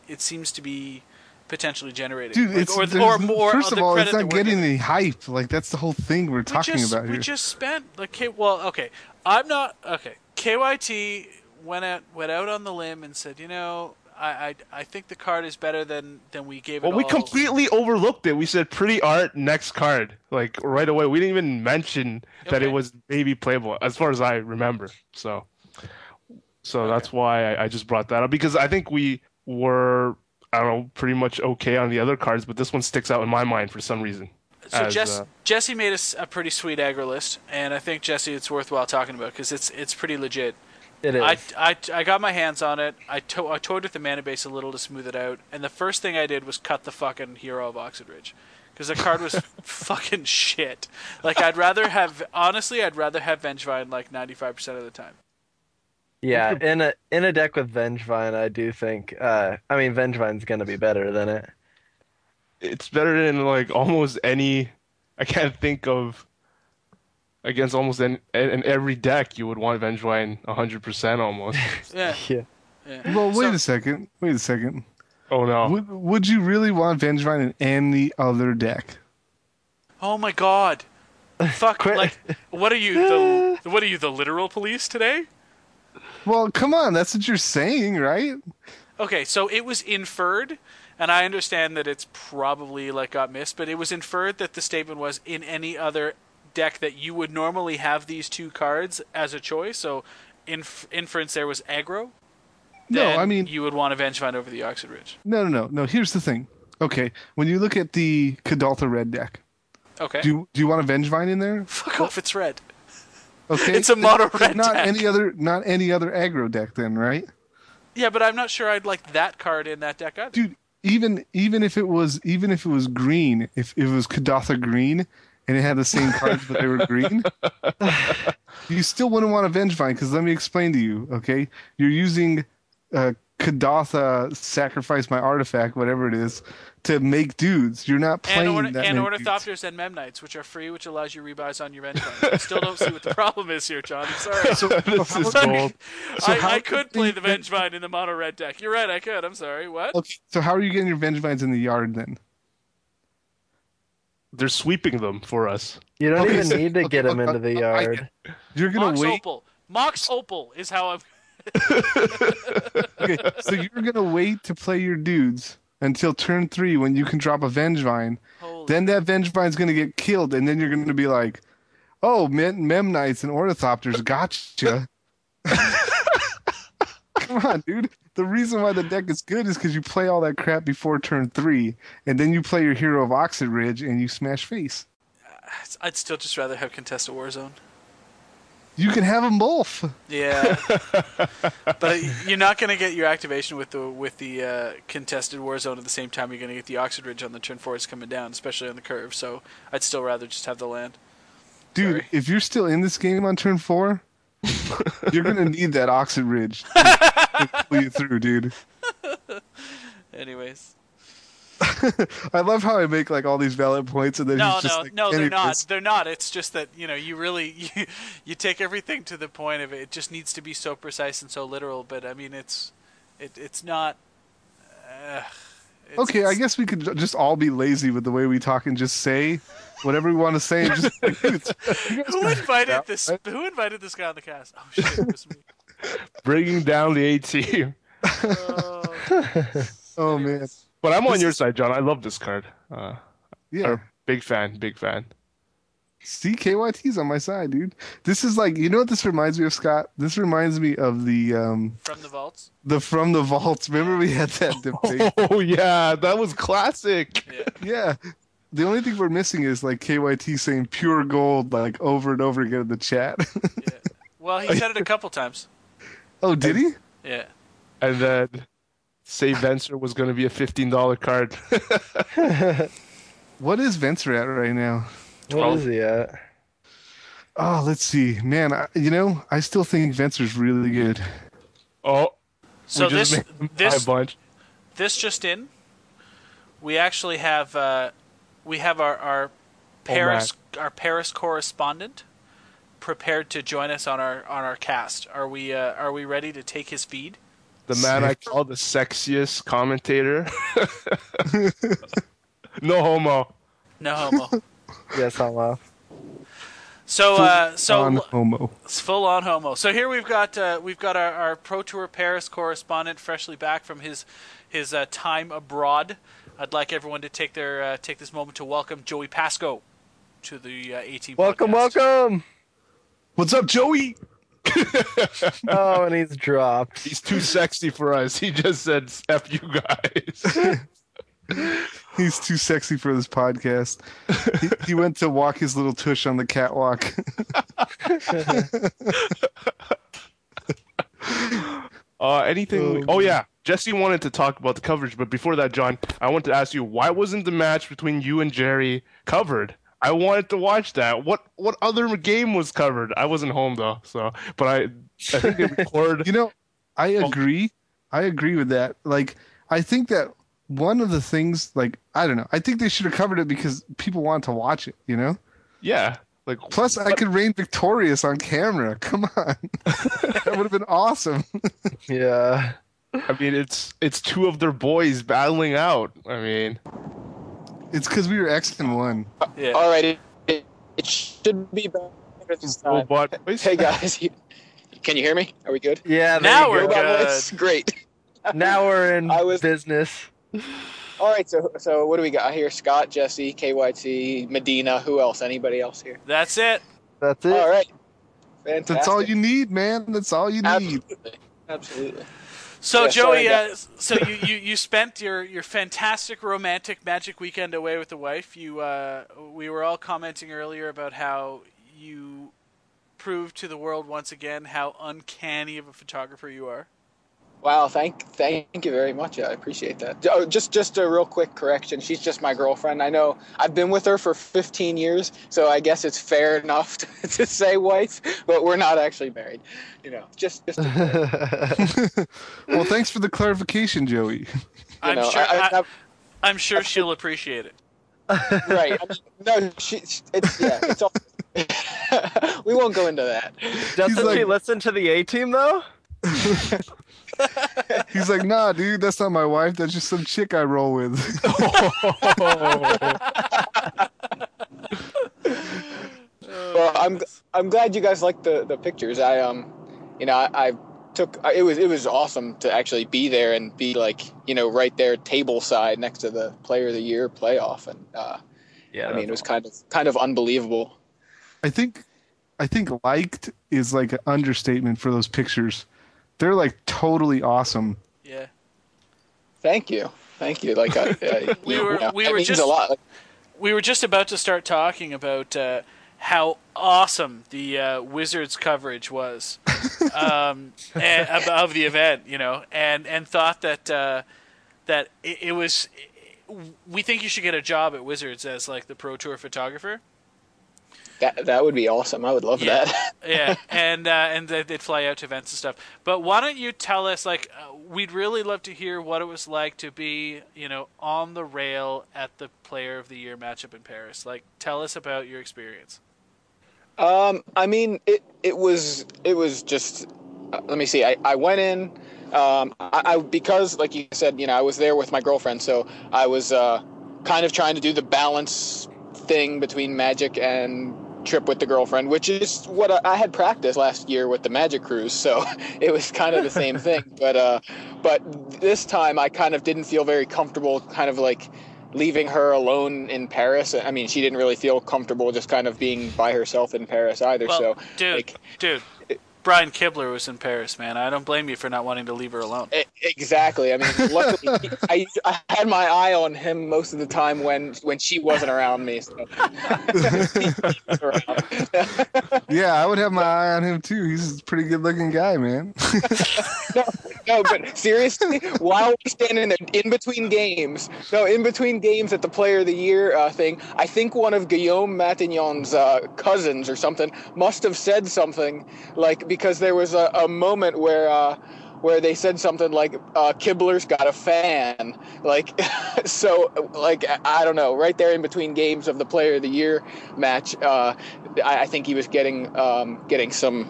[0.07, 1.03] it seems to be
[1.47, 2.33] potentially generating.
[2.33, 4.59] Dude, Like, it's or, or more first of of the all, it's not that getting
[4.59, 5.27] any hype.
[5.27, 8.27] Like that's the whole thing we're talking we just, about we just spent like K-
[8.27, 8.89] well, okay.
[9.25, 10.15] I'm not okay.
[10.35, 11.27] KYT
[11.63, 15.07] went out went out on the limb and said, you know, I I, I think
[15.07, 16.87] the card is better than than we gave it.
[16.87, 17.09] well, we all.
[17.09, 18.33] completely overlooked it.
[18.33, 21.05] We said pretty art, next card, like right away.
[21.05, 24.89] We didn't even mention that it was maybe playable, as far as I remember.
[25.13, 25.45] So,
[26.63, 30.15] so that's why I, I just brought that up because I think we were,
[30.53, 33.23] I don't know, pretty much okay on the other cards, but this one sticks out
[33.23, 34.29] in my mind for some reason.
[34.67, 38.03] So as, Jess, uh, Jesse made us a pretty sweet aggro list, and I think
[38.03, 40.55] Jesse, it's worthwhile talking about because it's it's pretty legit.
[41.01, 41.21] it is.
[41.23, 42.95] I, I, I got my hands on it.
[43.07, 45.63] I, to- I toyed with the mana base a little to smooth it out, and
[45.63, 48.35] the first thing I did was cut the fucking hero of Oxid Ridge.
[48.73, 49.33] Because the card was
[49.63, 50.87] fucking shit.
[51.23, 55.15] Like, I'd rather have, honestly, I'd rather have Vengevine like 95% of the time.
[56.21, 59.13] Yeah, in a in a deck with Vengevine, I do think.
[59.19, 61.49] Uh, I mean, Vengevine's gonna be better than it.
[62.61, 64.69] it's better than like almost any.
[65.17, 66.25] I can't think of
[67.43, 71.57] against almost an, in every deck you would want Vengevine 100% almost.
[71.95, 72.15] Yeah.
[72.27, 72.41] Yeah.
[72.87, 73.15] yeah.
[73.15, 74.07] well, wait So- a second.
[74.21, 74.83] Wait a second.
[75.31, 75.69] oh no.
[75.69, 78.97] Would, would you really want Vengevine in any other deck?
[80.01, 80.83] Oh my god.
[81.51, 82.17] Fuck, like,
[82.49, 85.23] what are you, the, what are you, the literal police today?
[86.27, 86.93] Well, come on.
[86.93, 88.35] That's what you're saying, right?
[88.99, 90.57] Okay, so it was inferred,
[90.99, 94.61] and I understand that it's probably like got missed, but it was inferred that the
[94.61, 96.13] statement was in any other
[96.53, 99.77] deck that you would normally have these two cards as a choice.
[99.77, 100.03] So,
[100.47, 102.09] inf- inference there was aggro.
[102.89, 105.17] No, I mean- you would want Avengevine over the Oxid Ridge.
[105.23, 105.85] No, no, no, no.
[105.85, 106.47] Here's the thing.
[106.81, 109.41] Okay, when you look at the Kuldotha red deck,
[109.99, 111.65] Okay, do you, do you want a Vengevine in there?
[111.65, 112.17] fuck off.
[112.17, 112.61] It's red.
[113.49, 114.87] Okay, It's a mono red not deck.
[114.87, 117.25] any other, not any other aggro deck, then, right?
[117.95, 120.29] Yeah, but I'm not sure I'd like that card in that deck either.
[120.31, 124.05] Dude, even even if it was even if it was green, if, if it was
[124.05, 125.07] Kuldotha green
[125.47, 127.23] and it had the same cards but they were green,
[128.69, 131.07] you still wouldn't want a Vengevine because let me explain to you.
[131.11, 131.47] Okay,
[131.77, 132.45] you're using
[132.93, 136.41] uh, Kuldotha sacrifice my artifact, whatever it is,
[136.83, 137.87] to make dudes.
[137.87, 141.13] You're not and, playing that and many Ornithopters and Memnites, which are free, which allows
[141.13, 142.33] you rebuys on your Vengevine.
[142.33, 144.05] I still don't see what the problem is here, Jon.
[144.07, 144.55] I'm sorry.
[144.55, 145.73] So, this how is about- gold.
[146.19, 148.59] So I, I could play the Ven- Vengevine in the mono red deck.
[148.59, 149.23] You're right, I could.
[149.23, 149.69] I'm sorry.
[149.69, 149.93] What?
[149.93, 152.17] Okay, so how are you getting your Vengevines in the yard then?
[154.33, 155.79] They're sweeping them for us.
[155.99, 157.81] You don't Okay, even so- need to okay, get them okay, into the I- I
[157.81, 158.09] yard.
[158.55, 159.13] You're gonna Mox wait.
[159.13, 159.43] Opal.
[159.69, 160.99] Mox Opal is how I'm.
[162.99, 167.19] Okay, so you're gonna wait to play your dudes until turn three when you can
[167.19, 168.17] drop a Vengevine.
[168.39, 171.41] Holy Then that Vengevine's gonna get killed, and then you're gonna be like,
[172.01, 174.87] "Oh, Mem- Memnites and Ornithopters gotcha."
[177.15, 177.89] Come on, dude.
[178.15, 180.99] The reason why the deck is good is because you play all that crap before
[180.99, 181.75] turn three,
[182.05, 184.87] and then you play your hero of Oxid Ridge and you smash face.
[185.81, 187.51] I'd still just rather have Contested Warzone.
[188.77, 189.91] You can have them both.
[190.07, 190.55] Yeah,
[191.79, 195.77] but you're not going to get your activation with the with the uh, contested Warzone
[195.77, 196.31] at the same time.
[196.31, 198.69] You're going to get the Oxid Ridge on the turn four is coming down, especially
[198.69, 199.15] on the curve.
[199.15, 199.41] So
[199.73, 200.97] I'd still rather just have the land.
[201.73, 202.05] Dude, Sorry.
[202.11, 204.03] if you're still in this game on turn four,
[205.11, 208.53] you're gonna need that Oxid Ridge to, to pull you through, dude.
[210.13, 210.75] Anyways,
[212.33, 214.77] I love how I make like all these valid points and then no, he's just
[214.77, 215.39] no, like, no, they're not.
[215.39, 216.07] "Anyways." They're not.
[216.07, 217.85] It's just that you know you really you,
[218.25, 219.81] you take everything to the point of it.
[219.81, 221.83] It just needs to be so precise and so literal.
[221.83, 222.71] But I mean, it's
[223.19, 223.97] it, it's not.
[224.87, 225.21] Uh,
[225.89, 228.65] it's, Okay, I guess we could just all be lazy with the way we talk
[228.65, 229.39] and just say
[229.83, 230.65] whatever we want to say.
[230.65, 233.09] And just, Who can- invited this?
[233.09, 233.19] right?
[233.25, 234.53] Who invited this guy on the cast?
[234.57, 235.35] Oh shit, it was me.
[236.23, 237.75] Bringing down the A team.
[238.03, 238.83] Oh,
[239.97, 240.47] oh man,
[240.81, 241.71] But I'm on your side, Jon.
[241.71, 242.45] I love this card.
[242.71, 242.95] Uh,
[243.51, 243.67] yeah.
[243.67, 245.05] or big fan, big fan.
[246.03, 247.75] See, CKYT's on my side, dude.
[248.03, 249.89] This is like, you know what this reminds me of, Scott?
[249.97, 252.51] This reminds me of the um from the vaults.
[252.63, 253.67] the from the vaults.
[253.69, 255.11] Remember we had that debate?
[255.17, 257.25] Oh yeah, that was classic.
[257.31, 257.43] Yeah.
[257.63, 258.11] yeah.
[258.53, 262.41] The only thing we're missing is like KYT saying pure gold like over and over
[262.41, 263.17] again in the chat.
[263.63, 263.79] yeah.
[264.19, 265.47] Well, he said it a couple times.
[266.23, 266.71] oh, did he?
[267.03, 267.25] Yeah.
[267.81, 268.29] And then
[269.09, 271.35] say Venser was going to be a fifteen dollar card.
[273.39, 274.87] What is Venser at right now?
[275.29, 276.09] What is he at?
[277.35, 278.51] Oh, let's see, man.
[278.51, 280.99] I, you know, I still think Venser's really good.
[281.83, 282.15] oh,
[282.65, 284.17] So this made him buy this bunch.
[284.75, 285.49] this just in.
[286.63, 287.91] We actually have uh,
[288.43, 289.29] we have our our
[289.83, 292.03] Paris our Paris correspondent
[292.79, 295.07] prepared to join us on our on our cast.
[295.13, 297.19] Are we uh, are we ready to take his feed?
[297.67, 300.25] The man I call the sexiest commentator.
[302.61, 303.33] no homo.
[303.79, 304.41] No homo.
[304.97, 305.57] Yes, I'm.
[306.85, 308.51] So uh, so on homo.
[308.63, 309.55] It's full on homo.
[309.55, 313.65] So here we've got uh, we've got our, our Pro Tour Paris correspondent freshly back
[313.65, 314.05] from his
[314.47, 315.97] his uh, time abroad.
[316.39, 319.61] I'd like everyone to take their uh, take this moment to welcome Joey Pasco
[320.23, 321.17] to the uh, 18.
[321.17, 321.75] Welcome, podcast.
[321.75, 322.23] welcome.
[323.15, 323.97] What's up, Joey?
[325.47, 326.79] Oh, and he's dropped.
[326.79, 328.17] He's too sexy for us.
[328.17, 330.37] He just said "f you guys."
[331.97, 333.81] He's too sexy for this podcast.
[334.39, 336.85] he, he went to walk his little tush on the catwalk.
[341.99, 342.85] Uh, anything?
[342.87, 346.25] Oh, yeah, Jesse wanted to talk about the coverage, but before that, Jon, I want
[346.25, 349.55] to ask you why wasn't the match between you and Jerry covered?
[349.81, 351.05] I wanted to watch that.
[351.05, 352.93] What what other game was covered?
[352.97, 354.57] I wasn't home though, so but I
[355.13, 356.07] I think they recorded.
[356.07, 356.31] You know,
[356.75, 357.51] I agree.
[357.91, 358.75] I agree with that.
[358.83, 359.15] Like,
[359.49, 360.11] I think that
[360.47, 362.27] one of the things, like, I don't know.
[362.31, 364.75] I think they should have covered it because people want to watch it.
[364.87, 365.17] You know.
[365.61, 368.75] yeah, like Plus, I could reign victorious on camera.
[368.79, 369.35] Come on,
[369.65, 371.23] that would have been awesome.
[371.89, 372.53] Yeah.
[372.93, 375.91] I mean it's it's two of their boys battling out.
[376.07, 376.59] I mean,
[377.73, 379.05] it's because we were X and one.
[379.37, 379.51] Yeah.
[379.51, 380.45] All right, it, it,
[380.77, 381.89] it should be better
[382.41, 382.73] this time.
[382.73, 383.41] robot boys.
[383.43, 384.09] Hey guys, you-
[384.83, 385.33] can you hear me?
[385.45, 385.81] Are we good?
[385.85, 386.19] Yeah.
[386.19, 386.73] Now we're go.
[386.75, 387.07] good.
[387.07, 387.31] Voice?
[387.31, 387.73] Great.
[388.33, 390.07] Now we're in I was- business.
[390.99, 392.49] All right, so so what do we got here?
[392.49, 394.79] Scott, Jesse, KYT, Medina.
[394.81, 395.21] Who else?
[395.21, 395.97] Anybody else here?
[396.05, 396.61] That's it.
[396.99, 397.31] That's it.
[397.31, 397.67] All right,
[398.43, 398.75] fantastic.
[398.75, 399.85] That's all you need, man.
[399.93, 400.45] That's all you need.
[400.45, 401.11] Absolutely,
[401.47, 402.03] absolutely.
[402.59, 407.53] So Yeah, Joey, uh, so you, you, you spent your, your fantastic romantic magic weekend
[407.53, 408.35] away with the wife.
[408.35, 411.41] You uh, we were all commenting earlier about how
[411.77, 412.31] you
[412.97, 416.67] proved to the world once again how uncanny of a photographer you are.
[417.47, 419.19] Wow, thank thank you very much.
[419.19, 420.05] I appreciate that.
[420.11, 421.79] Oh, just just a real quick correction.
[421.79, 422.83] She's just my girlfriend.
[422.83, 426.77] I know I've been with her for 15 years, so I guess it's fair enough
[426.79, 429.39] to, to say wife, but we're not actually married.
[429.81, 430.59] You know, just just
[432.49, 434.17] well, thanks for the clarification, Joey.
[434.25, 434.25] you
[434.81, 435.21] I'm know, sure.
[435.21, 435.63] I, I, I,
[436.23, 437.55] I'm sure she'll appreciate it.
[438.09, 438.77] right.
[438.77, 440.03] I mean, no, she, it's
[440.41, 440.91] yeah, it's all.
[442.43, 443.33] we won't go into that.
[443.77, 445.63] Doesn't like- she listen to the A team though?
[447.89, 449.55] He's like, nah, dude, that's not my wife.
[449.55, 450.97] That's just some chick I roll with.
[456.57, 456.99] Well, I'm
[457.33, 458.99] I'm glad you guys liked the, the pictures.
[458.99, 459.51] I um,
[459.99, 460.51] you know, I, I
[460.95, 464.49] took it was it was awesome to actually be there and be like you know
[464.49, 468.17] right there table side next to the Player of the Year playoff, and uh,
[468.73, 468.89] Yeah.
[468.89, 470.77] I mean it was kind of kind of unbelievable.
[471.43, 471.83] I think,
[472.39, 475.67] I think liked is like an understatement for those pictures.
[476.19, 477.77] They're like totally awesome.
[478.03, 478.27] Yeah.
[479.41, 480.55] Thank you, thank you.
[480.55, 482.77] Like I, I, We you were- know, we were just- a lot.
[483.39, 485.61] We were just about to start talking about uh,
[485.99, 489.37] how awesome the uh, Wizards coverage was
[489.93, 494.01] um, and, of- of the event, you know, and and thought that uh,
[494.65, 495.69] that it, it was.
[496.67, 499.81] We think you should get a job at Wizards as like the pro tour photographer.
[500.99, 502.05] That that would be awesome.
[502.05, 502.65] I would love Yeah.
[502.65, 502.93] that.
[503.07, 505.55] yeah, and uh, and they- they'd fly out to events and stuff.
[505.83, 507.05] But why don't you tell us?
[507.05, 510.67] Like, uh, we'd really love to hear what it was like to be, you know,
[510.79, 514.05] on the rail at the Player of the Year matchup in Paris.
[514.05, 515.79] Like, tell us about your experience.
[516.77, 519.87] Um, I mean, it it was it was just.
[520.33, 520.83] Uh, let me see.
[520.83, 521.71] I, I went in.
[522.13, 525.41] Um, I, I because like you said, you know, I was there with my girlfriend,
[525.41, 526.61] so I was uh,
[527.03, 530.75] kind of trying to do the balance thing between magic and
[531.07, 534.29] trip with the girlfriend, which is what I, I had practiced last year with the
[534.29, 534.93] magic cruise.
[534.93, 535.23] So
[535.61, 536.83] it was kind of the same thing.
[536.97, 537.39] But uh,
[537.83, 541.29] but this time I kind of didn't feel very comfortable, kind of like
[541.73, 543.53] leaving her alone in Paris.
[543.53, 547.01] I mean, she didn't really feel comfortable just kind of being by herself in Paris
[547.01, 547.27] either.
[547.27, 548.63] Well, so, dude, like, dude,
[549.27, 550.77] Brian Kibler was in Paris, man.
[550.77, 552.47] I don't blame you for not wanting to leave her alone.
[552.81, 553.51] exactly.
[553.51, 557.21] I mean, luckily, he- I, I had my eye on him most of the time
[557.25, 558.79] when when she wasn't around me.
[558.79, 558.95] So.
[558.95, 560.31] He
[560.65, 562.23] was around.
[562.29, 563.83] Yeah, I would have my eye on him too.
[563.83, 565.53] He's a pretty good looking guy, man.
[567.07, 572.01] no, but seriously, while we're standing there in between games, no, in between games at
[572.01, 576.49] the Player of the Year uh, thing, I think one of Guillaume Matignon's uh, cousins
[576.49, 578.45] or something must have said something
[578.75, 580.89] like because there was a, a moment where.
[580.89, 581.17] Uh,
[581.61, 585.33] where they said something like uh, Kibler's got a fan, like
[585.85, 589.27] so, like I don't know, right there in between games of the Player of the
[589.27, 589.63] Year
[589.97, 590.75] match, uh,
[591.25, 593.49] I, I think he was getting um, getting some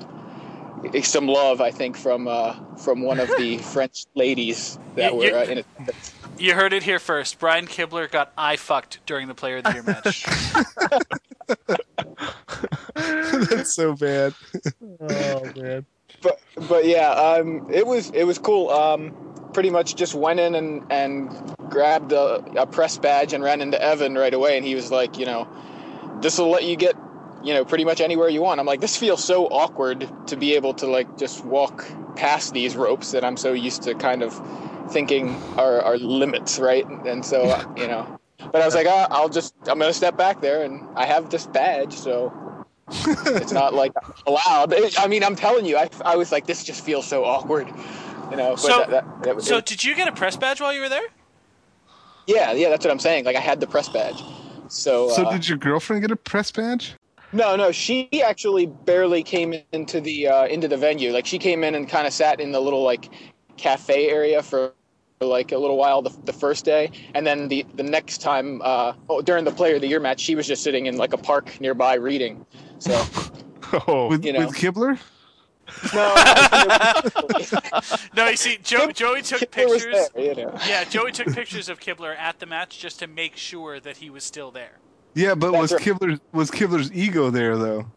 [1.03, 5.39] some love, I think, from uh, from one of the French ladies that You- were
[5.39, 6.13] uh, in attendance.
[6.39, 7.39] You heard it here first.
[7.39, 10.23] Brian Kibler got eye fucked during the Player of the Year match.
[12.95, 14.33] That's so bad.
[14.99, 15.85] Oh man.
[16.21, 18.69] But but yeah, um, it was it was cool.
[18.69, 19.13] Um,
[19.53, 21.29] pretty much just went in and and
[21.69, 25.17] grabbed a, a press badge and ran into Evan right away, and he was like,
[25.17, 25.47] you know,
[26.21, 26.95] this will let you get.
[27.43, 28.59] You know, pretty much anywhere you want.
[28.59, 32.75] I'm like, this feels so awkward to be able to like just walk past these
[32.75, 34.33] ropes that I'm so used to kind of
[34.91, 36.85] thinking are, are limits, right?
[36.85, 39.93] And so, uh, you know, but I was like, ah, I'll just, I'm going to
[39.93, 43.93] step back there and I have this badge, so it's not like
[44.25, 44.73] allowed.
[44.73, 47.67] It- I mean, I'm telling you, I, I was like, this just feels so awkward,
[48.31, 48.51] you know.
[48.51, 50.81] But So- that, that, that was so, did you get a press badge while you
[50.81, 51.07] were there?
[52.27, 53.23] yeah, yeah, that's what I'm saying.
[53.25, 54.21] Like, I had the press badge.
[54.67, 56.93] So, So uh, did your girlfriend get a press badge?
[57.31, 61.11] No, no, she actually barely came into the uh, into the venue.
[61.11, 63.09] Like she came in and kind of sat in the little like
[63.57, 64.76] cafe area for, for
[65.19, 68.93] like a little while the, the first day, and then the the next time uh,
[69.09, 71.17] oh, during the Player of the Year match, she was just sitting in like a
[71.17, 72.45] park nearby reading.
[72.79, 73.03] So
[73.87, 74.39] Oh, With, You know.
[74.47, 74.97] with Kibler?
[75.93, 76.13] no,
[78.15, 80.09] No, you see, Joe, Joey took Kibler pictures.
[80.15, 80.57] there, you know.
[80.67, 84.09] Yeah, Joey took pictures of Kibler at the match just to make sure that he
[84.09, 84.77] was still there.
[85.15, 85.81] Yeah, but That's was right.
[85.81, 87.87] Kibler was Kibler's ego there though?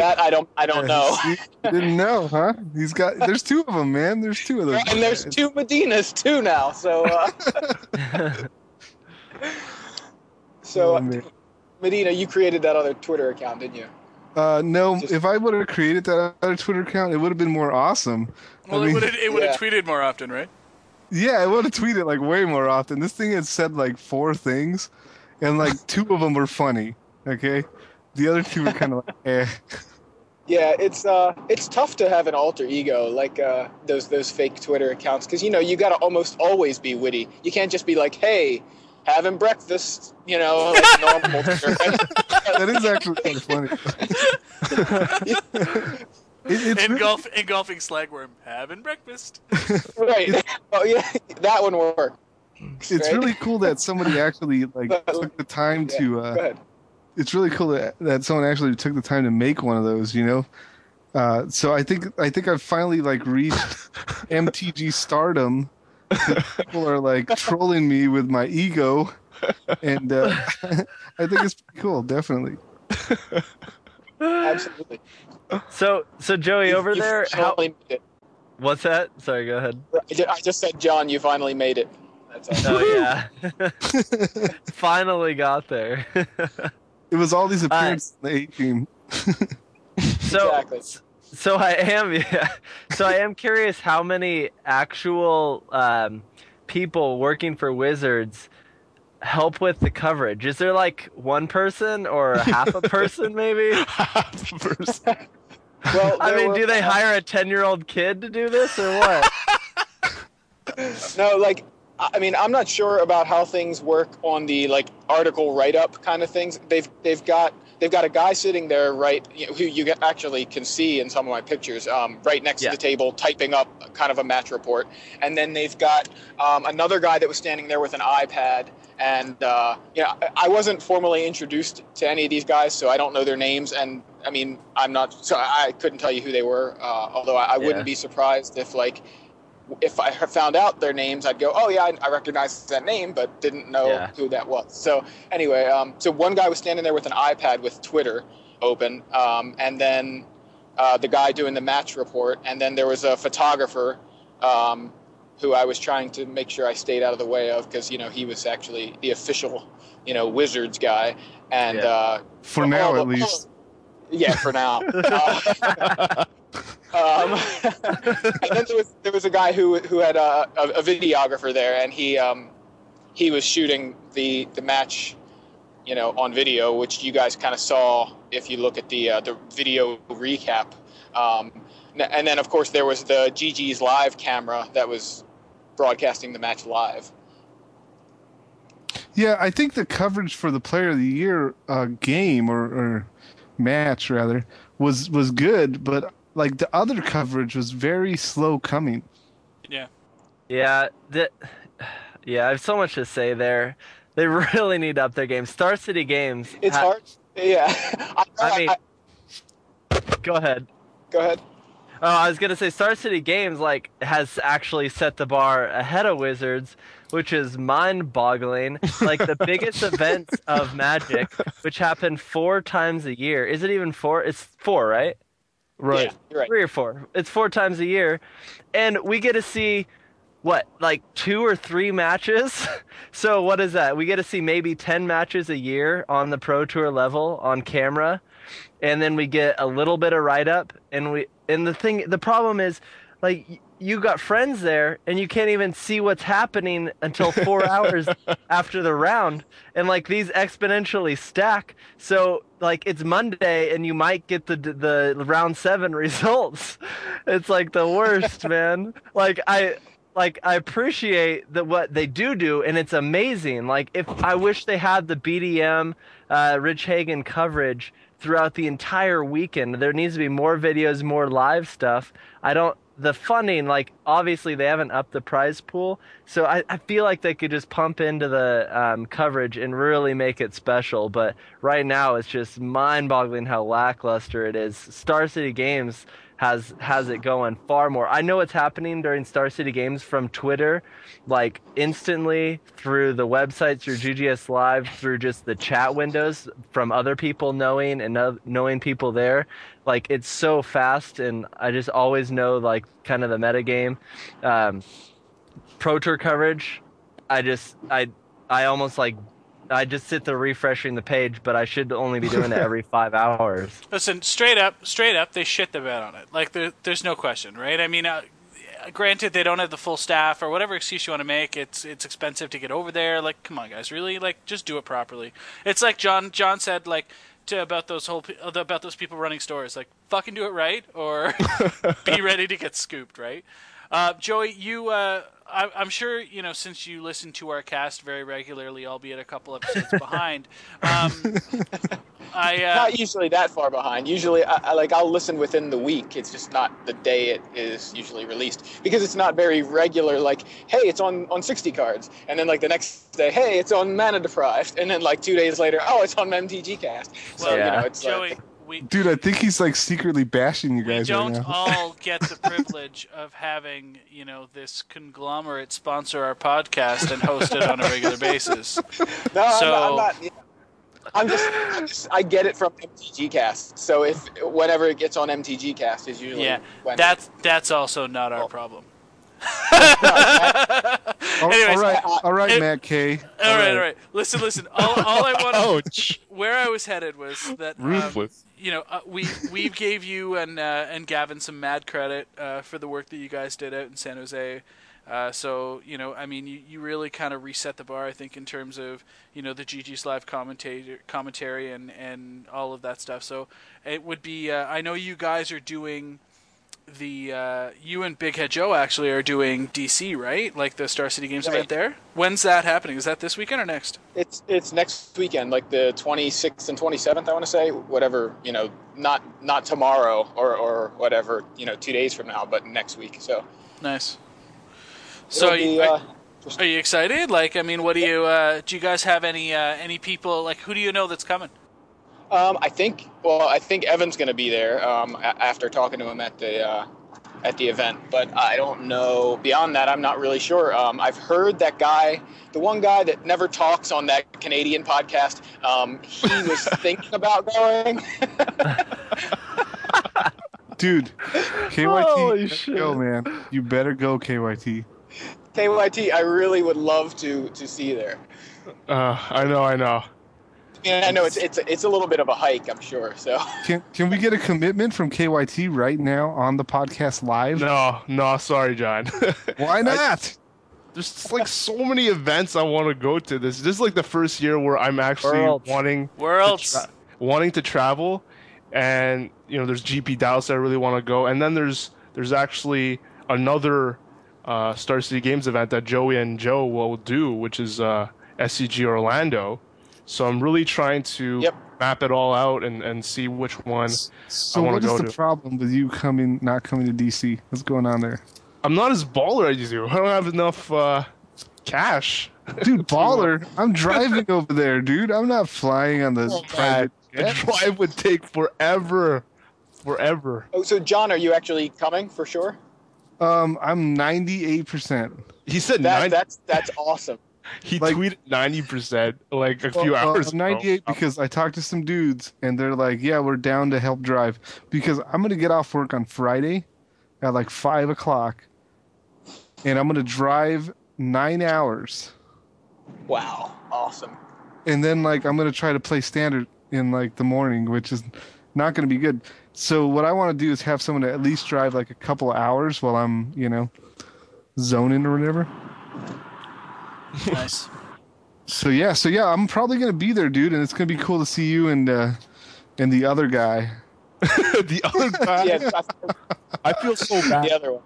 [0.00, 1.16] That I don't I don't know.
[1.62, 2.54] Didn't know, huh?
[2.74, 3.16] He's got.
[3.18, 4.20] There's two of them, man.
[4.22, 4.80] There's two of those.
[4.88, 5.34] and there's guys.
[5.34, 6.72] two Medinas too now.
[6.72, 7.30] So uh,
[10.62, 11.22] so Oh.
[11.82, 13.86] Medina, you created that other Twitter account, didn't you?
[14.36, 17.38] Uh, no, Just- if I would have created that other Twitter account, it would have
[17.38, 18.32] been more awesome.
[18.68, 19.70] Well, I mean, it would have it would have Yeah.
[19.70, 20.48] tweeted more often, right?
[21.10, 23.00] yeah, I would have tweeted like way more often.
[23.00, 24.90] This thing had said like four things,
[25.40, 26.94] and like two of them were funny.
[27.26, 27.64] Okay,
[28.14, 29.46] the other two were kind of like, eh.
[30.50, 34.60] Yeah, it's uh, it's tough to have an alter ego like uh, those those fake
[34.60, 37.28] Twitter accounts because you know you got to almost always be witty.
[37.44, 38.60] You can't just be like, "Hey,
[39.04, 41.42] having breakfast," you know, like normal.
[41.44, 43.44] that is actually kind of
[43.80, 45.36] funny.
[46.46, 49.42] It, it's really- engulfing slagwurm, having breakfast.
[49.98, 50.42] right?
[50.72, 51.06] Oh yeah,
[51.42, 52.18] that one worked.
[52.58, 53.12] it's right?
[53.12, 56.58] really cool that somebody actually like took the time Yeah, to uh, ahead.
[57.16, 60.14] It's really cool that, that someone actually took the time to make one of those
[60.14, 60.46] you know
[61.14, 63.56] uh, so i think i think i've finally like reached
[64.30, 65.68] mtg stardom
[66.56, 69.12] people are like trolling me with my ego
[69.82, 70.34] and uh,
[71.18, 72.56] i think it's pretty cool definitely
[74.20, 75.00] Absolutely.
[75.70, 78.02] So so Joey over You there, how, finally made it.
[78.58, 79.10] what's that?
[79.18, 79.82] Sorry, go ahead.
[79.94, 81.88] I I just said, Jon, you finally made it.
[82.32, 82.76] That's all.
[82.76, 83.28] Oh yeah.
[84.72, 86.06] Finally got there.
[87.10, 88.86] It was all these appearances in the a team
[90.20, 90.80] so Exactly.
[91.22, 92.48] so I am yeah.
[92.92, 96.22] So I am curious how many actual um,
[96.66, 98.48] people working for Wizards
[99.22, 100.46] help with the coverage.
[100.46, 103.72] Is there like one person or half a person maybe?
[104.58, 105.04] First.
[105.84, 109.30] Well, I mean, were- do they hire a 10-year-old kid to do this or what?
[111.18, 111.64] No, like
[112.00, 116.22] I mean, I'm not sure about how things work on the like article write-up kind
[116.22, 116.58] of things.
[116.68, 120.46] They've they've got they've got a guy sitting there, right, you know, who you actually
[120.46, 122.70] can see in some of my pictures, um, right next Yeah.
[122.70, 124.88] to the table, typing up kind of a match report.
[125.20, 126.08] And then they've got
[126.38, 128.68] um, another guy that was standing there with an iPad.
[128.98, 132.96] And uh, you know, I- wasn't formally introduced to any of these guys, so I
[132.98, 133.72] don't know their names.
[133.72, 136.76] And I mean, I'm not, so I I couldn't tell you who they were.
[136.80, 137.66] Uh, although I, I Yeah.
[137.66, 139.00] wouldn't be surprised if like
[139.80, 142.84] if I had found out their names, I'd go, oh yeah, I, I recognize that
[142.84, 144.10] name, but didn't know Yeah.
[144.16, 144.74] who that was.
[144.74, 148.24] So anyway, um, so one guy was standing there with an iPad with Twitter
[148.62, 150.24] open, um, and then
[150.78, 153.98] uh, the guy doing the match report, and then there was a photographer
[154.42, 154.92] um,
[155.40, 157.90] who I was trying to make sure I stayed out of the way of because
[157.90, 159.70] you know he was actually the official,
[160.06, 161.16] you know, Wizards guy,
[161.50, 161.84] and Yeah.
[161.86, 163.48] uh, for now all at least
[164.10, 164.82] yeah, for now.
[166.92, 167.38] Uh, um,
[168.42, 171.80] and then there was there was a guy who who had a, a, videographer there,
[171.80, 172.50] and he um,
[173.14, 175.14] he was shooting the the match,
[175.86, 179.08] you know, on video, which you guys kind of saw if you look at the
[179.10, 180.74] uh, the video recap.
[181.14, 181.52] Um,
[181.94, 185.24] And then, of course, there was the GG's live camera that was
[185.76, 187.10] broadcasting the match live.
[189.14, 193.06] Yeah, I think the coverage for the Player of the Year uh, game or, or
[193.60, 194.44] match rather
[194.78, 199.02] was was good, but like the other coverage was very slow coming.
[199.68, 199.86] Yeah.
[200.48, 201.30] Yeah, the,
[202.24, 203.76] yeah, I have so much to say there.
[204.16, 205.46] They really need to up their game.
[205.46, 206.54] Star City Games.
[206.60, 207.02] It's ha- hard.
[207.36, 207.66] Yeah.
[208.16, 208.68] I, I mean,
[210.22, 210.66] go ahead.
[211.10, 211.40] go ahead.
[212.02, 216.06] Oh, I was gonna say Star City Games like has actually set the bar ahead
[216.06, 216.76] of Wizards,
[217.12, 218.78] which is mind-boggling.
[219.00, 221.32] Like the biggest events of Magic,
[221.62, 223.46] which happen four times a year.
[223.46, 224.22] Is it even four?
[224.22, 225.16] It's four, right?
[225.78, 226.12] Right.
[226.30, 226.46] Yeah, right.
[226.46, 227.08] Three or four.
[227.14, 228.20] It's four times a year,
[228.74, 229.86] and we get to see
[230.42, 232.66] what like two or three matches.
[233.12, 233.96] so what is that?
[233.96, 237.62] We get to see maybe ten matches a year on the Pro Tour level on
[237.62, 238.20] camera,
[238.82, 240.72] and then we get a little bit of write up.
[240.92, 242.80] And we and the thing, the problem is,
[243.22, 247.64] like y- you got friends there, and you can't even see what's happening until four
[247.68, 248.08] hours
[248.50, 249.44] after the round,
[249.74, 251.74] and like these exponentially stack.
[251.96, 256.78] So like it's Monday, and you might get the the round seven results.
[257.26, 258.94] It's like the worst, man.
[259.14, 259.76] Like I
[260.14, 263.66] like I appreciate that what they do do, and it's amazing.
[263.66, 265.94] Like if I wish they had the BDM
[266.28, 269.76] uh, Rich Hagon coverage throughout the entire weekend.
[269.76, 272.12] There needs to be more videos, more live stuff.
[272.42, 272.76] I don't.
[273.00, 277.22] The funding, like obviously they haven't upped the prize pool, so I, I feel like
[277.22, 281.08] they could just pump into the um, coverage and really make it special.
[281.08, 284.76] But right now it's just mind-boggling how lackluster it is.
[284.76, 286.04] Star City Games
[286.40, 288.08] has has it going far more.
[288.08, 290.82] I know what's happening during Star City Games from Twitter,
[291.26, 297.14] like instantly through the websites, through GGS Live, through just the chat windows from other
[297.14, 299.46] people knowing and know- knowing people there.
[299.84, 303.98] Like it's so fast, and I just always know like kind of the metagame.
[304.42, 304.82] Um,
[305.78, 306.80] Pro Tour coverage,
[307.28, 308.08] I just I
[308.48, 309.14] I almost like
[309.70, 312.82] I just sit there refreshing the page, but I should only be doing it every
[312.82, 313.70] five hours.
[313.92, 316.28] Listen, straight up, straight up, they shit the bed on it.
[316.32, 317.80] Like there, there's no question, right?
[317.80, 318.22] I mean, uh,
[318.92, 321.56] granted, they don't have the full staff or whatever excuse you want to make.
[321.56, 323.22] It's it's expensive to get over there.
[323.22, 324.18] Like, come on, guys, really?
[324.18, 325.32] Like, just do it properly.
[325.64, 327.06] It's like Jon Jon said, like.
[327.52, 331.34] About those whole about those people running stores, like fucking do it right, or
[332.04, 333.44] be ready to get scooped, right?
[333.90, 335.22] Uh, Joey, you, uh,
[335.52, 339.24] I, I'm sure you know since you listen to our cast very regularly, albeit a
[339.24, 340.48] couple episodes behind.
[340.82, 341.12] Um,
[342.34, 344.06] I uh, Not usually that far behind.
[344.06, 346.16] Usually, I, I like I'll listen within the week.
[346.16, 350.18] It's just not the day it is usually released because it's not very regular.
[350.20, 353.72] Like, hey, it's on on 60 cards, and then like the next day, hey, it's
[353.72, 357.12] on Mana Deprived, and then like two days later, oh, it's on MTG Cast.
[357.36, 358.38] So well, you know, it's Joey, like,
[358.70, 361.44] we Dude, I think he's like secretly bashing you guys right don't now.
[361.46, 367.54] all get the privilege of having you know this conglomerate sponsor our podcast and host
[367.54, 368.78] it on a regular basis.
[369.34, 369.90] no, I'm not.
[369.90, 370.30] I'm, not, yeah.
[371.14, 373.76] I'm just, I'm just, I get it from MTG Cast.
[373.78, 378.06] So if whenever it gets on MTG Cast is usually Yeah, when that's that's also
[378.06, 378.84] not our problem.
[381.42, 383.18] Anyways, all right, all right, it- Matt K.
[383.42, 383.96] All right, all right.
[384.12, 384.68] Listen, listen.
[384.72, 386.20] All, all I want, Ouch.
[386.28, 388.44] where I was headed was that um, Ruthless.
[388.60, 392.62] You know, uh, we we gave you and uh, and Gavin some mad credit uh,
[392.62, 394.62] for the work that you guys did out in San Jose.
[395.10, 398.12] Uh, so you know, I mean, you, you really kind of reset the bar, I
[398.12, 399.04] think, in terms of
[399.34, 403.22] you know the GG's live commentator commentary and and all of that stuff.
[403.22, 403.48] So
[403.84, 404.50] it would be.
[404.50, 406.20] Uh, I know you guys are doing
[406.98, 410.54] the uh, you and Big Head Joe actually are doing DC, right?
[410.56, 411.54] Like the Star City Games Right.
[411.56, 411.96] event there.
[412.14, 412.96] When's that happening?
[412.96, 413.98] Is that this weekend or next?
[414.14, 417.28] It's it's next weekend, like the 26th and 27th.
[417.28, 421.76] I want to say whatever you know, not not tomorrow or or whatever you know,
[421.76, 423.16] two days from now, but next week.
[423.20, 423.44] So
[423.82, 424.18] Nice.
[425.28, 426.00] So, be, you- uh,
[426.58, 427.30] are you excited?
[427.30, 428.24] Like, I mean, what do you?
[428.24, 430.42] Uh, do you guys have any uh, any people?
[430.42, 431.50] Like, who do you know that's coming?
[432.30, 435.98] Um, I think well, I think Evan's going to be there um, a- after talking
[435.98, 436.86] to him at the uh,
[437.44, 439.38] at the event, but I don't know.
[439.42, 440.74] Beyond that, I'm not really sure.
[440.74, 442.20] Um, I've heard that guy,
[442.52, 445.42] the one guy that never talks on that Canadian podcast.
[445.64, 448.00] Um, he was thinking about going.
[450.78, 451.10] Dude,
[451.68, 453.44] KYT, Holy you better go, man.
[453.50, 454.84] You better go, KYT.
[455.54, 458.18] KYT, I really would love to to see you there.
[458.88, 460.04] Uh, I know, I know.
[460.84, 463.12] And I know it's it's it's a little bit of a hike, I'm sure.
[463.16, 467.60] So Can can we get a commitment from KYT right now on the podcast live?
[467.60, 469.06] No, no, sorry, Jon.
[469.58, 470.36] Why not?
[470.94, 473.38] There's like so many events I want to go to.
[473.38, 475.68] This this is like the first year where I'm actually Worlds.
[475.68, 476.72] wanting Worlds.
[476.72, 476.88] to tra-
[477.20, 478.24] wanting to travel,
[478.72, 481.90] and you know there's GP Dallas that I really want to go, and then there's
[482.14, 482.98] there's actually
[483.28, 483.98] another
[484.44, 488.08] uh, Star City Games event that Joey and Joe will do, which is uh,
[488.40, 489.60] SCG Orlando.
[490.10, 491.54] So I'm really trying to Yep.
[491.78, 493.88] map it all out and, and see which one.
[494.26, 494.92] So wanna go to.
[494.94, 497.38] what is the problem with you coming, not coming to DC?
[497.50, 498.20] What's going on there,
[498.64, 499.86] I'm not as baller as you.
[499.86, 501.04] I don't have enough uh,
[501.64, 502.28] cash.
[502.64, 502.88] dude?
[502.88, 505.12] Baller, I'm driving over there, dude.
[505.12, 507.34] I'm not flying on the private The jet.
[507.36, 509.22] drive would take forever,
[509.70, 510.46] forever.
[510.52, 512.58] Oh, so Jon, are you actually coming for sure?
[513.20, 515.12] Um, I'm 98 percent.
[515.46, 517.20] He said That, 90, that's that's awesome.
[517.62, 520.32] He like- tweeted ninety percent like a few Well, uh, hours.
[520.32, 520.54] I'm ago.
[520.54, 524.00] 98 because I talked to some dudes and they're like, "Yeah, we're down to help
[524.00, 524.38] drive."
[524.70, 526.64] Because I'm gonna get off work on Friday
[527.22, 528.44] at like five o'clock,
[529.64, 532.12] and I'm gonna drive nine hours,
[533.06, 534.16] Wow, awesome.
[534.66, 538.02] and then like I'm gonna try to play standard in like the morning, which is
[538.54, 539.20] not gonna be good.
[539.52, 541.94] So what I want to do is have someone to at least drive like a
[541.94, 543.68] couple of hours while I'm, you know,
[544.58, 545.46] zoning or whatever.
[547.32, 547.68] Nice.
[548.46, 551.18] So yeah, so yeah, I'm probably gonna be there, dude, and it's gonna be cool
[551.20, 552.12] to see you and uh,
[552.78, 553.70] and the other guy.
[554.20, 555.70] the other guy, Yeah,
[556.64, 557.44] I feel so bad.
[557.44, 557.82] the other one.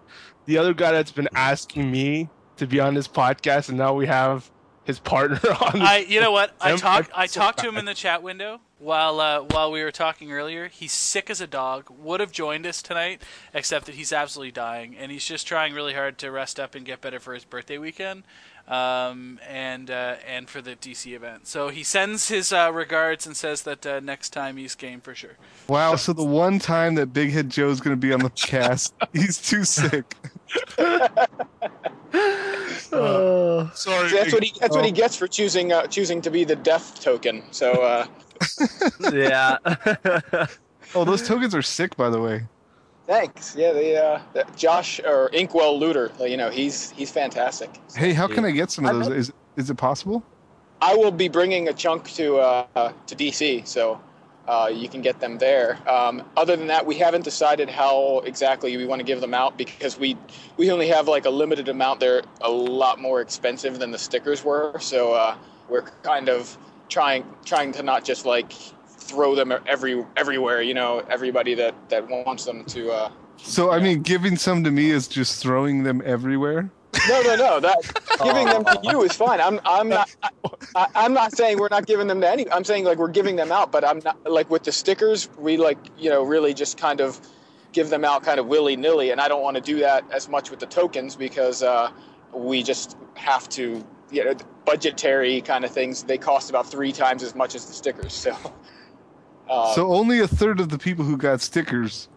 [0.46, 4.06] The other guy that's been asking me to be on this podcast, and now we
[4.06, 4.50] have
[4.84, 5.80] his partner on.
[5.82, 6.54] I, you know what?
[6.60, 6.78] I Him?
[6.78, 7.10] talked.
[7.14, 10.32] I I talked to him in the chat window while uh, while we were talking
[10.32, 10.68] earlier.
[10.68, 11.88] He's sick as a dog.
[11.90, 13.22] Would have joined us tonight,
[13.52, 16.84] except that he's absolutely dying, and he's just trying really hard to rest up and
[16.86, 18.24] get better for his birthday weekend,
[18.68, 21.46] um, and uh, and for the DC event.
[21.46, 25.14] So he sends his uh, regards and says that uh, next time he's game for
[25.14, 25.36] sure.
[25.68, 29.38] Wow, so the one time that Big Head Joe's gonna be on the cast, he's
[29.38, 30.16] too sick.
[32.94, 36.44] Sorry, See, that's what he that's what he gets for choosing uh, choosing to be
[36.44, 37.42] the death token.
[37.50, 38.06] So uh,
[39.12, 39.58] yeah.
[40.94, 42.44] Oh, those tokens are sick, by the way.
[43.06, 43.54] Thanks.
[43.56, 46.10] Yeah, the uh, the- Josh or Inkwell Looter.
[46.20, 47.70] You know, he's he's fantastic.
[47.94, 49.08] Hey, how can I get some of those?
[49.08, 50.22] Is is it possible?
[50.80, 54.00] I will be bringing a chunk to uh, to DC, so
[54.46, 55.78] uh, you can get them there.
[55.88, 59.56] Um, other than that, we haven't decided how exactly we want to give them out
[59.56, 60.16] because we
[60.56, 62.00] we only have like a limited amount.
[62.00, 65.36] They're a lot more expensive than the stickers were, so uh,
[65.68, 66.56] we're kind of
[66.88, 68.52] trying trying to not just like
[69.04, 70.62] throw them every everywhere.
[70.62, 72.90] You know, everybody that that wants them to.
[72.90, 76.70] Uh, So I mean, giving some to me is just throwing them everywhere.
[77.08, 77.60] No, no, no.
[77.60, 77.80] That
[78.22, 79.40] giving them to you is fine.
[79.40, 80.08] I'm, I'm not.
[80.22, 80.30] I,
[80.76, 82.50] I, I'm not saying we're not giving them to any.
[82.50, 85.28] I'm saying like we're giving them out, but I'm not like with the stickers.
[85.38, 87.20] We like you know really just kind of
[87.72, 90.28] give them out kind of willy nilly, and I don't want to do that as
[90.28, 91.90] much with the tokens because uh,
[92.32, 93.84] we just have to.
[94.10, 96.04] You know, budgetary kind of things.
[96.04, 98.12] They cost about three times as much as the stickers.
[98.12, 98.36] So.
[99.48, 102.08] Uh, So only a third of the people who got stickers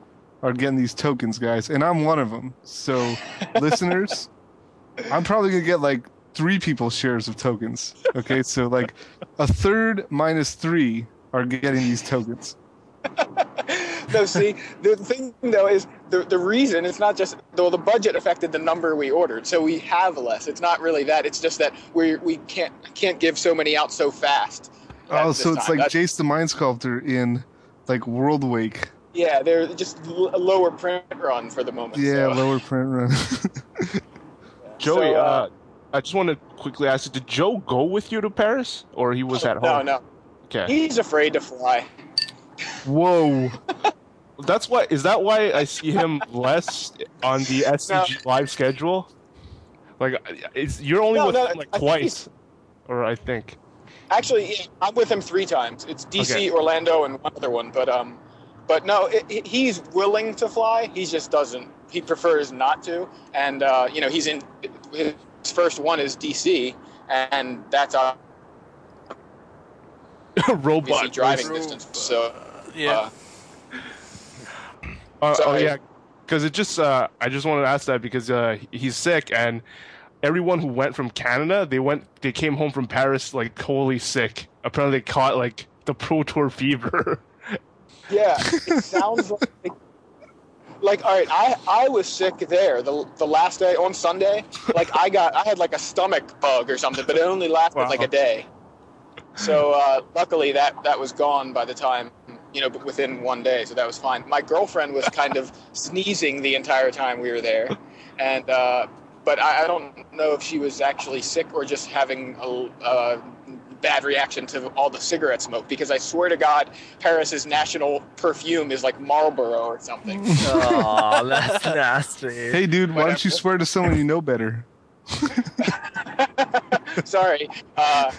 [0.43, 2.53] are getting these tokens, guys, and I'm one of them.
[2.63, 3.15] So,
[3.59, 4.29] listeners,
[5.11, 7.95] I'm probably gonna get like three people's shares of tokens.
[8.15, 8.93] Okay, so like
[9.39, 12.55] a third minus three are getting these tokens.
[14.13, 18.15] no, see, the thing though is the the reason it's not just though the budget
[18.15, 20.47] affected the number we ordered, so we have less.
[20.47, 21.25] It's not really that.
[21.25, 24.71] It's just that we we can't can't give so many out so fast.
[25.09, 25.77] At Oh, so it's time.
[25.77, 27.43] like That's- Jace the Mind Sculptor in
[27.87, 28.85] like Worldwake.
[29.13, 31.97] yeah, they're just l- a lower print run for the moment.
[32.01, 32.33] Yeah, so.
[32.33, 33.11] lower print run.
[34.77, 35.49] Joey, So, uh,
[35.93, 39.13] I just want to quickly ask you: Did Joe go with you to Paris, or
[39.13, 39.85] he was at home?
[39.85, 40.01] no, no.
[40.45, 41.85] Okay, he's afraid to fly.
[42.85, 43.49] Whoa.
[44.45, 44.87] that's why.
[44.89, 46.91] Is that why I see him less
[47.23, 49.09] on the SCG live schedule?
[49.99, 50.15] Like,
[50.53, 52.29] it's, you're only No, with no, him like I twice,
[52.87, 53.57] or I think.
[54.09, 55.85] Actually, yeah, I'm with him three times.
[55.85, 56.51] It's DC, Okay.
[56.51, 57.71] Orlando, and one other one.
[57.71, 58.17] But um,
[58.67, 60.89] but no, it, he's willing to fly.
[60.93, 61.67] He just doesn't.
[61.89, 63.07] He prefers not to.
[63.33, 64.41] And uh, you know, he's in
[64.93, 65.15] his
[65.53, 66.75] first one is DC,
[67.09, 68.15] and that's our
[70.55, 71.67] Robot driving voice.
[71.67, 71.87] distance.
[71.97, 72.33] So
[72.75, 72.91] Yeah.
[72.91, 73.09] uh,
[75.21, 75.77] Uh, oh yeah,
[76.25, 79.63] because it just uh, I just wanted to ask that because uh, he's sick and
[80.23, 84.47] everyone who went from Canada they went they came home from Paris like totally sick.
[84.63, 87.19] Apparently they caught like the Pro Tour fever.
[88.09, 88.37] yeah,
[88.67, 89.73] it sounds like.
[90.79, 94.43] Like all right, I, I was sick there the, the last day on Sunday.
[94.75, 97.79] Like I got I had like a stomach bug or something, but it only lasted
[97.79, 97.89] Wow.
[97.89, 98.45] like a day.
[99.35, 102.11] So uh, luckily that that was gone by the time
[102.53, 104.27] you know within one day, so that was fine.
[104.29, 107.69] My girlfriend was kind of sneezing the entire time we were there,
[108.19, 108.85] and uh,
[109.27, 113.21] but I, I don't know if she was actually sick or just having a, uh,
[113.81, 116.69] bad reaction to all the cigarette smoke because I swear to God,
[117.01, 120.23] Paris's national perfume is like Marlboro or something.
[120.49, 122.29] Oh, that's nasty.
[122.29, 124.65] Hey, dude, why don't you swear to someone you know better?
[127.03, 127.49] Sorry.
[127.75, 128.11] Uh,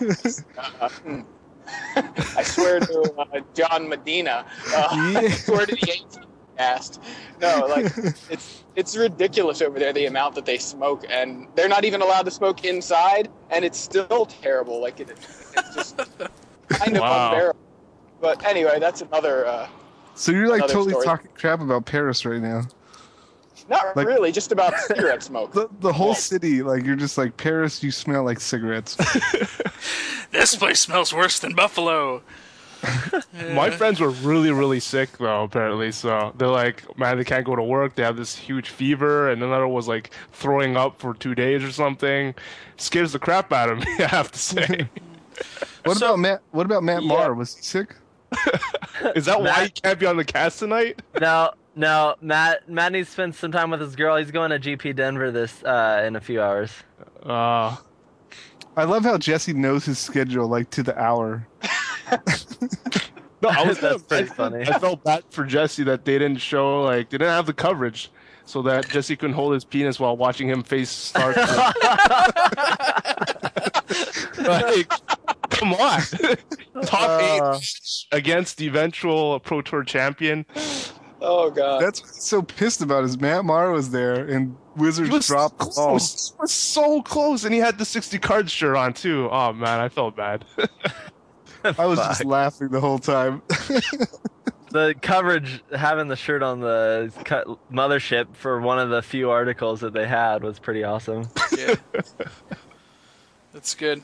[0.58, 1.20] uh, hmm.
[2.36, 4.44] I swear to uh, Jon Medina.
[4.74, 6.27] Uh, I swear to the 18
[6.62, 7.00] cast.
[7.40, 7.86] No, like
[8.30, 12.24] it's it's ridiculous over there the amount that they smoke, and they're not even allowed
[12.24, 14.80] to smoke inside, and it's still terrible.
[14.80, 15.96] Like it, it's just
[16.68, 17.30] kind of Wow.
[17.32, 17.60] unbearable.
[18.20, 19.46] But anyway, that's another.
[19.46, 19.68] Uh,
[20.14, 21.06] So you're like totally story.
[21.06, 22.62] talking crap about Paris right now.
[23.68, 25.52] not Like- really, just about cigarette smoke.
[25.52, 27.82] The the whole city, like you're just like Paris.
[27.82, 28.96] You smell like cigarettes.
[30.30, 32.22] This place smells worse than Buffalo.
[33.54, 35.44] My friends were really, really sick though.
[35.44, 37.94] Apparently, so they're like, man, they can't go to work.
[37.94, 41.72] They have this huge fever, and another was like throwing up for two days or
[41.72, 42.34] something.
[42.76, 43.86] Scares the crap out of me.
[43.98, 44.88] I have to say.
[45.84, 46.42] What So- about Matt?
[46.50, 47.08] What about Matt Yeah.
[47.08, 47.32] Marr?
[47.34, 47.94] Was he sick?
[49.14, 51.00] Is that why he can't be on the cast tonight?
[51.20, 52.68] No, no, Matt.
[52.68, 54.16] Matt needs to spend some time with his girl.
[54.16, 56.72] He's going to GP Denver this uh, in a few hours.
[57.24, 57.76] Uh,
[58.76, 61.46] I love how Jesse knows his schedule like to the hour.
[63.42, 64.68] no, I was That's pretty I- funny.
[64.68, 68.10] I felt bad for Jesse that they didn't show like they didn't have the coverage,
[68.44, 71.36] so that Jesse couldn't hold his penis while watching him face Stark.
[74.38, 74.88] like,
[75.50, 76.00] come on,
[76.84, 77.52] top eight Uh.
[77.52, 80.46] match against the eventual Pro Tour champion.
[81.20, 81.82] Oh god.
[81.82, 83.02] That's what he's so pissed about.
[83.04, 85.72] Is Matt Marr was there and Wizards He was dropped the ball.
[85.88, 86.30] close.
[86.30, 89.28] He was so close, and he had the sixty card shirt on too.
[89.32, 90.44] Oh man, I felt bad.
[91.64, 93.42] I was just laughing the whole time.
[94.70, 99.80] The coverage having the shirt on the cut mothership for one of the few articles
[99.80, 101.28] that they had was pretty awesome.
[101.56, 101.76] Yeah.
[103.54, 104.02] That's good.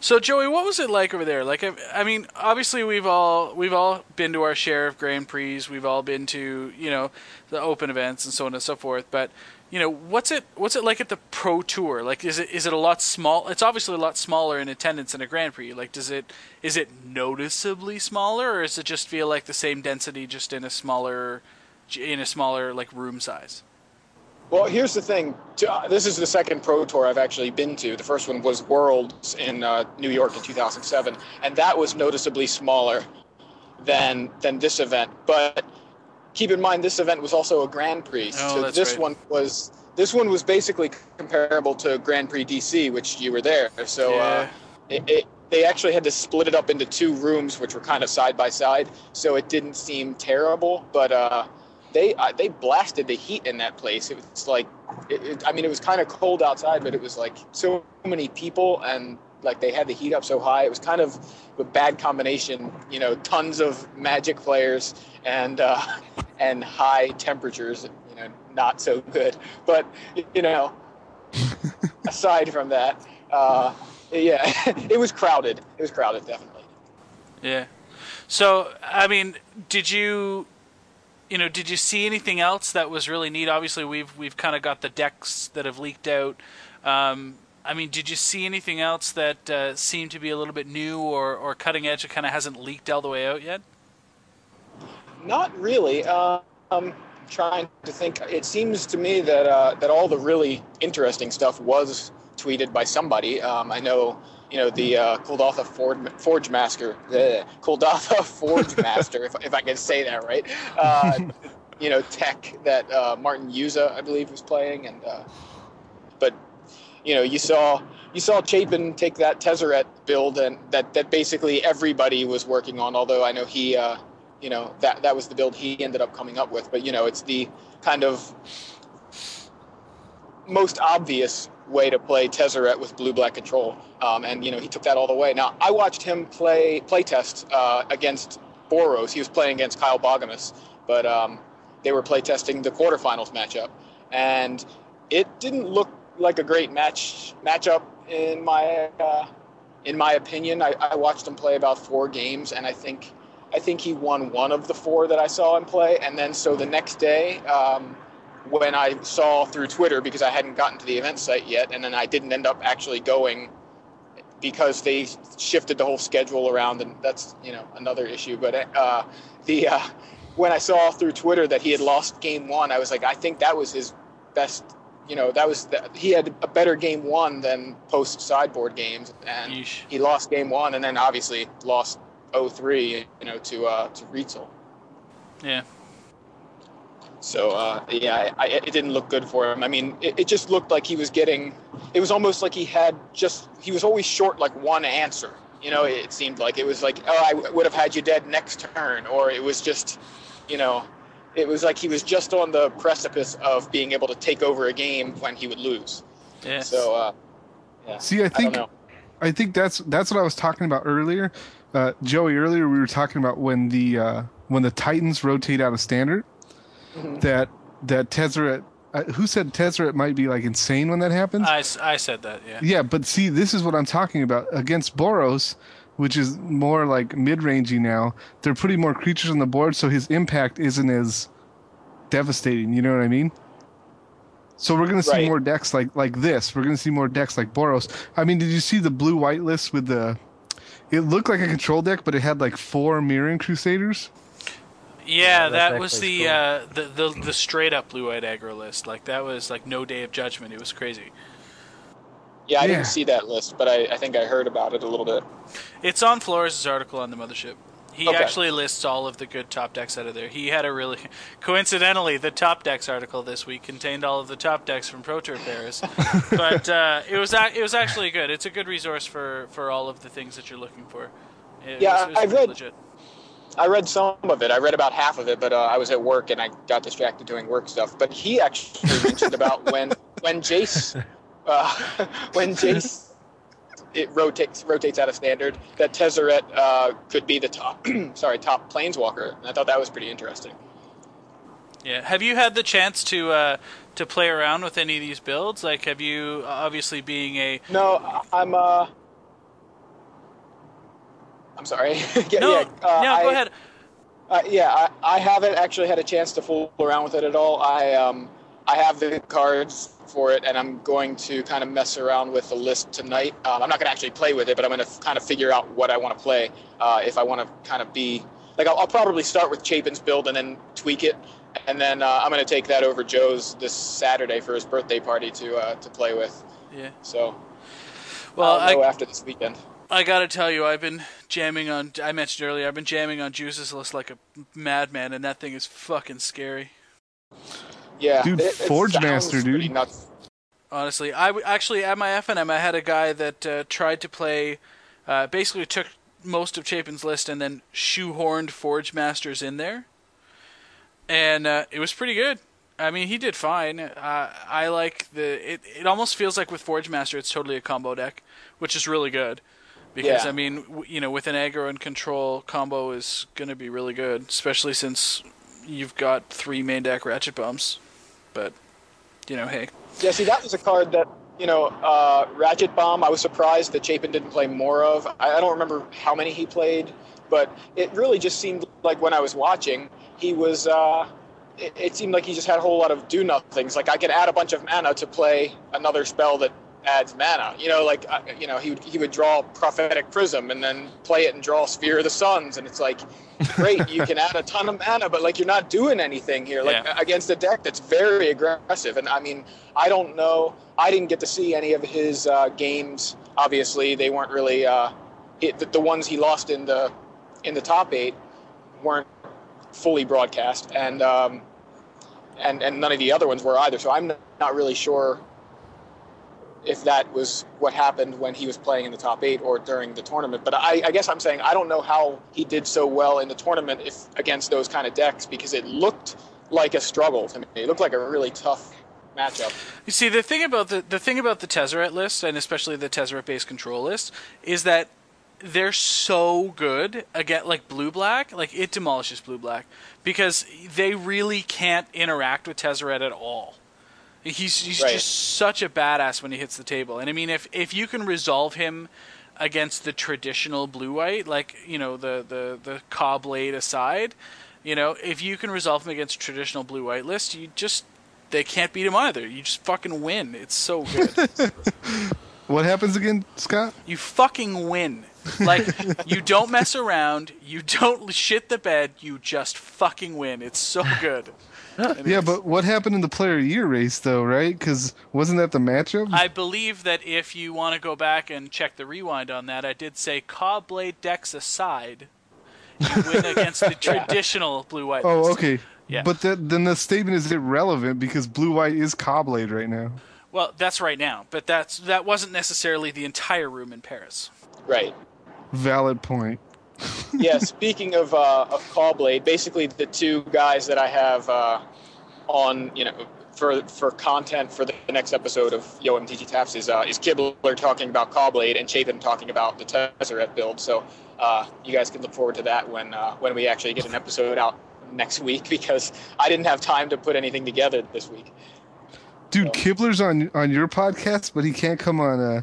[0.00, 1.44] So Joey, what was it like over there?
[1.44, 5.28] Like, I, I mean, obviously we've all we've all been to our share of Grand
[5.28, 5.62] Prix.
[5.70, 7.10] We've all been to you know
[7.50, 9.06] the open events and so on and so forth.
[9.10, 9.30] But
[9.72, 12.02] you know, what's it what's it like at the Pro Tour?
[12.02, 13.48] Like, is it is it a lot small?
[13.48, 15.72] It's obviously a lot smaller in attendance than a Grand Prix.
[15.72, 16.30] Like, does it
[16.62, 20.62] is it noticeably smaller, or does it just feel like the same density, just in
[20.62, 21.40] a smaller
[21.98, 23.62] in a smaller like room size?
[24.50, 25.34] Well, here's the thing.
[25.66, 27.96] Uh, This is the second Pro Tour I've actually been to.
[27.96, 32.46] The first one was Worlds in uh, New York in 2007, and that was noticeably
[32.46, 33.02] smaller
[33.86, 35.10] than than this event.
[35.24, 35.64] But
[36.34, 38.32] keep in mind, this event was also a Grand Prix.
[38.34, 39.00] Oh, so this right.
[39.00, 43.70] one was this one was basically comparable to Grand Prix DC, which you were there.
[43.84, 44.48] So uh,
[44.88, 48.02] it, it, they actually had to split it up into two rooms, which were kind
[48.02, 50.86] of side by side, so it didn't seem terrible.
[50.92, 51.46] But uh,
[51.92, 54.10] they uh, they blasted the heat in that place.
[54.10, 54.66] It was like,
[55.10, 57.84] it, it, I mean, it was kind of cold outside, but it was like so
[58.04, 60.64] many people, and like they had the heat up so high.
[60.64, 61.18] It was kind of
[61.58, 62.72] a bad combination.
[62.90, 64.94] You know, tons of Magic players
[65.24, 65.80] and uh,
[66.38, 67.88] and high temperatures.
[68.10, 69.36] You know, not so good.
[69.66, 69.86] But
[70.34, 70.72] you know,
[72.06, 73.74] aside from that, uh,
[74.12, 74.52] yeah,
[74.90, 75.60] it was crowded.
[75.78, 76.62] It was crowded, definitely.
[77.42, 77.66] Yeah.
[78.28, 79.36] So, I mean,
[79.68, 80.46] did you,
[81.28, 83.48] you know, did you see anything else that was really neat?
[83.48, 86.40] Obviously, we've we've kind of got the decks that have leaked out.
[86.84, 90.54] Um, I mean, did you see anything else that uh, seemed to be a little
[90.54, 93.42] bit new or, or cutting edge that kind of hasn't leaked all the way out
[93.42, 93.60] yet?
[95.24, 96.04] Not really.
[96.04, 96.40] Uh,
[96.70, 96.92] um,
[97.28, 98.20] trying to think.
[98.22, 102.84] It seems to me that uh, that all the really interesting stuff was tweeted by
[102.84, 103.40] somebody.
[103.40, 104.20] Um, I know,
[104.50, 107.46] you know, the uh, Kuldotha Forge, Forge Master, the
[108.24, 110.46] Forge Master, if, if I can say that right.
[110.76, 111.18] Uh,
[111.80, 115.24] you know, tech that uh, Martin Juza, I believe, was playing, and uh,
[116.18, 116.34] but
[117.04, 117.82] you know, you saw
[118.14, 122.94] you saw Chapin take that Tezzeret build, and that that basically everybody was working on.
[122.94, 123.96] Although I know he, uh,
[124.40, 126.70] you know, that that was the build he ended up coming up with.
[126.70, 127.48] But you know, it's the
[127.80, 128.34] kind of
[130.46, 134.68] most obvious way to play Tezzeret with blue black control, um, and you know he
[134.68, 135.32] took that all the way.
[135.34, 139.12] Now I watched him play play test uh, against Boros.
[139.12, 140.52] He was playing against Kyle Boggemes,
[140.86, 141.38] but um,
[141.82, 143.70] they were play testing the quarterfinals matchup,
[144.12, 144.64] and
[145.10, 145.88] it didn't look
[146.22, 149.26] like a great match matchup in my uh,
[149.84, 150.62] in my opinion.
[150.62, 153.12] I, I watched him play about four games, and I think
[153.54, 155.98] I think he won one of the four that I saw him play.
[155.98, 157.96] And then so the next day, um,
[158.48, 161.84] when I saw through Twitter because I hadn't gotten to the event site yet, and
[161.84, 163.50] then I didn't end up actually going
[164.40, 165.06] because they
[165.38, 168.36] shifted the whole schedule around, and that's you know another issue.
[168.36, 169.04] But uh,
[169.44, 169.80] the uh,
[170.36, 173.14] when I saw through Twitter that he had lost game one, I was like, I
[173.14, 173.92] think that was his
[174.34, 174.64] best
[175.12, 179.12] you know that was the, he had a better game one than post sideboard games,
[179.26, 179.82] and Yeesh.
[179.90, 181.98] he lost game one, and then obviously lost
[182.32, 184.48] 0-3, you know, to uh, to Rietzl.
[185.44, 185.64] Yeah.
[187.20, 189.62] So uh, yeah, I, it didn't look good for him.
[189.62, 191.54] I mean, it, it just looked like he was getting.
[191.92, 193.50] It was almost like he had just.
[193.60, 195.34] He was always short like one answer.
[195.60, 198.26] You know, it seemed like it was like, oh, I would have had you dead
[198.26, 200.00] next turn, or it was just,
[200.48, 200.84] you know,
[201.34, 204.66] it was like he was just on the precipice of being able to take over
[204.66, 206.02] a game when he would lose.
[206.44, 206.60] Yeah.
[206.60, 207.12] So, uh,
[207.86, 207.98] yeah.
[207.98, 208.70] See, I I think don't.
[209.20, 211.32] I think that's that's what I was talking about earlier,
[211.74, 212.36] uh, Joey.
[212.36, 216.24] Earlier we were talking about when the uh, when the Titans rotate out of standard,
[216.96, 217.20] Mm-hmm.
[217.20, 217.48] that
[217.84, 218.64] that Tezzeret.
[218.94, 221.48] Uh, who said Tezzeret might be like insane when that happens?
[221.48, 222.42] I, I said that.
[222.46, 222.60] Yeah.
[222.62, 225.54] yeah, but see, this is what I'm talking about against Boros,
[226.02, 228.12] which is more like mid-rangey now.
[228.42, 231.28] They're putting more creatures on the board, so his impact isn't as
[232.10, 232.72] devastating.
[232.72, 233.30] You know what I mean?
[234.56, 235.28] So we're gonna see Right.
[235.28, 236.56] more decks like like this.
[236.56, 237.86] We're gonna see more decks like Boros.
[238.16, 240.18] I mean, did you see the blue white list with the?
[240.90, 244.10] It looked like a control deck, but it had like four Mirran Crusaders.
[245.06, 246.28] Yeah, that's that was the, cool.
[246.28, 248.88] uh, the the the straight up blue white aggro list.
[248.88, 250.52] Like that was like no day of judgment.
[250.52, 251.12] It was crazy.
[252.52, 252.66] Yeah, I Yeah.
[252.74, 255.24] didn't see that list, but I, I think I heard about it a little bit.
[255.82, 257.54] It's on Flores' article on the mothership.
[257.94, 258.16] He Okay.
[258.18, 260.28] actually lists all of the good top decks out of there.
[260.28, 260.98] He had a really
[261.40, 265.20] coincidentally the top decks article this week contained all of the top decks from Pro
[265.20, 265.80] Tour Paris.
[266.30, 268.30] but uh, it was ac- it was actually good.
[268.30, 271.10] It's a good resource for, for all of the things that you're looking for.
[271.66, 272.74] It Yeah, was, it was I read- legit.
[273.58, 274.50] I read some of it.
[274.50, 276.82] I read about half of it, but uh, I was at work and I got
[276.82, 277.98] distracted doing work stuff.
[277.98, 279.92] But he actually mentioned about when
[280.22, 281.02] when Jace
[281.46, 283.08] uh, when Jace
[283.94, 288.72] it rotates rotates out of standard that Tezzeret uh, could be the top sorry top
[288.72, 289.36] planeswalker.
[289.38, 290.52] And I thought that was pretty interesting.
[291.84, 292.00] Yeah.
[292.02, 293.56] Have you had the chance to uh,
[293.96, 295.64] to play around with any of these builds?
[295.64, 298.86] Like, have you obviously being a No, I'm uh.
[301.58, 301.94] I'm sorry.
[302.30, 303.50] yeah, no yeah, uh, no go I- ahead.
[304.30, 307.36] Uh, yeah, I, I haven't actually had a chance to fool around with it at
[307.36, 307.60] all.
[307.60, 308.30] I um,
[308.66, 312.48] I have the cards for it, and I'm going to kind of mess around with
[312.48, 313.34] the list tonight.
[313.44, 315.24] Um, I'm not going to actually play with it, but I'm going to kind of
[315.24, 316.50] figure out what I want to play.
[316.78, 318.22] Uh, if I want to kind of be
[318.58, 321.16] like, I'll, I'll probably start with Chapin's build and then tweak it,
[321.66, 325.00] and then uh, I'm going to take that over Joe's this Saturday for his birthday
[325.00, 326.44] party to uh, to play with.
[326.76, 326.90] Yeah.
[327.02, 327.34] So
[328.36, 329.56] Well, I'll know I, after this weekend.
[329.90, 331.92] I gotta tell you, I've been jamming on.
[332.02, 334.16] I mentioned earlier, I've been jamming on Juza's list like a
[334.54, 336.70] madman, and that thing is fucking scary.
[338.02, 339.70] Yeah, Dude, it- it Forge sounds Master, dude.
[339.70, 340.06] Nuts.
[340.70, 344.08] Honestly, I w- actually at my FNM, I had a guy that uh, tried to
[344.08, 344.58] play.
[345.06, 345.86] Uh, basically, took
[346.24, 349.86] most of Chapin's list and then shoehorned Forge Masters in there,
[351.08, 352.38] and uh, it was pretty good.
[352.78, 353.78] I mean, he did fine.
[353.80, 355.52] Uh, I like the.
[355.52, 358.22] It, it almost feels like with Forge Master, it's totally a combo deck,
[358.58, 359.40] which is really good.
[359.94, 360.30] Because Yeah.
[360.30, 363.68] I mean, w- you know, with an aggro and control combo is going to be
[363.68, 365.22] really good, especially since
[365.66, 367.78] you've got three main deck Ratchet Bombs.
[368.34, 368.52] But
[369.28, 369.68] you know, hey,
[370.00, 371.06] Yeah, see, that was a card that,
[371.38, 375.06] you know, uh, Ratchet Bomb, I was surprised that Chapin didn't play more of.
[375.20, 376.92] I, I don't remember how many he played,
[377.30, 381.08] but it really just seemed like when I was watching, he was, uh,
[381.58, 383.76] it, it seemed like he just had a whole lot of do nothings.
[383.76, 386.52] Like, I could add a bunch of mana to play another spell that
[386.84, 387.54] adds mana.
[387.58, 390.88] You know, like, uh, you know, he would, he would draw Prophetic Prism and then
[391.04, 393.00] play it and draw Sphere of the Suns, and it's like,
[393.56, 396.62] great, you can add a ton of mana, but like you're not doing anything here.
[396.62, 396.94] Like Yeah.
[396.98, 398.96] against a deck that's very aggressive.
[398.96, 399.44] And I mean,
[399.76, 400.54] I don't know.
[400.78, 403.16] I didn't get to see any of his uh, games.
[403.36, 404.90] Obviously, they weren't really uh,
[405.40, 406.92] it, the, the ones he lost in the
[407.44, 408.14] in the top eight
[408.82, 409.06] weren't
[409.72, 411.42] fully broadcast, and um,
[412.38, 413.78] and and none of the other ones were either.
[413.78, 415.20] So I'm not really sure
[416.64, 419.94] if that was what happened when he was playing in the top eight or during
[419.94, 420.44] the tournament.
[420.44, 423.28] But I, I guess I'm saying I don't know how he did so well in
[423.28, 426.16] the tournament if against those kind of decks because it looked
[426.50, 427.46] like a struggle to me.
[427.54, 428.74] It looked like a really tough
[429.16, 429.52] matchup.
[429.86, 432.88] You see, the thing about the the thing about the Tezzeret list, and especially the
[432.88, 434.12] Tezzeret based control list,
[434.42, 434.88] is that
[435.40, 439.66] they're so good again, like blue black, like it demolishes blue black
[440.04, 443.54] because they really can't interact with Tezzeret at all.
[444.24, 444.92] He's he's Right.
[444.92, 447.86] just such a badass when he hits the table, and I mean, if if you
[447.86, 448.88] can resolve him
[449.38, 454.14] against the traditional blue white, like you know the the the Caw blade aside,
[454.62, 457.84] you know, if you can resolve him against traditional blue white list, you just
[458.30, 459.26] they can't beat him either.
[459.26, 460.34] You just fucking win.
[460.34, 461.30] It's so good.
[462.48, 463.72] What happens again, Scott?
[463.86, 465.04] you fucking win.
[465.40, 465.66] Like
[466.06, 467.32] you don't mess around.
[467.42, 468.90] You don't shit the bed.
[468.98, 470.42] You just fucking win.
[470.42, 471.30] It's so good.
[472.04, 474.58] Yeah, but what happened in the player of the year race though, right?
[474.58, 476.12] Because wasn't that the matchup?
[476.12, 479.64] I believe that if you want to go back and check the rewind on that,
[479.64, 482.08] I did say Caw-Blade decks aside,
[482.78, 485.04] you win against the traditional blue white.
[485.04, 485.38] oh, list.
[485.38, 485.58] okay.
[485.88, 486.02] Yeah.
[486.02, 489.92] But that, then the statement is irrelevant because blue white is Caw-Blade right now.
[490.30, 494.30] Well, that's right now, but that's that wasn't necessarily the entire room in Paris.
[494.66, 494.94] Right.
[495.52, 496.40] Valid point.
[497.12, 501.60] Yeah, speaking of uh, of Caw-Blade, basically the two guys that I have uh,
[502.26, 506.84] on, you know, for for content for the next episode of Yo Taps is uh,
[506.86, 510.60] is Kibler talking about Caw-Blade and Chapin talking about the Tezzeret build.
[510.60, 510.84] So
[511.18, 513.94] uh, you guys can look forward to that when uh, when we actually get an
[513.94, 514.58] episode out
[514.92, 518.32] next week because I didn't have time to put anything together this week.
[519.30, 522.20] Dude, Kibler's on on your podcast, but he can't come on.
[522.20, 522.42] Uh,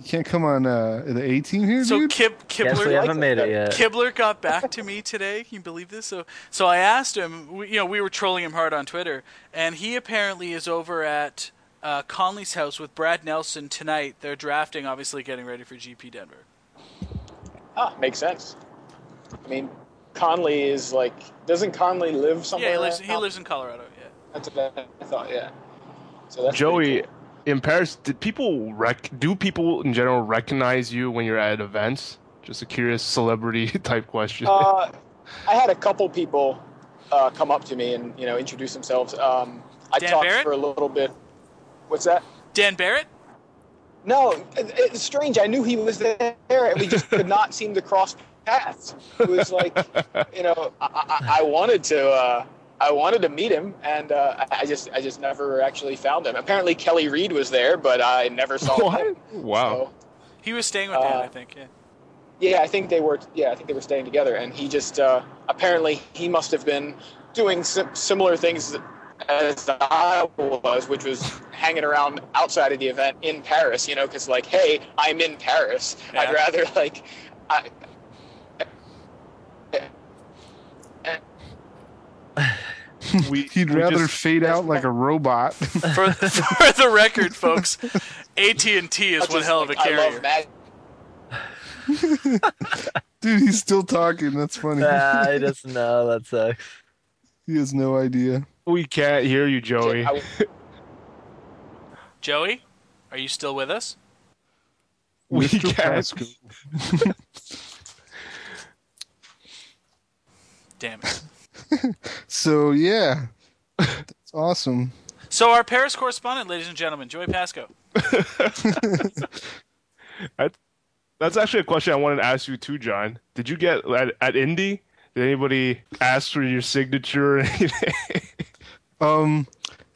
[0.00, 2.10] he can't come on uh, the A team here, So dude.
[2.10, 3.72] Kib, Guess we haven't made it yet.
[3.72, 5.44] Kibler got back to me today.
[5.44, 6.06] Can you believe this?
[6.06, 7.52] So, so I asked him.
[7.52, 9.22] We, you know, we were trolling him hard on Twitter,
[9.52, 11.50] and he apparently is over at
[11.82, 14.16] uh, Conley's house with Brad Nelson tonight.
[14.20, 16.44] They're drafting, obviously, getting ready for GP Denver.
[17.76, 18.56] Ah, makes sense.
[19.44, 19.68] I mean,
[20.14, 21.14] Conley is like,
[21.46, 22.70] doesn't Conley live somewhere?
[22.70, 23.00] yeah, he lives.
[23.00, 23.84] He lives in Colorado.
[23.98, 24.06] Yeah.
[24.32, 25.30] That's what I thought.
[25.30, 25.50] Yeah.
[26.28, 27.10] So that's Joey, cool.
[27.46, 32.18] In Paris, did people rec- do people in general recognize you when you're at events?
[32.42, 34.46] Just a curious celebrity type question.
[34.48, 34.90] Uh,
[35.46, 36.62] I had a couple people
[37.12, 39.14] uh, come up to me and you know introduce themselves.
[39.14, 39.62] Um,
[39.92, 40.42] I Dan talked Barrett?
[40.44, 41.10] for a little bit.
[41.88, 42.22] What's that?
[42.54, 43.06] Dan Barrett.
[44.04, 45.38] No, it, it's strange.
[45.38, 48.94] I knew he was there, and we just could not seem to cross paths.
[49.18, 49.76] It was like,
[50.34, 52.46] you know, I, I, I wanted to, uh,
[52.80, 56.26] I wanted to meet him, and uh, I I just, I just never actually found
[56.26, 56.34] him.
[56.36, 59.16] Apparently, Kelly Reed was there, but I never saw him.
[59.32, 59.44] what?
[59.44, 59.70] Wow.
[59.70, 59.92] So,
[60.42, 61.54] He was staying with Dan, Uh, I think.
[61.56, 61.64] Yeah.
[62.40, 63.18] yeah, I think they were.
[63.34, 66.64] Yeah, I think they were staying together, and he just uh, apparently he must have
[66.64, 66.94] been
[67.34, 68.76] doing sim- similar things
[69.28, 73.86] as I was, which was hanging around outside of the event in Paris.
[73.86, 75.96] You know, because like, hey, I'm in Paris.
[76.14, 76.22] Yeah.
[76.22, 77.04] I'd rather like,
[77.50, 77.68] I,
[83.30, 85.54] We, He'd we rather just- fade out like a robot.
[85.54, 87.78] For, for the record, folks,
[88.36, 90.10] AT and T is I'll one hell of a like, I carrier.
[90.10, 90.48] love Mag-
[93.20, 94.30] Dude, he's still talking.
[94.32, 94.82] That's funny.
[94.84, 96.06] Ah, he doesn't know.
[96.08, 96.62] That sucks.
[97.46, 98.46] He has no idea.
[98.66, 100.06] we can't hear you, Joey.
[102.20, 102.62] Joey,
[103.10, 103.96] are you still with us?
[105.30, 105.62] we Mr.
[105.74, 105.76] can't.
[105.76, 106.24] Pasco.
[110.78, 111.22] Damn it.
[112.26, 113.26] So yeah,
[113.78, 114.92] that's awesome.
[115.28, 117.68] So our Paris correspondent, ladies and gentlemen, Joey Pasco.
[120.36, 120.52] That,
[121.18, 123.18] that's actually a question I wanted to ask you too, Jon.
[123.34, 124.82] Did you get at, at Indy?
[125.14, 127.94] Did anybody ask for your signature or anything?
[129.02, 129.46] Um,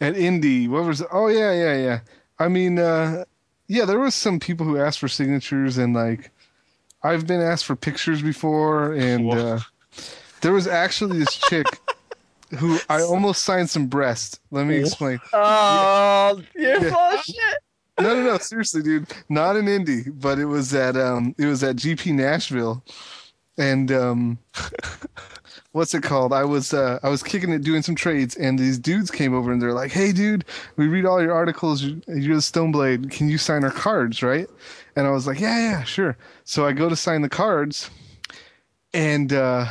[0.01, 1.03] at Indy, what was?
[1.13, 2.01] Oh yeah, yeah, yeah.
[2.39, 3.27] I mean, uh,
[3.69, 6.31] yeah, there was some people who asked for signatures, and like,
[7.03, 9.59] I've been asked for pictures before, and uh,
[10.45, 11.67] there was actually this chick
[12.59, 14.39] who I almost signed some breast.
[14.53, 15.19] Let me explain.
[15.33, 17.21] Oh, you're Yeah.
[17.23, 17.37] shit.
[18.01, 19.07] No, no, no, seriously, dude.
[19.29, 22.83] Not in Indy, but it was at um, it was at GP Nashville,
[23.57, 24.39] and um,
[25.73, 26.33] what's it called?
[26.33, 29.53] I was uh, I was kicking it, doing some trades, and these dudes came over
[29.53, 30.45] and they're like, "Hey, dude,
[30.77, 31.83] we read all your articles.
[31.83, 33.11] You- You're the Stoneblade.
[33.13, 34.49] Can you sign our cards, right?"
[34.97, 37.91] And I was like, "Yeah, yeah, sure." So I go to sign the cards,
[38.93, 39.67] and uh,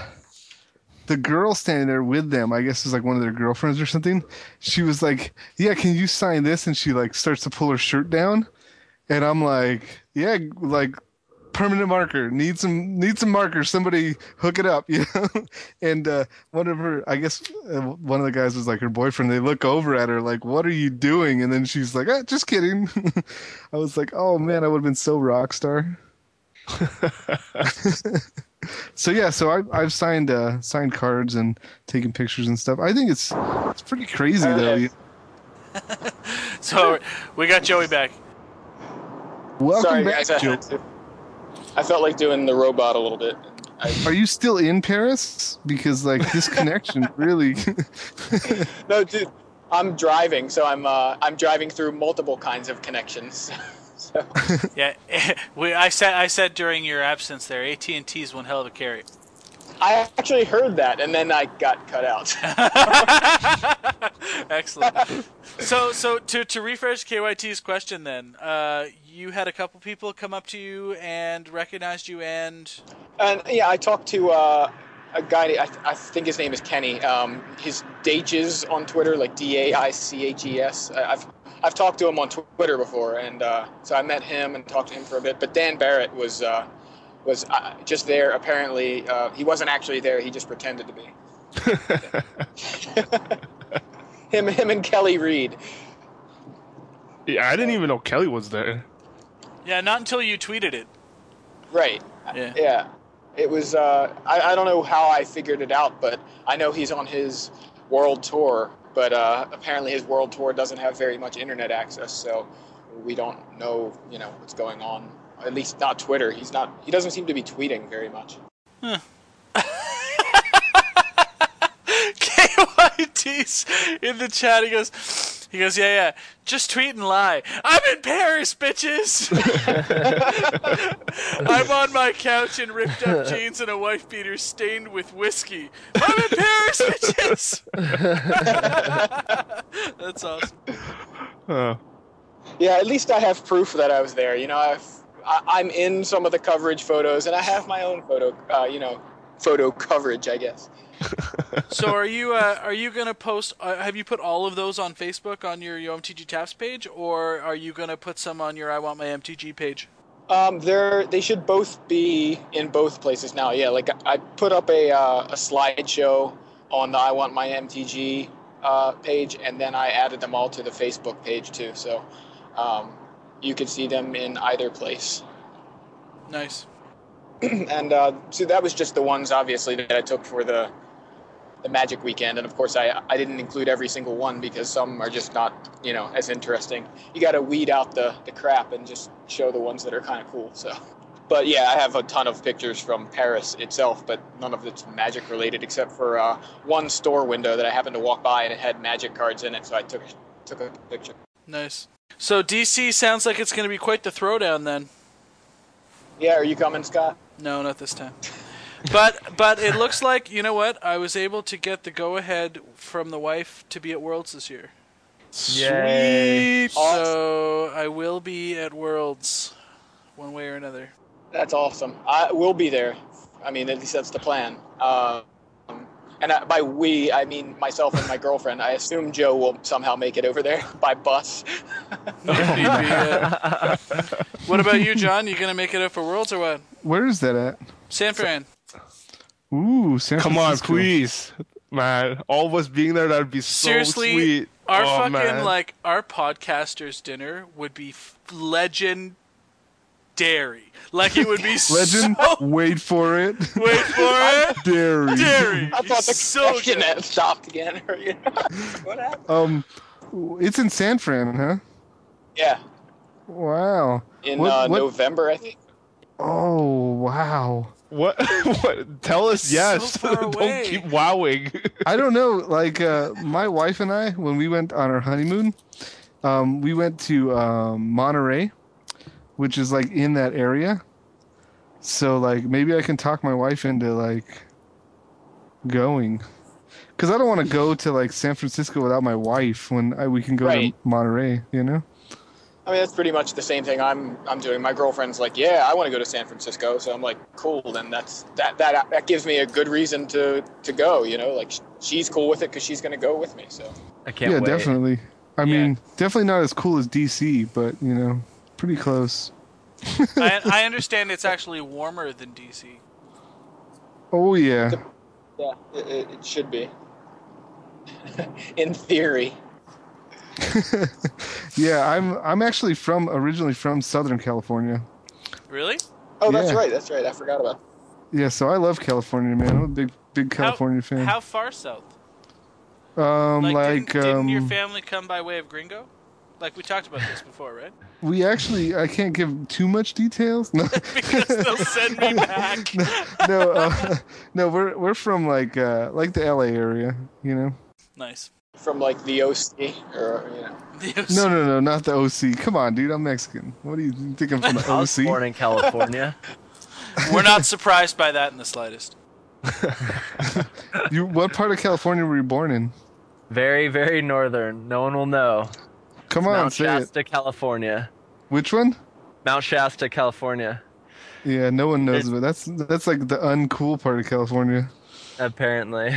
[1.07, 3.85] the girl standing there with them, I guess is like one of their girlfriends or
[3.85, 4.23] something.
[4.59, 7.77] She was like, "Yeah, can you sign this?" And she like starts to pull her
[7.77, 8.47] shirt down,
[9.09, 10.95] and I'm like, "Yeah, like
[11.53, 12.31] permanent marker.
[12.31, 13.69] Need some need some markers.
[13.69, 15.27] Somebody hook it up, you know."
[15.81, 18.89] and uh, one of her, I guess, uh, one of the guys was like her
[18.89, 19.31] boyfriend.
[19.31, 22.23] They look over at her like, "What are you doing?" And then she's like, ah,
[22.23, 22.89] "Just kidding."
[23.73, 25.99] I was like, "Oh man, I would have been so rock star."
[28.95, 32.79] so yeah, so I've I've signed uh, signed cards and taken pictures and stuff.
[32.79, 33.31] I think it's
[33.69, 34.73] it's pretty crazy though.
[34.73, 34.89] Okay.
[36.63, 36.97] So
[37.35, 38.11] we got Joey back.
[39.59, 40.29] Welcome Sorry, back, guys.
[40.29, 40.81] I, Joe.
[41.75, 43.35] I felt like doing the robot a little bit.
[43.79, 45.59] I, Are you still in Paris?
[45.65, 47.55] Because like this connection really.
[48.87, 49.27] no, dude,
[49.71, 53.51] I'm driving, so I'm uh, I'm driving through multiple kinds of connections.
[54.75, 54.93] Yeah,
[55.55, 55.73] we.
[55.73, 56.13] I said.
[56.13, 59.03] I said during your absence there, AT and T is one hell of a carrier.
[59.81, 62.35] I actually heard that, and then I got cut out.
[64.49, 64.95] Excellent.
[65.59, 70.33] so, so to to refresh KYT's question, then, uh, you had a couple people come
[70.33, 72.71] up to you and recognized you, and
[73.19, 74.71] and yeah, I talked to uh,
[75.13, 75.55] a guy.
[75.59, 77.01] I, I think his name is Kenny.
[77.01, 80.91] Um, his Daiches on Twitter, like D A I C H E S.
[80.91, 81.25] I've
[81.63, 84.89] I've talked to him on Twitter before, and uh, so I met him and talked
[84.89, 85.39] to him for a bit.
[85.39, 86.67] But Dan Barrett was uh,
[87.25, 88.31] was uh, just there.
[88.31, 90.19] Apparently, uh, he wasn't actually there.
[90.19, 91.09] He just pretended to be.
[94.37, 95.55] him, him, and Kelly Reed.
[97.25, 98.83] Yeah, I didn't even know Kelly was there.
[99.65, 100.87] Yeah, not until you tweeted it.
[101.71, 102.03] Right.
[102.35, 102.53] Yeah.
[102.57, 102.87] Yeah.
[103.37, 103.73] It was.
[103.73, 107.05] Uh, I, I don't know how I figured it out, but I know he's on
[107.05, 107.51] his
[107.89, 108.71] world tour.
[108.93, 112.47] But uh, apparently, his world tour doesn't have very much internet access, so
[113.03, 115.09] we don't know, you know, what's going on.
[115.45, 116.31] At least not Twitter.
[116.31, 116.71] He's not.
[116.85, 118.37] He doesn't seem to be tweeting very much.
[122.19, 123.65] KYT's
[124.01, 124.63] in the chat.
[124.63, 126.11] He goes, he goes, yeah, yeah.
[126.45, 127.43] Just tweet and lie.
[127.63, 129.29] I'm in Paris, bitches.
[131.47, 135.69] I'm on my couch in ripped up jeans and a wife beater stained with whiskey.
[135.95, 137.61] I'm in Paris, bitches.
[139.99, 140.57] That's awesome.
[141.47, 141.75] Uh,
[142.59, 144.35] Yeah, at least I have proof that I was there.
[144.35, 144.83] You know, I've,
[145.23, 148.35] I, I'm in some of the coverage photos, and I have my own photo.
[148.49, 148.99] Uh, you know,
[149.39, 150.71] photo coverage, I guess.
[151.69, 153.53] So are you uh, are you gonna post?
[153.59, 156.87] Uh, have you put all of those on Facebook on your, your MTG Taps page,
[156.93, 159.87] or are you gonna put some on your I Want My MTG page?
[160.29, 163.51] Um, they're they should both be in both places now.
[163.51, 166.37] Yeah, like I put up a uh, a slideshow
[166.69, 168.29] on the I Want My MTG
[168.63, 171.71] uh, page, and then I added them all to the Facebook page too.
[171.73, 172.03] So
[172.55, 172.93] um,
[173.41, 175.23] you could see them in either place.
[176.29, 176.67] Nice.
[177.41, 180.71] and uh, so that was just the ones, obviously, that I took for the
[181.63, 182.37] the Magic weekend.
[182.37, 185.77] And of course, I I didn't include every single one because some are just not
[185.83, 186.87] you know as interesting.
[187.13, 190.01] You got to weed out the the crap and just show the ones that are
[190.01, 190.51] kind of cool.
[190.53, 190.75] So.
[191.29, 194.85] But yeah, I have a ton of pictures from Paris itself, but none of it's
[194.93, 198.51] magic related except for uh, one store window that I happened to walk by and
[198.51, 200.03] it had magic cards in it, so I took
[200.45, 201.13] took a picture.
[201.47, 201.87] Nice.
[202.17, 204.89] So DC sounds like it's going to be quite the throwdown then.
[206.19, 207.17] Yeah, are you coming, Scott?
[207.39, 208.13] No, not this time.
[208.91, 212.17] But but it looks like you know what I was able to get the go
[212.17, 214.71] ahead from the wife to be at Worlds this year.
[215.49, 216.67] Yay.
[216.67, 219.53] So I will be at Worlds,
[220.15, 220.89] one way or another.
[221.31, 221.95] That's awesome.
[222.07, 222.95] I will be there.
[223.43, 224.57] I mean, at least that's the plan.
[224.79, 225.23] Um,
[226.21, 228.61] and I, by we, I mean myself and my girlfriend.
[228.61, 231.43] I assume Joe will somehow make it over there by bus.
[232.25, 233.75] If need be, yeah.
[234.45, 235.27] what about you, Jon?
[235.27, 236.61] You gonna make it up for Worlds or what?
[236.83, 237.59] Where is that at?
[237.89, 238.45] San Fran.
[239.53, 241.31] Ooh, San come on, please,
[241.71, 242.21] man.
[242.27, 244.49] All of us being there, that'd be so Seriously, sweet.
[244.67, 245.43] our oh, fucking man.
[245.45, 249.13] like our podcasters dinner would be f- legendary.
[250.91, 252.17] Like it would be Legend.
[252.17, 253.35] So, Wait for it.
[253.55, 254.55] wait for it.
[254.63, 255.15] Dairy.
[255.15, 255.69] Dairy.
[255.73, 257.81] I thought the so connection had stopped again.
[258.83, 259.29] what happened?
[259.29, 259.63] Um,
[260.41, 261.57] it's in San Fran, huh?
[262.35, 262.57] Yeah,
[263.27, 264.01] Wow.
[264.23, 265.57] in What- uh, what- November, I think.
[266.19, 267.67] Oh, wow.
[267.93, 268.15] What?
[268.61, 269.01] what?
[269.01, 269.97] Tell us yes.
[269.97, 271.51] far Don't keep wowing.
[271.85, 272.31] I don't know.
[272.31, 275.53] Like uh, my wife and I, when we went on our honeymoon,
[276.23, 278.51] um, we went to um, Monterey,
[279.35, 280.81] which is like in that area.
[281.81, 284.43] So like maybe I can talk my wife into like
[285.67, 286.21] going,
[286.89, 290.07] because I don't want to go to like San Francisco without my wife when I,
[290.07, 290.73] we can go Right.
[290.73, 291.41] to Monterey.
[291.51, 291.83] You know.
[292.65, 294.61] I mean, that's pretty much the same thing I'm I'm doing.
[294.61, 297.61] My girlfriend's like, "Yeah, I want to go to San Francisco," so I'm like, "Cool."
[297.73, 301.03] Then that's that that that gives me a good reason to to go.
[301.03, 303.45] You know, like she's cool with it because she's gonna go with me.
[303.49, 303.69] So
[304.05, 304.45] I can't yeah, wait.
[304.45, 304.99] definitely.
[305.37, 308.21] I mean, definitely not as cool as DC, but you know,
[308.55, 309.31] pretty close.
[310.15, 312.77] I, I understand it's actually warmer than DC.
[314.13, 314.71] Oh yeah.
[315.37, 316.69] yeah, it, it, it should be.
[318.57, 319.33] In theory.
[321.55, 324.81] Yeah, I'm I'm actually from originally from Southern California.
[325.49, 325.77] Really?
[326.21, 326.57] Oh, that's Yeah.
[326.57, 326.71] right.
[326.71, 327.05] That's right.
[327.05, 327.59] I forgot about.
[328.11, 329.49] Yeah, so I love California, man.
[329.49, 331.05] I'm a big big California how, fan.
[331.05, 331.83] How far south?
[332.97, 335.87] um, Like, like, didn't, didn't um, your family come by way of Gringo?
[336.39, 337.71] Like we talked about this before, right?
[338.01, 340.51] we actually I can't give too much details.
[340.53, 342.73] No, Because they'll send me back.
[343.29, 343.95] no, uh,
[344.33, 344.49] no.
[344.49, 347.53] We're we're from like uh, like the LA area, you know.
[347.95, 348.31] Nice.
[348.55, 349.59] From like the OC,
[349.95, 350.55] or you know.
[351.15, 352.37] No, no, no, not the OC.
[352.37, 352.91] Come on, dude.
[352.91, 353.53] I'm Mexican.
[353.63, 355.05] What do you think I'm from the I was OC?
[355.05, 356.15] born in California.
[357.13, 358.95] We're not surprised by that in the slightest.
[360.91, 362.71] You, what part of California were you born in?
[363.29, 364.67] very, very northern.
[364.67, 365.49] No one will know.
[366.09, 366.79] Come on, Mount say it.
[366.79, 367.89] Shasta, California.
[368.29, 368.75] Which one?
[369.25, 370.61] Mount Shasta, California.
[371.25, 374.69] Yeah, no one knows It- but That's that's like the uncool part of California.
[375.19, 375.95] Apparently.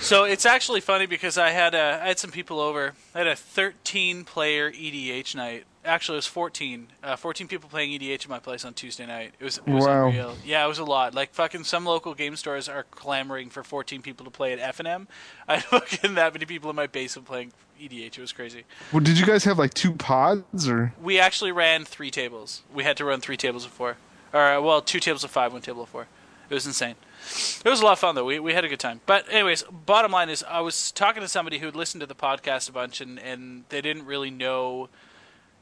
[0.00, 2.94] So it's actually funny because I had uh, I had some people over.
[3.14, 5.64] I had a 13 player EDH night.
[5.84, 6.88] Actually, it was 14.
[7.02, 9.34] Uh, 14 people playing EDH at my place on Tuesday night.
[9.38, 10.08] It was it was Wow.
[10.08, 10.34] unreal.
[10.44, 11.14] Yeah, it was a lot.
[11.14, 14.78] Like fucking some local game stores are clamoring for 14 people to play at F
[14.78, 15.08] and M.
[15.46, 18.16] I had fucking that many people in my basement playing EDH.
[18.16, 18.64] It was crazy.
[18.92, 20.94] Well, did you guys have like two pods or?
[21.02, 22.62] We actually ran three tables.
[22.72, 23.96] We had to run three tables of four,
[24.32, 26.06] or well, two tables of five, one table of four.
[26.48, 26.96] It was insane.
[27.64, 28.24] It was a lot of fun though.
[28.24, 29.00] We we had a good time.
[29.06, 32.68] But anyways, bottom line is, I was talking to somebody who'd listened to the podcast
[32.68, 34.88] a bunch, and and they didn't really know,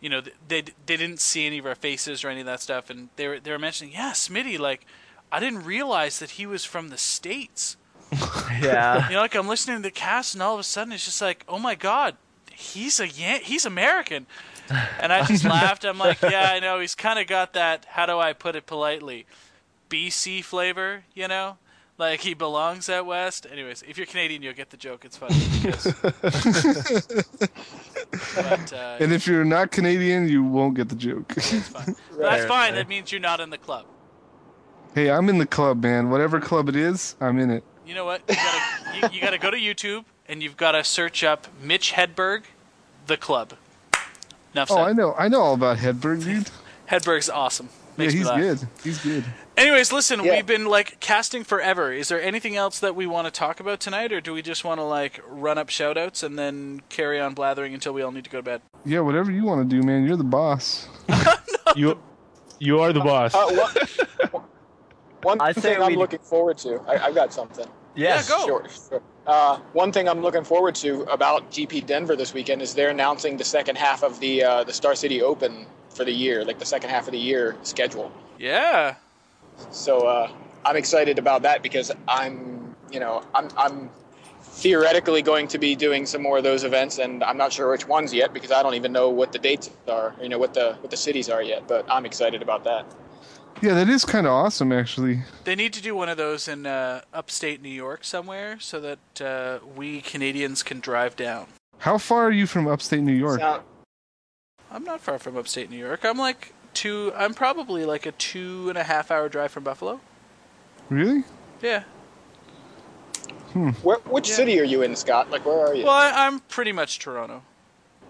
[0.01, 2.91] you know, they they didn't see any of our faces or any of that stuff,
[2.91, 4.87] and they were they were mentioning, yeah, Smitty, like,
[5.31, 7.77] I didn't realize that he was from the states.
[8.63, 9.09] yeah.
[9.09, 11.21] You know, like I'm listening to the cast, and all of a sudden it's just
[11.21, 12.17] like, oh my god,
[12.53, 14.27] he's a Yan- he's American,
[15.01, 15.85] and I just laughed.
[15.85, 16.81] I'm like, yeah, I know.
[16.81, 17.85] He's kind of got that.
[17.91, 19.27] How do I put it politely?
[19.89, 21.59] BC flavor, you know.
[21.97, 23.47] Like he belongs at west.
[23.51, 25.05] Anyways, if you're Canadian, you'll get the joke.
[25.05, 25.35] It's funny.
[28.35, 31.33] But, uh, And if you're not Canadian, you won't get the joke.
[31.37, 31.95] it's fine.
[32.11, 32.75] But that's fine.
[32.75, 33.87] That means you're not in the club.
[34.95, 36.11] hey, I'm in the club, man.
[36.11, 37.65] Whatever club it is, I'm in it.
[37.87, 38.23] You know what?
[38.29, 41.93] You gotta, you, you gotta go to YouTube and you've got to search up Mitch
[41.93, 42.43] Hedberg,
[43.07, 43.55] the club.
[44.53, 44.83] Enough Oh, said.
[44.83, 45.15] I know.
[45.19, 46.51] I know all about Hedberg, dude.
[46.91, 47.69] Hedberg's awesome.
[47.99, 48.39] Yeah, Makes me he's laugh.
[48.41, 48.69] good.
[48.85, 49.25] He's good.
[49.57, 50.37] Anyways, listen, Yeah.
[50.37, 51.93] we've been like casting forever.
[51.93, 54.65] Is there anything else that we want to talk about tonight, or do we just
[54.65, 58.25] want to like run up shoutouts and then carry on blathering until we all need
[58.25, 58.63] to go to bed?
[58.85, 60.05] Yeah, whatever you want to do, man.
[60.07, 60.89] You're the boss.
[61.77, 61.99] You,
[62.61, 63.35] you are the boss.
[63.35, 63.47] Uh,
[64.31, 64.43] one,
[65.23, 66.81] one I thing I'm we- looking forward to.
[66.89, 67.67] I, I've got something.
[67.95, 68.29] Yes.
[68.31, 68.47] Yeah, go.
[68.47, 69.03] Sure, sure.
[69.27, 73.37] Uh, one thing I'm looking forward to about GP Denver this weekend is they're announcing
[73.37, 75.67] the second half of the uh, the Star City Open
[75.99, 78.11] for the year, like the second half of the year schedule.
[78.39, 78.95] Yeah.
[79.71, 80.31] So uh,
[80.65, 83.91] I'm excited about that because I'm, you know, I'm, I'm
[84.41, 87.87] theoretically going to be doing some more of those events, and I'm not sure which
[87.87, 90.77] ones yet because I don't even know what the dates are, you know, what the
[90.81, 91.67] what the cities are yet.
[91.67, 92.87] But I'm excited about that.
[93.61, 95.23] Yeah, that is kind of awesome, actually.
[95.43, 99.21] They need to do one of those in uh, upstate New York somewhere so that
[99.21, 101.49] uh, we Canadians can drive down.
[101.79, 103.41] How far are you from upstate New York?
[103.41, 103.65] Sound-
[104.71, 106.05] I'm not far from upstate New York.
[106.05, 107.13] I'm like two.
[107.17, 110.01] I'm probably like a two and a half hour drive from Buffalo.
[110.91, 111.25] Really?
[111.63, 111.85] Yeah.
[113.83, 114.35] where, which Yeah.
[114.37, 115.31] city are you in, Scott?
[115.31, 115.85] Like, where are you?
[115.85, 117.43] Well, I, I'm pretty much Toronto.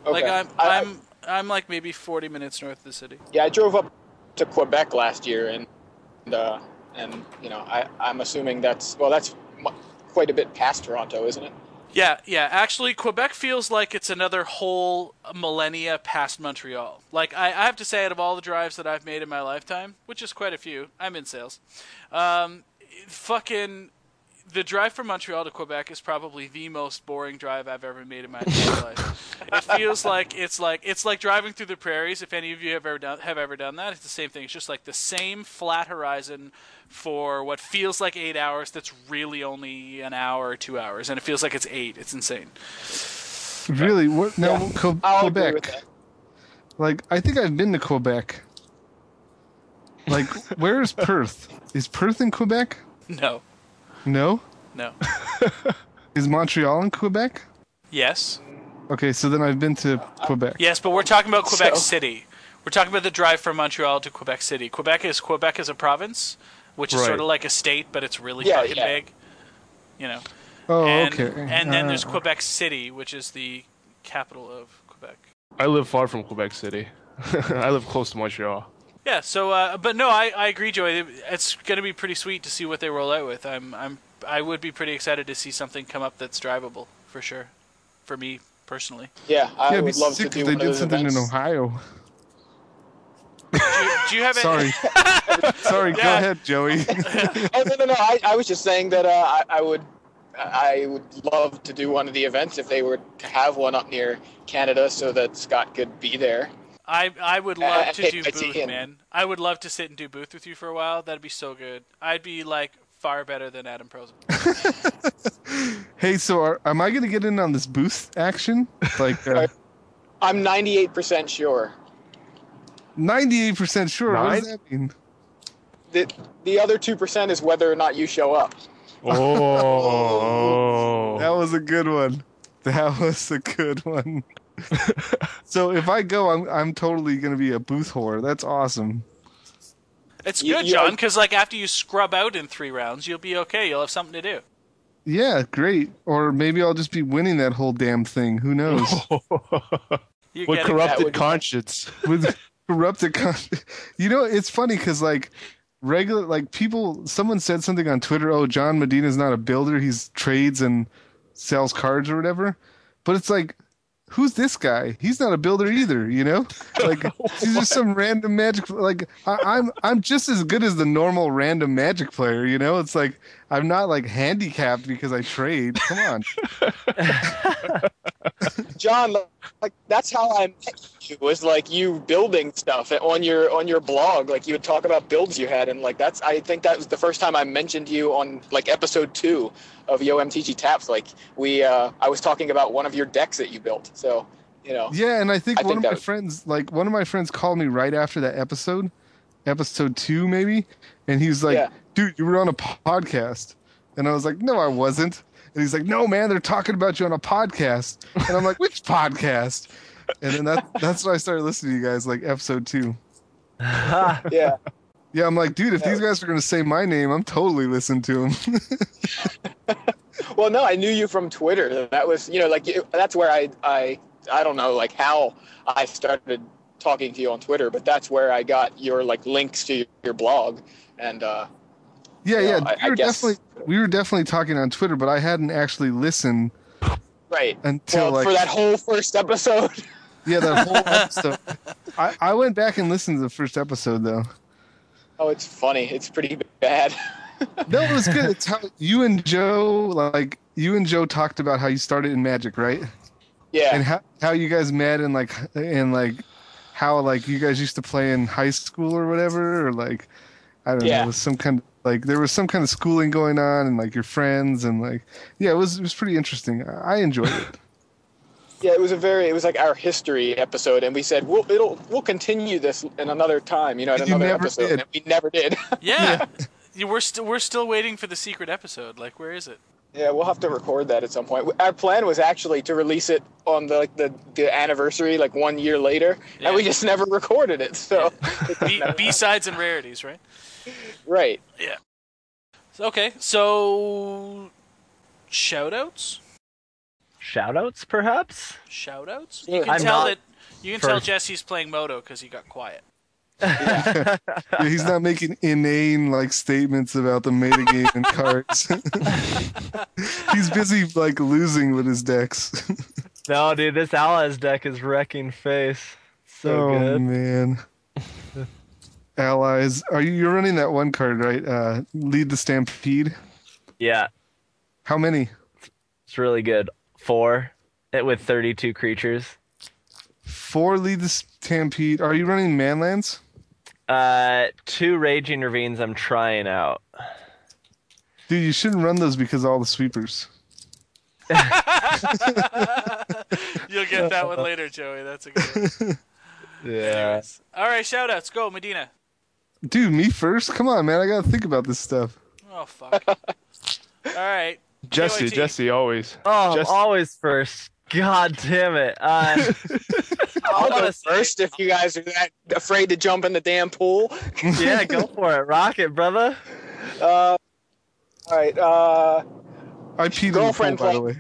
[0.05, 0.33] Like Okay.
[0.33, 3.19] I'm, I- I'm, I'm like maybe 40 minutes north of the city.
[3.33, 3.93] Yeah, I drove up
[4.37, 5.67] to Quebec last year, and
[6.27, 6.59] and, uh,
[6.95, 9.35] and you know, I I'm assuming that's well, that's
[10.09, 11.53] quite a bit past Toronto, isn't it?
[11.93, 12.49] Yeah, yeah.
[12.51, 17.03] Actually, Quebec feels like it's another whole millennia past Montreal.
[17.13, 19.29] Like I, I have to say, out of all the drives that I've made in
[19.29, 21.61] my lifetime, which is quite a few, I'm in sales.
[22.13, 22.65] Um,
[23.07, 23.91] fucking,
[24.53, 28.25] the drive from Montreal to Quebec is probably the most boring drive I've ever made
[28.25, 29.35] in my entire life.
[29.53, 32.23] It feels like it's like it's like driving through the prairies.
[32.23, 34.45] If any of you have ever done have ever done that, it's the same thing.
[34.45, 36.53] It's just like the same flat horizon
[36.89, 38.71] for what feels like eight hours.
[38.71, 41.97] That's really only an hour or two hours, and it feels like it's eight.
[41.99, 42.51] It's insane.
[43.69, 44.09] Really?
[44.09, 44.37] What?
[44.39, 45.71] No, Yeah, Co- Quebec.
[46.79, 48.41] Like, I think I've been to Quebec.
[50.07, 50.27] Like,
[50.59, 51.49] where is Perth?
[51.75, 52.79] Is Perth in Quebec?
[53.09, 53.43] No,
[54.05, 54.41] No.
[54.75, 54.93] no.
[56.15, 57.43] Is Montreal in Quebec?
[57.91, 58.41] Yes.
[58.91, 60.57] Okay, so then I've been to Quebec.
[60.59, 62.25] Yes, but we're talking about Quebec So- City.
[62.65, 64.69] We're talking about the drive from Montreal to Quebec City.
[64.69, 66.37] Quebec is Quebec is a province,
[66.79, 67.07] which is Right.
[67.09, 68.87] sort of like a state, but it's really Yeah, fucking yeah.
[68.87, 69.13] big.
[69.99, 70.21] You know.
[70.69, 71.33] Oh, and, okay.
[71.51, 73.65] And then there's Uh, Quebec City, which is the
[74.05, 75.17] capital of Quebec.
[75.59, 76.89] I live far from Quebec City.
[77.51, 78.71] I live close to Montreal.
[79.05, 79.21] Yeah.
[79.21, 81.05] So, uh, but no, I, I agree, Joey.
[81.31, 83.45] It's going to be pretty sweet to see what they roll out with.
[83.45, 87.21] I'm I'm I would be pretty excited to see something come up that's drivable for
[87.23, 87.49] sure.
[88.05, 89.09] For me personally.
[89.27, 90.69] Yeah, I yeah, it'd be would love to sick do if one they of did
[90.69, 91.17] those something events.
[91.17, 91.81] in Ohio.
[93.53, 95.53] Do you, do you have any- Sorry.
[95.59, 96.19] Sorry, go Yeah.
[96.19, 96.85] ahead, Joey.
[97.55, 97.95] oh no, no, no!
[97.97, 99.83] I, I was just saying that uh, I, I would,
[100.37, 103.75] I would love to do one of the events if they were to have one
[103.75, 106.51] up near Canada, so that Scott could be there.
[106.87, 108.67] I I would Uh, love to do my booth, team.
[108.69, 108.97] man.
[109.13, 111.03] I would love to sit and do booth with you for a while.
[111.03, 111.85] That'd be so good.
[112.03, 115.85] I'd be like far better than Adam Prosak.
[115.99, 118.67] hey, so are, am I going to get in on this booth action?
[118.99, 119.47] Like, uh,
[120.21, 121.75] I'm 98% sure.
[122.99, 124.13] 98% sure.
[124.15, 124.91] What does that mean?
[125.93, 126.11] The,
[126.45, 128.55] the other 2% is whether or not you show up.
[129.05, 130.29] Oh.
[131.19, 132.23] That was a good one.
[132.63, 134.23] That was a good one.
[135.45, 138.23] so if I go, I'm I'm totally gonna be a booth whore.
[138.23, 139.03] That's awesome.
[140.25, 143.37] It's good, you- Jon, because like after you scrub out in three rounds, you'll be
[143.37, 143.69] okay.
[143.69, 144.41] You'll have something to do.
[145.05, 145.91] Yeah, great.
[146.07, 148.39] Or maybe I'll just be winning that whole damn thing.
[148.39, 148.93] Who knows?
[150.35, 151.91] You're With corrupted would conscience.
[152.07, 152.37] With
[152.69, 153.35] corrupted con-
[153.99, 155.31] You know, it's funny because like
[155.81, 160.11] regular like people someone said something on Twitter, oh Jon Medina's not a builder, he's
[160.11, 160.87] trades and
[161.33, 162.57] sells cards or whatever.
[163.05, 163.57] But it's like
[164.11, 164.97] Who's this guy?
[165.01, 166.47] He's not a builder either, you know.
[166.83, 167.03] Like
[167.41, 168.71] he's just some random magic.
[168.71, 172.79] Like I, I'm, I'm just as good as the normal random magic player, you know.
[172.79, 173.21] It's like
[173.51, 175.77] I'm not like handicapped because I trade.
[175.81, 176.23] Come on.
[178.77, 179.15] Jon,
[179.63, 181.17] like that's how I met you.
[181.21, 184.29] Was like you building stuff on your on your blog.
[184.29, 186.21] Like you would talk about builds you had, and like that's.
[186.23, 189.51] I think that was the first time I mentioned you on like episode two
[189.89, 190.89] of Yo MTG Taps.
[190.89, 191.07] Like
[191.37, 193.91] we, uh, I was talking about one of your decks that you built.
[193.95, 194.27] So
[194.65, 196.87] you know, Yeah, and I think I one think of my was- friends, like one
[196.87, 198.91] of my friends, called me right after that episode,
[199.47, 200.67] episode two maybe,
[201.07, 201.69] and he was like, Yeah.
[201.99, 203.57] "Dude, you were on a podcast,"
[203.97, 207.01] and I was like, "No, I wasn't." And he's like, "No, man, they're talking about
[207.01, 209.67] you on a podcast," and I'm like, "Which podcast?"
[210.23, 212.97] And then that that's when I started listening to you guys, like episode two.
[213.61, 214.57] yeah.
[215.13, 218.03] Yeah, I'm like, dude, if these guys are gonna say my name, I'm totally listening
[218.03, 218.61] to them.
[220.37, 221.87] Well, no, I knew you from Twitter.
[221.87, 223.99] That was, you know, like that's where I, I,
[224.31, 225.35] I don't know, like how
[225.67, 226.41] I started
[226.79, 230.15] talking to you on Twitter, but that's where I got your like links to your
[230.15, 230.61] blog,
[230.99, 231.47] and uh,
[232.29, 233.37] yeah, You yeah, know, I- we were definitely
[233.67, 236.51] we were definitely talking on Twitter, but I hadn't actually listened
[237.31, 237.59] right.
[237.65, 239.71] until Well, like for that whole first episode.
[240.27, 241.39] Yeah, that whole episode.
[241.97, 244.25] I, I went back and listened to the first episode though.
[245.19, 245.85] Oh, it's funny.
[245.91, 246.95] It's pretty bad.
[247.69, 248.25] No, it was good.
[248.31, 252.21] It's how you and Joe, like you and Joe, talked about how you started in
[252.21, 252.83] Magic, right?
[253.53, 253.71] yeah.
[253.75, 256.15] And how how you guys met and like and like
[256.75, 260.09] how like you guys used to play in high school or whatever, or like
[260.67, 261.05] I don't Yeah.
[261.05, 263.95] know, some kind of like there was some kind of schooling going on and like
[263.95, 265.03] your friends and like
[265.39, 266.57] yeah, it was it was pretty interesting.
[266.69, 267.59] I I enjoyed it.
[268.61, 271.47] Yeah, it was a very it was like our history episode, and we said we'll
[271.49, 274.81] it'll we'll continue this in another time, you know, at And another episode, did.
[274.81, 275.55] and we never did.
[275.81, 276.27] Yeah.
[276.75, 278.99] You- We're still we're still waiting for the secret episode.
[278.99, 279.59] Like, where is it?
[279.95, 281.51] yeah, we'll have to record that at some point.
[281.61, 285.57] Our plan was actually to release it on the like the, the anniversary, like one
[285.59, 286.49] year later, Yeah.
[286.49, 287.75] and we just never recorded it.
[287.77, 288.13] So
[288.67, 290.21] B B sides and rarities, right?
[291.07, 291.77] Right, Yeah.
[292.81, 294.51] Okay, so
[295.31, 296.21] shoutouts?
[297.21, 298.55] Shoutouts, perhaps?
[298.71, 299.49] Shoutouts?
[299.49, 300.19] You can I'm tell that
[300.63, 301.01] you can tell.
[301.01, 302.83] Jesse's playing MODO because he got quiet.
[303.41, 304.17] Yeah,
[304.61, 308.67] he's not making inane like statements about the metagame and cards.
[310.33, 312.69] he's busy like losing with his decks.
[313.29, 315.97] No, dude, this Allies deck is wrecking face.
[316.27, 317.03] So oh good.
[317.03, 317.59] man.
[319.19, 321.45] Allies, are you you're running that one card right?
[321.47, 323.15] Uh, lead the stampede.
[323.79, 324.09] Yeah,
[324.85, 325.29] How many?
[326.07, 326.71] it's really good.
[326.99, 327.51] Four,
[327.93, 329.25] it with 32 creatures.
[330.23, 332.01] Four lead the stampede.
[332.01, 333.21] Are you running manlands?
[333.89, 336.83] Uh, two Raging Ravines I'm trying out.
[338.29, 340.27] Dude, you shouldn't run those because of all the sweepers.
[341.31, 341.39] You'll
[343.87, 345.03] get that one later, Joey.
[345.03, 345.99] That's a good one.
[346.65, 347.21] Yeah.
[347.55, 348.31] All right, shout outs.
[348.31, 348.91] Go, Medina.
[349.67, 350.55] Dude, me first?
[350.55, 351.01] Come on, man.
[351.01, 352.19] I gotta think about this stuff.
[352.53, 353.03] Oh, fuck.
[353.09, 354.59] All right.
[354.89, 355.33] Jesse, KYT.
[355.33, 356.17] Jesse, always.
[356.25, 357.71] Oh, I'm always first.
[357.91, 358.97] God damn it.
[359.01, 359.53] Uh,
[360.45, 364.13] I'll go first if you guys are that afraid to jump in the damn pool.
[364.61, 365.47] yeah, go for it.
[365.47, 366.37] Rock it, brother.
[367.01, 367.37] Uh,
[368.31, 369.25] all right, uh,
[369.99, 371.17] I peed in the Girlfriend pool, by the way.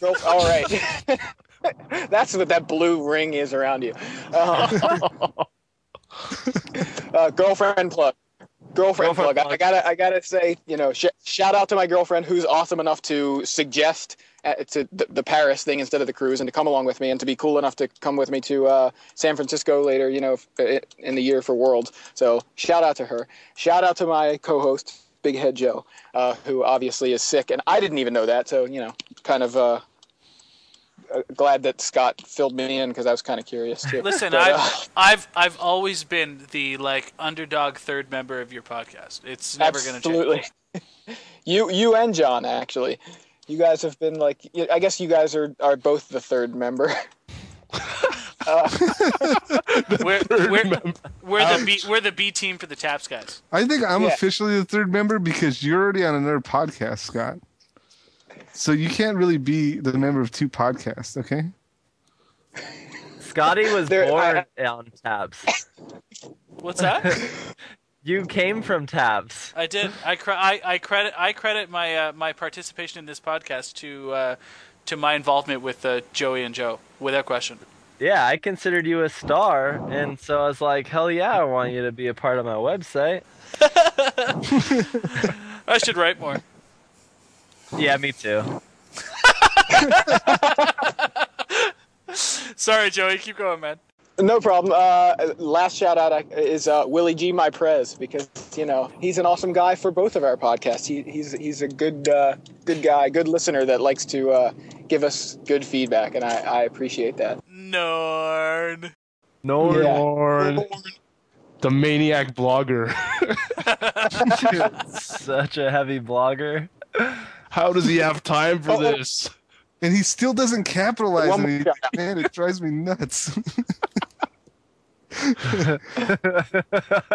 [0.00, 1.20] Girl, all right.
[2.10, 3.94] That's what that blue ring is around you.
[4.32, 5.44] Uh,
[7.22, 8.14] uh, girlfriend plug.
[8.74, 9.38] Girlfriend, Girlfriend plug.
[9.38, 9.52] I, plug.
[9.52, 12.80] I gotta, I gotta say, you know, sh- shout out to my girlfriend who's awesome
[12.80, 16.52] enough to suggest uh, to the, the Paris thing instead of the cruise and to
[16.52, 18.90] come along with me and to be cool enough to come with me to uh,
[19.14, 21.92] San Francisco later, you know, f- in the year for Worlds.
[22.14, 23.28] So shout out to her.
[23.56, 25.84] Shout out to my co-host, Big Head Joe,
[26.14, 28.48] uh, who obviously is sick, and I didn't even know that.
[28.48, 28.92] So you know,
[29.22, 29.82] kind of.
[31.12, 34.02] Uh, uh, glad that Scott filled me in because I was kind of curious too.
[34.02, 38.62] Listen, But, uh, I've, I've I've always been the like underdog third member of your
[38.62, 39.20] podcast.
[39.24, 40.52] It's never going to change.
[40.74, 41.16] absolutely.
[41.44, 42.98] you, you and Jon actually,
[43.46, 44.40] you guys have been like.
[44.70, 46.92] I guess you guys are are both the third member.
[50.02, 50.82] We're, we're,
[51.22, 53.40] we're the B we're the B team for the Taps guys.
[53.52, 54.08] I think I'm Yeah.
[54.08, 57.38] officially the third member because you're already on another podcast, Scott.
[58.52, 61.44] So you can't really be the member of two podcasts, okay?
[63.20, 65.66] Scotty was There- born I- on Taps.
[66.48, 67.04] What's that?
[68.04, 69.52] You came from Taps.
[69.54, 69.92] I did.
[70.04, 74.10] I, cre- I, I credit I credit my uh, my participation in this podcast to
[74.12, 74.36] uh,
[74.86, 77.60] to my involvement with uh, Joey and Joe, without question.
[78.00, 81.70] Yeah, I considered you a star, and so I was like, hell yeah, I want
[81.70, 83.22] you to be a part of my website.
[85.68, 86.38] I should write more.
[87.78, 88.42] Yeah, me too.
[92.14, 93.18] Sorry, Joey.
[93.18, 93.78] Keep going, man.
[94.20, 94.74] No problem.
[94.76, 97.32] Uh, last shout out is uh, Willie G.
[97.32, 100.86] My Prez because you know he's an awesome guy for both of our podcasts.
[100.86, 102.36] He, he's he's a good uh,
[102.66, 104.52] good guy, good listener that likes to uh,
[104.88, 107.42] give us good feedback, and I, I appreciate that.
[107.48, 108.92] Norn.
[109.42, 109.98] No, Yeah.
[109.98, 110.60] Lord,
[111.62, 112.92] the maniac blogger.
[115.00, 116.68] such a heavy blogger.
[117.52, 119.28] How does he have time for this?
[119.82, 121.68] And he still doesn't capitalize on it.
[121.94, 123.36] Man, it drives me nuts.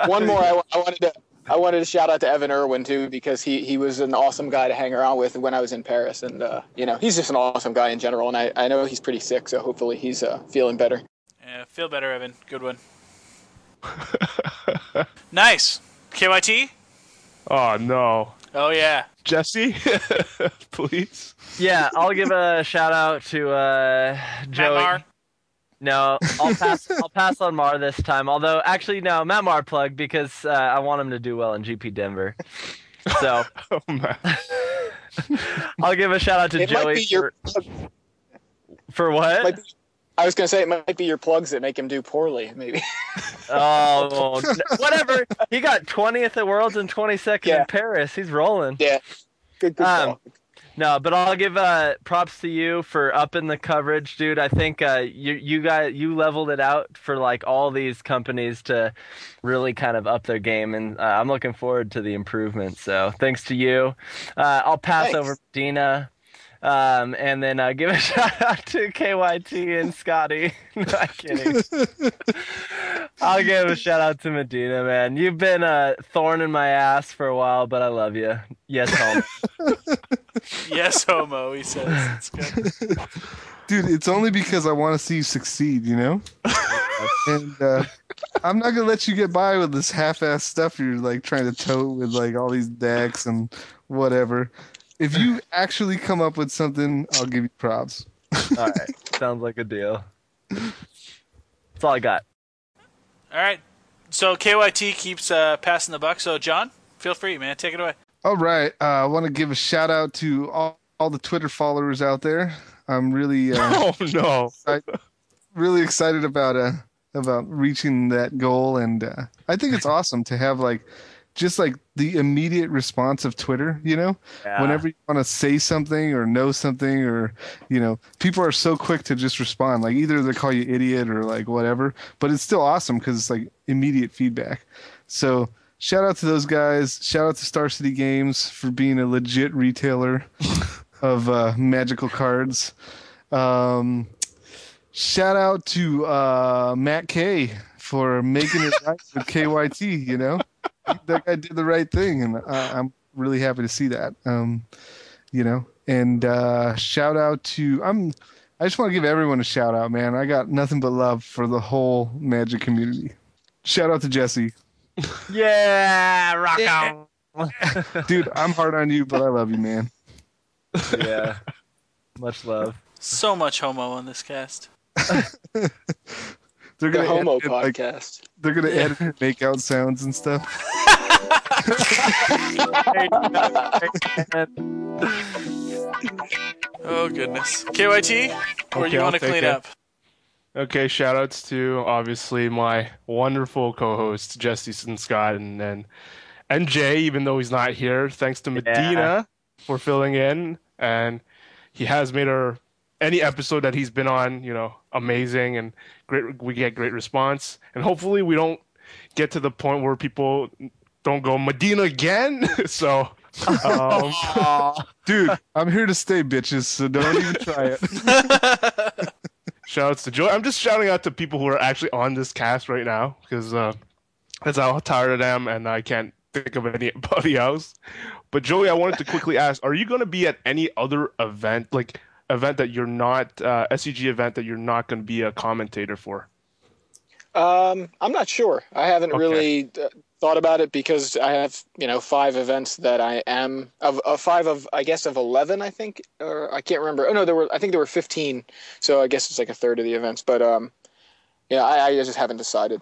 [0.06, 1.14] One more, I, I wanted to
[1.48, 4.52] I wanted to shout out to Evan Erwin too because he, he was an awesome
[4.52, 7.16] guy to hang around with when I was in Paris, and uh, you know he's
[7.16, 9.98] just an awesome guy in general, and I, I know he's pretty sick, so hopefully
[9.98, 11.02] he's uh, feeling better.
[11.44, 12.36] Yeah, feel better, Evan.
[12.48, 12.78] Good one.
[15.32, 15.82] nice.
[16.12, 16.70] KYT.
[17.50, 19.06] Oh no, Oh yeah.
[19.28, 19.76] Jesse,
[20.72, 21.36] please.
[21.60, 24.18] Yeah, I'll give a shout out to uh,
[24.50, 24.76] Joey.
[24.76, 25.04] Matt Marr.
[25.80, 26.90] No, I'll pass.
[26.90, 28.30] I'll pass on Marr this time.
[28.30, 31.64] Although, actually, no, Matt Marr plug because uh, I want him to do well in
[31.64, 32.36] GP Denver.
[33.20, 34.18] So Oh man.
[35.82, 37.62] I'll give a shout out to It might Joey be your for,
[38.92, 39.44] for what?
[39.44, 39.62] might be,
[40.18, 42.82] I was gonna say it might be your plugs that make him do poorly, maybe.
[43.50, 44.42] Oh,
[44.78, 45.26] whatever.
[45.50, 47.62] He got 20th at Worlds and 22nd Yeah.
[47.62, 48.14] in Paris.
[48.14, 48.76] He's rolling.
[48.78, 49.00] yeah,
[49.60, 50.20] good, good Um.
[50.76, 54.38] No, but I'll give uh, props to you for upping the coverage, dude.
[54.38, 58.62] I think uh, you you guys you leveled it out for like all these companies
[58.64, 58.94] to
[59.42, 62.78] really kind of up their game, and uh, I'm looking forward to the improvement.
[62.78, 63.96] So thanks to you.
[64.36, 65.18] Uh, I'll pass Thanks.
[65.18, 66.12] over Dina.
[66.62, 70.54] Um, and then uh, give a shout out to KYT and Scotty.
[70.76, 71.62] Not kidding.
[73.22, 75.18] I'll give a shout out to Medina, man.
[75.18, 78.40] You've been a thorn in my ass for a while, but I love you.
[78.68, 79.24] Yes, home.
[80.70, 81.54] Yes, homo.
[81.54, 82.30] He says.
[82.34, 82.98] It's good.
[83.68, 86.22] Dude, it's only because I want to see you succeed, you know?
[87.28, 87.84] and uh,
[88.44, 91.52] I'm not gonna let you get by with this half-ass stuff you're like trying to
[91.52, 93.54] tote with like all these decks and
[93.88, 94.52] whatever.
[95.00, 98.06] If you actually come up with something, I'll give you props.
[98.58, 100.04] All right, sounds like a deal.
[100.50, 102.24] That's all I got.
[103.32, 103.60] All right.
[104.10, 106.20] So KYT keeps uh, passing the buck.
[106.20, 107.56] So Jon, feel free, man.
[107.58, 107.94] Take it away.
[108.24, 111.50] All right, uh, I want to give a shout out to all, all the Twitter
[111.50, 112.54] followers out there.
[112.88, 113.58] I'm really, uh,
[114.02, 114.50] Oh no.
[115.54, 116.72] really excited about uh
[117.14, 120.82] about reaching that goal, and uh, I think it's awesome to have like
[121.38, 123.80] just like the immediate response of Twitter.
[123.84, 124.62] You know, Yeah.
[124.62, 127.34] whenever you want to say something or know something, or
[127.70, 129.84] you know, people are so quick to just respond.
[129.84, 133.30] Like either they call you idiot or like whatever, but it's still awesome because it's
[133.30, 134.66] like immediate feedback.
[135.08, 137.00] So shout out to those guys.
[137.02, 140.26] Shout out to Star City Games for being a legit retailer
[141.02, 142.74] of uh, magical cards.
[143.32, 144.08] Um,
[144.92, 150.08] shout out to uh, Matt K for making it right with KYT.
[150.08, 150.40] You know,
[151.06, 154.14] that guy did the right thing, and I, I'm really happy to see that.
[154.26, 154.64] Um,
[155.32, 158.14] you know, and uh, shout out to I'm.
[158.60, 160.16] I just want to give everyone a shout out, man.
[160.16, 163.14] I got nothing but love for the whole Magic community.
[163.64, 164.52] Shout out to Jesse,
[165.30, 167.54] Yeah, rock on.
[168.08, 168.30] dude.
[168.34, 169.92] I'm hard on you, but I love you, man.
[170.98, 171.38] yeah,
[172.20, 172.76] much love.
[173.00, 174.70] So much homo on this cast.
[176.80, 178.22] They're gonna Homo edit, like, podcast.
[178.40, 180.46] they're gonna edit and make out sounds and stuff.
[186.84, 187.64] Oh goodness.
[187.66, 188.30] KYT,
[188.76, 189.44] or Okay, you want to clean it.
[189.44, 189.66] up?
[190.56, 195.86] Okay, shout outs to obviously my wonderful co-hosts Jesse and Scott and and,
[196.50, 198.10] and Jay, even though he's not here.
[198.10, 199.28] Thanks to Medina
[199.60, 201.22] for filling in, and
[201.74, 202.58] he has made our
[203.02, 205.74] any episode that he's been on, you know, amazing and
[206.08, 206.42] great.
[206.42, 208.60] We get great response, and hopefully we don't
[209.16, 210.50] get to the point where people
[211.04, 212.48] don't go Medina again.
[212.66, 213.10] so,
[213.64, 214.74] um,
[215.06, 216.66] Dude, I'm here to stay, bitches.
[216.66, 219.14] So don't even try it.
[219.68, 220.30] Shouts to Joey.
[220.30, 223.54] I'm just shouting out to people who are actually on this cast right now because
[223.54, 223.74] uh,
[224.44, 227.76] that's how tired I am and I can't think of anybody else.
[228.32, 231.12] But Joey, I wanted to quickly ask: Are you going to be at any other
[231.20, 232.00] event, like
[232.30, 235.96] event that you're not uh, SCG event that you're not going to be a commentator
[235.96, 236.28] for?
[237.36, 238.64] Um, I'm not sure.
[238.74, 239.20] I haven't Okay.
[239.20, 239.90] really uh,
[240.20, 244.20] thought about it because I have you know five events that I am of, of
[244.20, 247.08] five of I guess of eleven I think or I can't remember.
[247.08, 248.44] Oh no, there were I think there were fifteen.
[248.80, 250.24] So I guess it's like a third of the events.
[250.24, 250.72] But um,
[251.50, 252.82] yeah, I, I just haven't decided.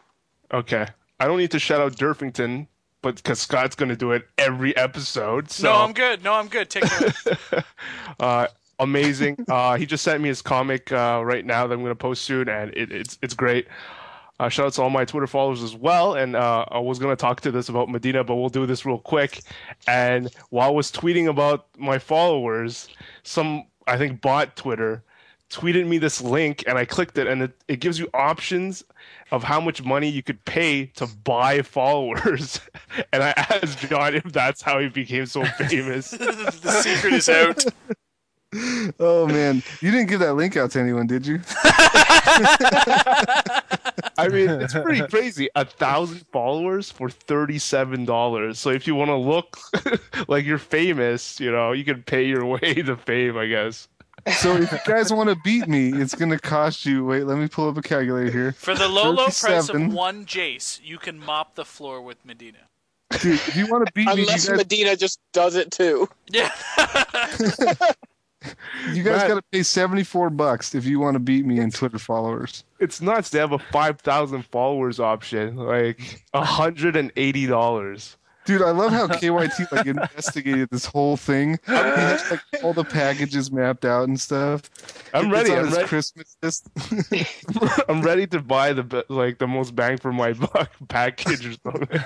[0.53, 0.87] Okay.
[1.19, 2.67] I don't need to shout out Durfington,
[3.01, 5.49] but because Scott's going to do it every episode.
[5.49, 5.67] So.
[5.67, 6.23] No, I'm good.
[6.23, 6.69] No, I'm good.
[6.69, 7.63] Take care.
[8.19, 8.47] uh,
[8.79, 9.37] amazing.
[9.47, 12.23] Uh, he just sent me his comic uh, right now that I'm going to post
[12.23, 13.67] soon, and it, it's it's great.
[14.39, 16.15] Uh, shout out to all my Twitter followers as well.
[16.15, 18.85] And uh, I was going to talk to this about Medina, but we'll do this
[18.85, 19.41] real quick.
[19.87, 22.89] And while I was tweeting about my followers,
[23.23, 25.03] some, I think, bot Twitter
[25.49, 28.83] tweeted me this link, and I clicked it, and it, it gives you options
[29.31, 32.59] of how much money you could pay to buy followers.
[33.13, 36.11] and I asked Jon if that's how he became so famous.
[36.11, 37.63] the secret is out.
[38.99, 41.39] Oh man, you didn't give that link out to anyone, did you?
[44.17, 45.49] I mean, it's pretty crazy.
[45.55, 48.59] A thousand followers for thirty-seven dollars.
[48.59, 49.57] So if you want to look
[50.27, 53.87] like you're famous, you know, you can pay your way to fame, I guess.
[54.39, 57.05] So if you guys want to beat me, it's going to cost you.
[57.05, 58.51] Wait, let me pull up a calculator here.
[58.53, 62.57] For the low, low price of one Jace, you can mop the floor with Medina.
[63.19, 66.09] Dude, if you want to beat me, Unless guys, Medina just does it too.
[66.27, 66.51] Yeah.
[68.93, 71.99] you guys got to pay seventy-four bucks if you want to beat me in Twitter
[71.99, 72.63] followers.
[72.79, 73.29] It's nuts.
[73.29, 78.17] They have a five thousand followers option, like hundred and eighty dollars.
[78.45, 81.59] Dude, I love how KYT like investigated this whole thing.
[81.65, 84.69] He has like all the packages mapped out and stuff.
[85.13, 85.51] I'm ready.
[85.51, 85.87] I'm ready.
[85.87, 86.69] Christmas list.
[87.89, 92.01] I'm ready to buy the like the most bang for my buck package or something.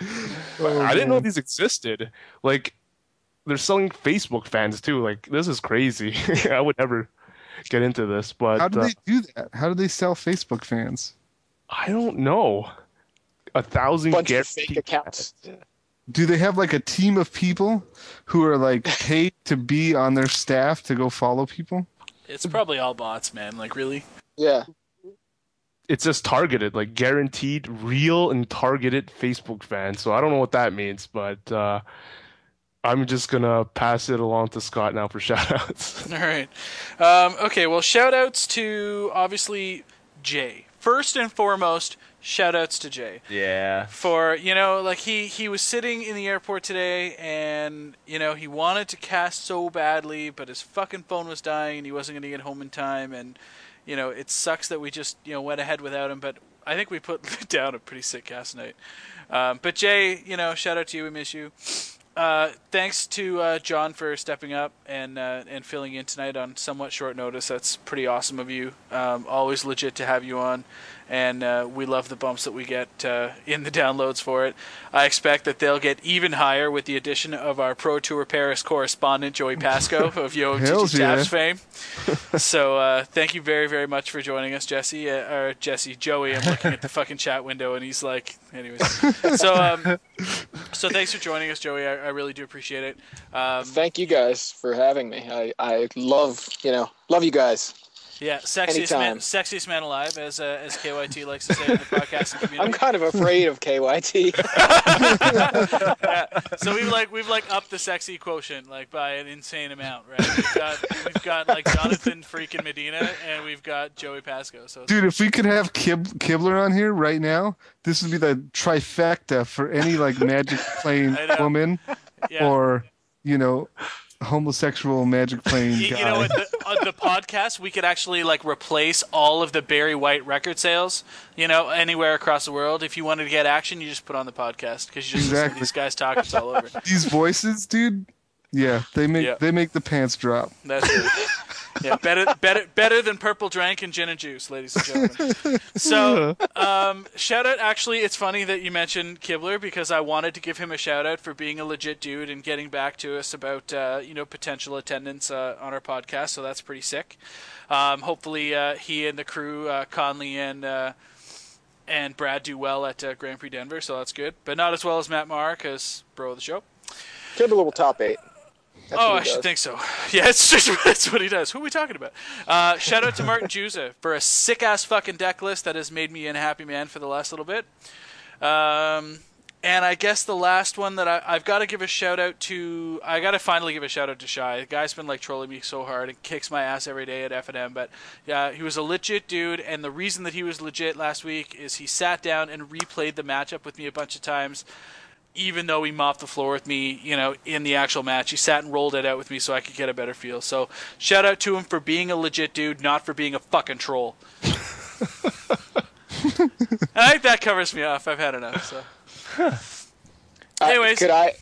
[0.00, 0.10] I
[0.60, 2.10] oh, didn't know these existed.
[2.42, 2.74] Like,
[3.46, 5.02] they're selling Facebook fans too.
[5.02, 6.14] Like, this is crazy.
[6.50, 7.08] I would never
[7.68, 9.48] get into this, but How do uh, they do that?
[9.52, 11.14] How do they sell Facebook fans?
[11.68, 12.70] I don't know.
[13.54, 15.34] A thousand Bunch of fake accounts.
[16.10, 17.84] Do they have like a team of people
[18.26, 21.86] who are like paid to be on their staff to go follow people?
[22.28, 23.56] It's probably all bots, man.
[23.56, 24.04] Like, really?
[24.36, 24.64] Yeah.
[25.88, 30.00] It's just targeted, like guaranteed, real and targeted Facebook fans.
[30.00, 31.80] So I don't know what that means, but uh,
[32.84, 36.12] I'm just gonna pass it along to Scott now for shoutouts.
[36.12, 36.48] All right.
[37.00, 39.84] Um, okay, well, shoutouts to obviously
[40.22, 40.66] Jay.
[40.78, 43.22] First and foremost, shoutouts to Jay.
[43.30, 43.86] Yeah.
[43.86, 48.34] For, you know, like he, he was sitting in the airport today and, you know,
[48.34, 52.16] he wanted to cast so badly, but his fucking phone was dying and he wasn't
[52.16, 53.12] going to get home in time.
[53.12, 53.38] And,
[53.86, 56.74] you know, it sucks that we just, you know, went ahead without him, but I
[56.74, 58.76] think we put down a pretty sick cast night.
[59.30, 61.04] Um, but Jay, you know, shout out to you.
[61.04, 61.52] We miss you.
[62.16, 66.56] Uh, thanks to uh, Jon for stepping up and uh, and filling in tonight on
[66.56, 67.48] somewhat short notice.
[67.48, 68.72] That's pretty awesome of you.
[68.92, 70.62] Um, always legit to have you on,
[71.08, 74.54] and uh, we love the bumps that we get uh, in the downloads for it.
[74.92, 78.62] I expect that they'll get even higher with the addition of our Pro Tour Paris
[78.62, 81.20] correspondent Joey Pasco of Yo Hells yeah.
[81.24, 81.58] Fame.
[82.38, 86.36] so uh, thank you very very much for joining us, Jesse uh, or Jesse Joey.
[86.36, 89.40] I'm looking at the fucking chat window, and he's like, anyways.
[89.40, 89.98] So um,
[90.74, 91.86] so thanks for joining us, Joey.
[91.86, 92.98] I, I really do appreciate it.
[93.32, 95.26] Um, Thank you guys for having me.
[95.30, 97.74] I, I love, you know, love you guys.
[98.20, 101.84] Yeah, sexiest man, sexiest man alive, as uh, as KYT likes to say in the
[101.84, 102.60] podcasting community.
[102.60, 104.34] I'm kind of afraid of KYT.
[106.04, 106.26] Yeah.
[106.58, 110.36] So we've like we've like upped the sexy quotient like by an insane amount, right?
[110.36, 114.66] We've got we've got like Jonathan freaking Medina, and we've got Joey Pasco.
[114.66, 118.18] So Dude, if we could have Kib- Kibler on here right now, this would be
[118.18, 121.78] the trifecta for any like magic playing woman
[122.30, 122.46] yeah.
[122.46, 122.84] or,
[123.22, 123.68] you know,
[124.24, 125.98] homosexual magic playing You, guy.
[125.98, 129.62] you know, what, the, on the podcast, we could actually like replace all of the
[129.62, 131.04] Barry White record sales.
[131.36, 132.82] You know, anywhere across the world.
[132.82, 135.30] If you wanted to get action, you just put on the podcast because you just
[135.30, 135.60] Exactly.
[135.60, 136.16] these guys talk.
[136.18, 136.68] It's all over.
[136.84, 138.06] These voices, dude.
[138.54, 139.34] Yeah, they make Yeah.
[139.40, 140.52] they make the pants drop.
[140.64, 141.10] That's it.
[141.82, 145.58] Yeah, better, better, better than purple drank and gin and juice, ladies and gentlemen.
[145.74, 147.58] So, um, shout out.
[147.58, 151.04] Actually, it's funny that you mentioned Kibler because I wanted to give him a shout
[151.04, 154.24] out for being a legit dude and getting back to us about uh, you know
[154.24, 156.28] potential attendance uh, on our podcast.
[156.28, 157.18] So that's pretty sick.
[157.68, 160.64] Um, hopefully, uh, he and the crew, uh, Conley and.
[160.64, 160.92] Uh,
[161.86, 164.34] and Brad do well at uh, Grand Prix Denver, so that's good.
[164.46, 166.62] But not as well as Matt Marr, because bro of the show.
[167.36, 168.16] Kibler will top eight.
[168.90, 169.78] That's oh, I he should think so.
[170.12, 171.50] Yeah, it's just that's what he does.
[171.50, 172.12] Who are we talking about?
[172.46, 175.90] Uh, shout out to Martin Juza for a sick ass fucking deck list that has
[175.90, 177.64] made me a happy man for the last little bit.
[178.42, 179.20] Um,
[179.62, 182.38] And I guess the last one that I, I've got to give a shout out
[182.40, 184.60] to, I got to finally give a shout out to Shy.
[184.60, 187.32] The guy's been like trolling me so hard and kicks my ass every day at
[187.32, 187.72] F&M.
[187.72, 187.88] But
[188.26, 191.54] yeah, he was a legit dude, and the reason that he was legit last week
[191.58, 194.66] is he sat down and replayed the matchup with me a bunch of times.
[195.36, 198.36] Even though he mopped the floor with me, you know, in the actual match, he
[198.36, 200.40] sat and rolled it out with me so I could get a better feel.
[200.40, 203.78] So shout out to him for being a legit dude, not for being a fucking
[203.78, 204.14] troll.
[206.94, 208.06] I think that covers me off.
[208.08, 208.64] I've had enough.
[208.64, 208.82] So.
[209.42, 209.58] Uh,
[210.70, 210.98] Anyways.
[210.98, 211.32] could I?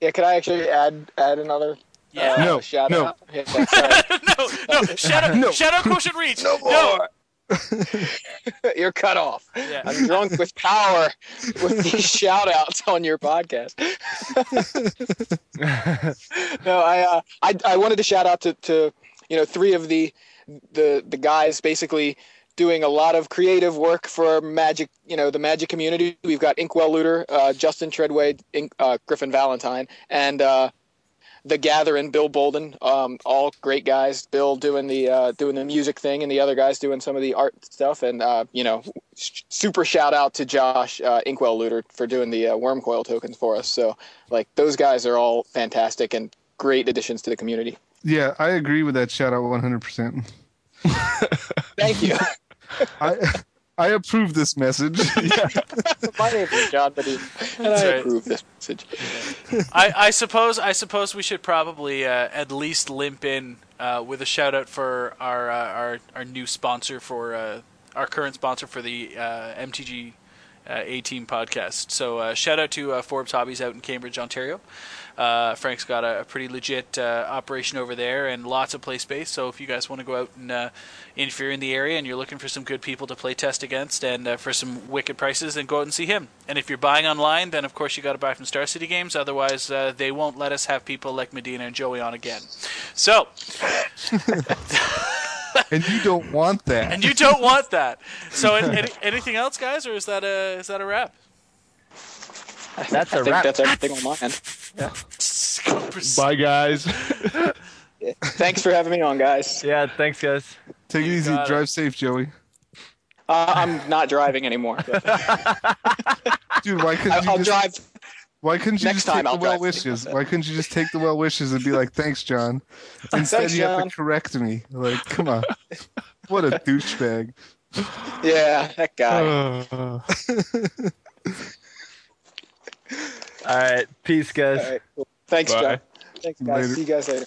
[0.00, 1.76] Yeah, could I actually add add another?
[2.12, 2.34] Yeah.
[2.34, 3.06] uh, No, shout no.
[3.06, 3.18] out.
[3.32, 3.42] Yeah,
[4.38, 6.42] no, no, shout out, shout out quotient reach.
[6.44, 7.08] no more.
[8.76, 9.48] You're cut off.
[9.56, 9.82] Yeah.
[9.84, 11.08] I'm drunk with power
[11.62, 13.74] with these shout outs on your podcast.
[16.64, 18.92] no, I, uh, I I wanted to shout out to, to
[19.28, 20.12] you know three of the
[20.72, 22.16] the the guys basically
[22.56, 26.56] doing a lot of creative work for magic you know the magic community we've got
[26.58, 30.40] inkwell looter uh, justin treadway Ink, uh, griffin valentine and
[31.44, 34.26] the gathering bill bolden um, all great guys.
[34.26, 37.22] Bill doing the uh, doing the music thing and the other guys doing some of
[37.22, 38.02] the art stuff.
[38.02, 38.82] And uh, you know
[39.16, 43.36] s- super shout out to josh uh, inkwell looter for doing the uh, Wurmcoil tokens
[43.36, 43.68] for us.
[43.68, 43.96] So
[44.30, 47.76] like those guys are all fantastic and great additions to the community.
[48.02, 50.30] Yeah, I agree with that shout out 100%.
[51.76, 52.16] thank you.
[53.00, 53.16] I
[53.76, 54.98] I approve this message.
[56.18, 57.18] my name is jon Medina,
[57.58, 58.00] and i right.
[58.00, 58.86] approve this message
[59.72, 64.22] I, I suppose I suppose we should probably uh, at least limp in uh, with
[64.22, 67.62] a shout out for our uh, our our new sponsor for uh,
[67.96, 70.12] our current sponsor for the uh, MTG
[70.68, 71.90] uh, A Team podcast.
[71.90, 74.60] So uh, shout out to uh, Forbes Hobbies out in Cambridge, Ontario.
[75.16, 78.98] Uh, Frank's got a, a pretty legit uh, operation over there and lots of play
[78.98, 79.30] space.
[79.30, 80.70] So if you guys want to go out and uh,
[81.14, 83.62] if you're in the area and you're looking for some good people to play test
[83.62, 86.28] against and uh, for some wicked prices, then go out and see him.
[86.48, 88.88] And if you're buying online, then of course you got to buy from Star City
[88.88, 89.14] Games.
[89.14, 92.42] Otherwise, uh, they won't let us have people like Medina and Joey on again.
[92.94, 93.28] So,
[95.70, 96.92] and you don't want that.
[96.92, 97.98] and you don't want that.
[98.30, 101.14] So, any, anything else, guys, or is that a is that a wrap?
[102.90, 103.44] That's i a think wrap.
[103.44, 104.40] that's everything on my end
[106.16, 106.84] Bye, guys.
[108.34, 110.56] thanks for having me on guys Yeah, thanks, guys.
[110.88, 111.30] Take it easy.
[111.30, 111.48] got it.
[111.48, 112.28] Drive safe, Joey.
[113.28, 114.76] uh, i'm not driving anymore
[116.62, 117.93] Dude, why couldn't you i'll just drive
[118.44, 120.06] why couldn't you Next just take the I'll well wishes?
[120.06, 122.60] Why couldn't you just take the well wishes and be like, "Thanks, Jon"?
[123.14, 124.62] Instead, Thanks, you have to correct me.
[124.70, 125.44] Like, come on,
[126.28, 127.32] what a douchebag.
[128.22, 129.22] Yeah, that guy.
[129.22, 129.64] Uh,
[133.46, 134.62] All right, peace, guys.
[134.62, 135.08] All right, cool.
[135.26, 135.62] Thanks, Bye.
[135.62, 135.80] Jon.
[136.20, 136.48] Thanks, guys.
[136.48, 136.74] Later.
[136.74, 137.26] See you guys later.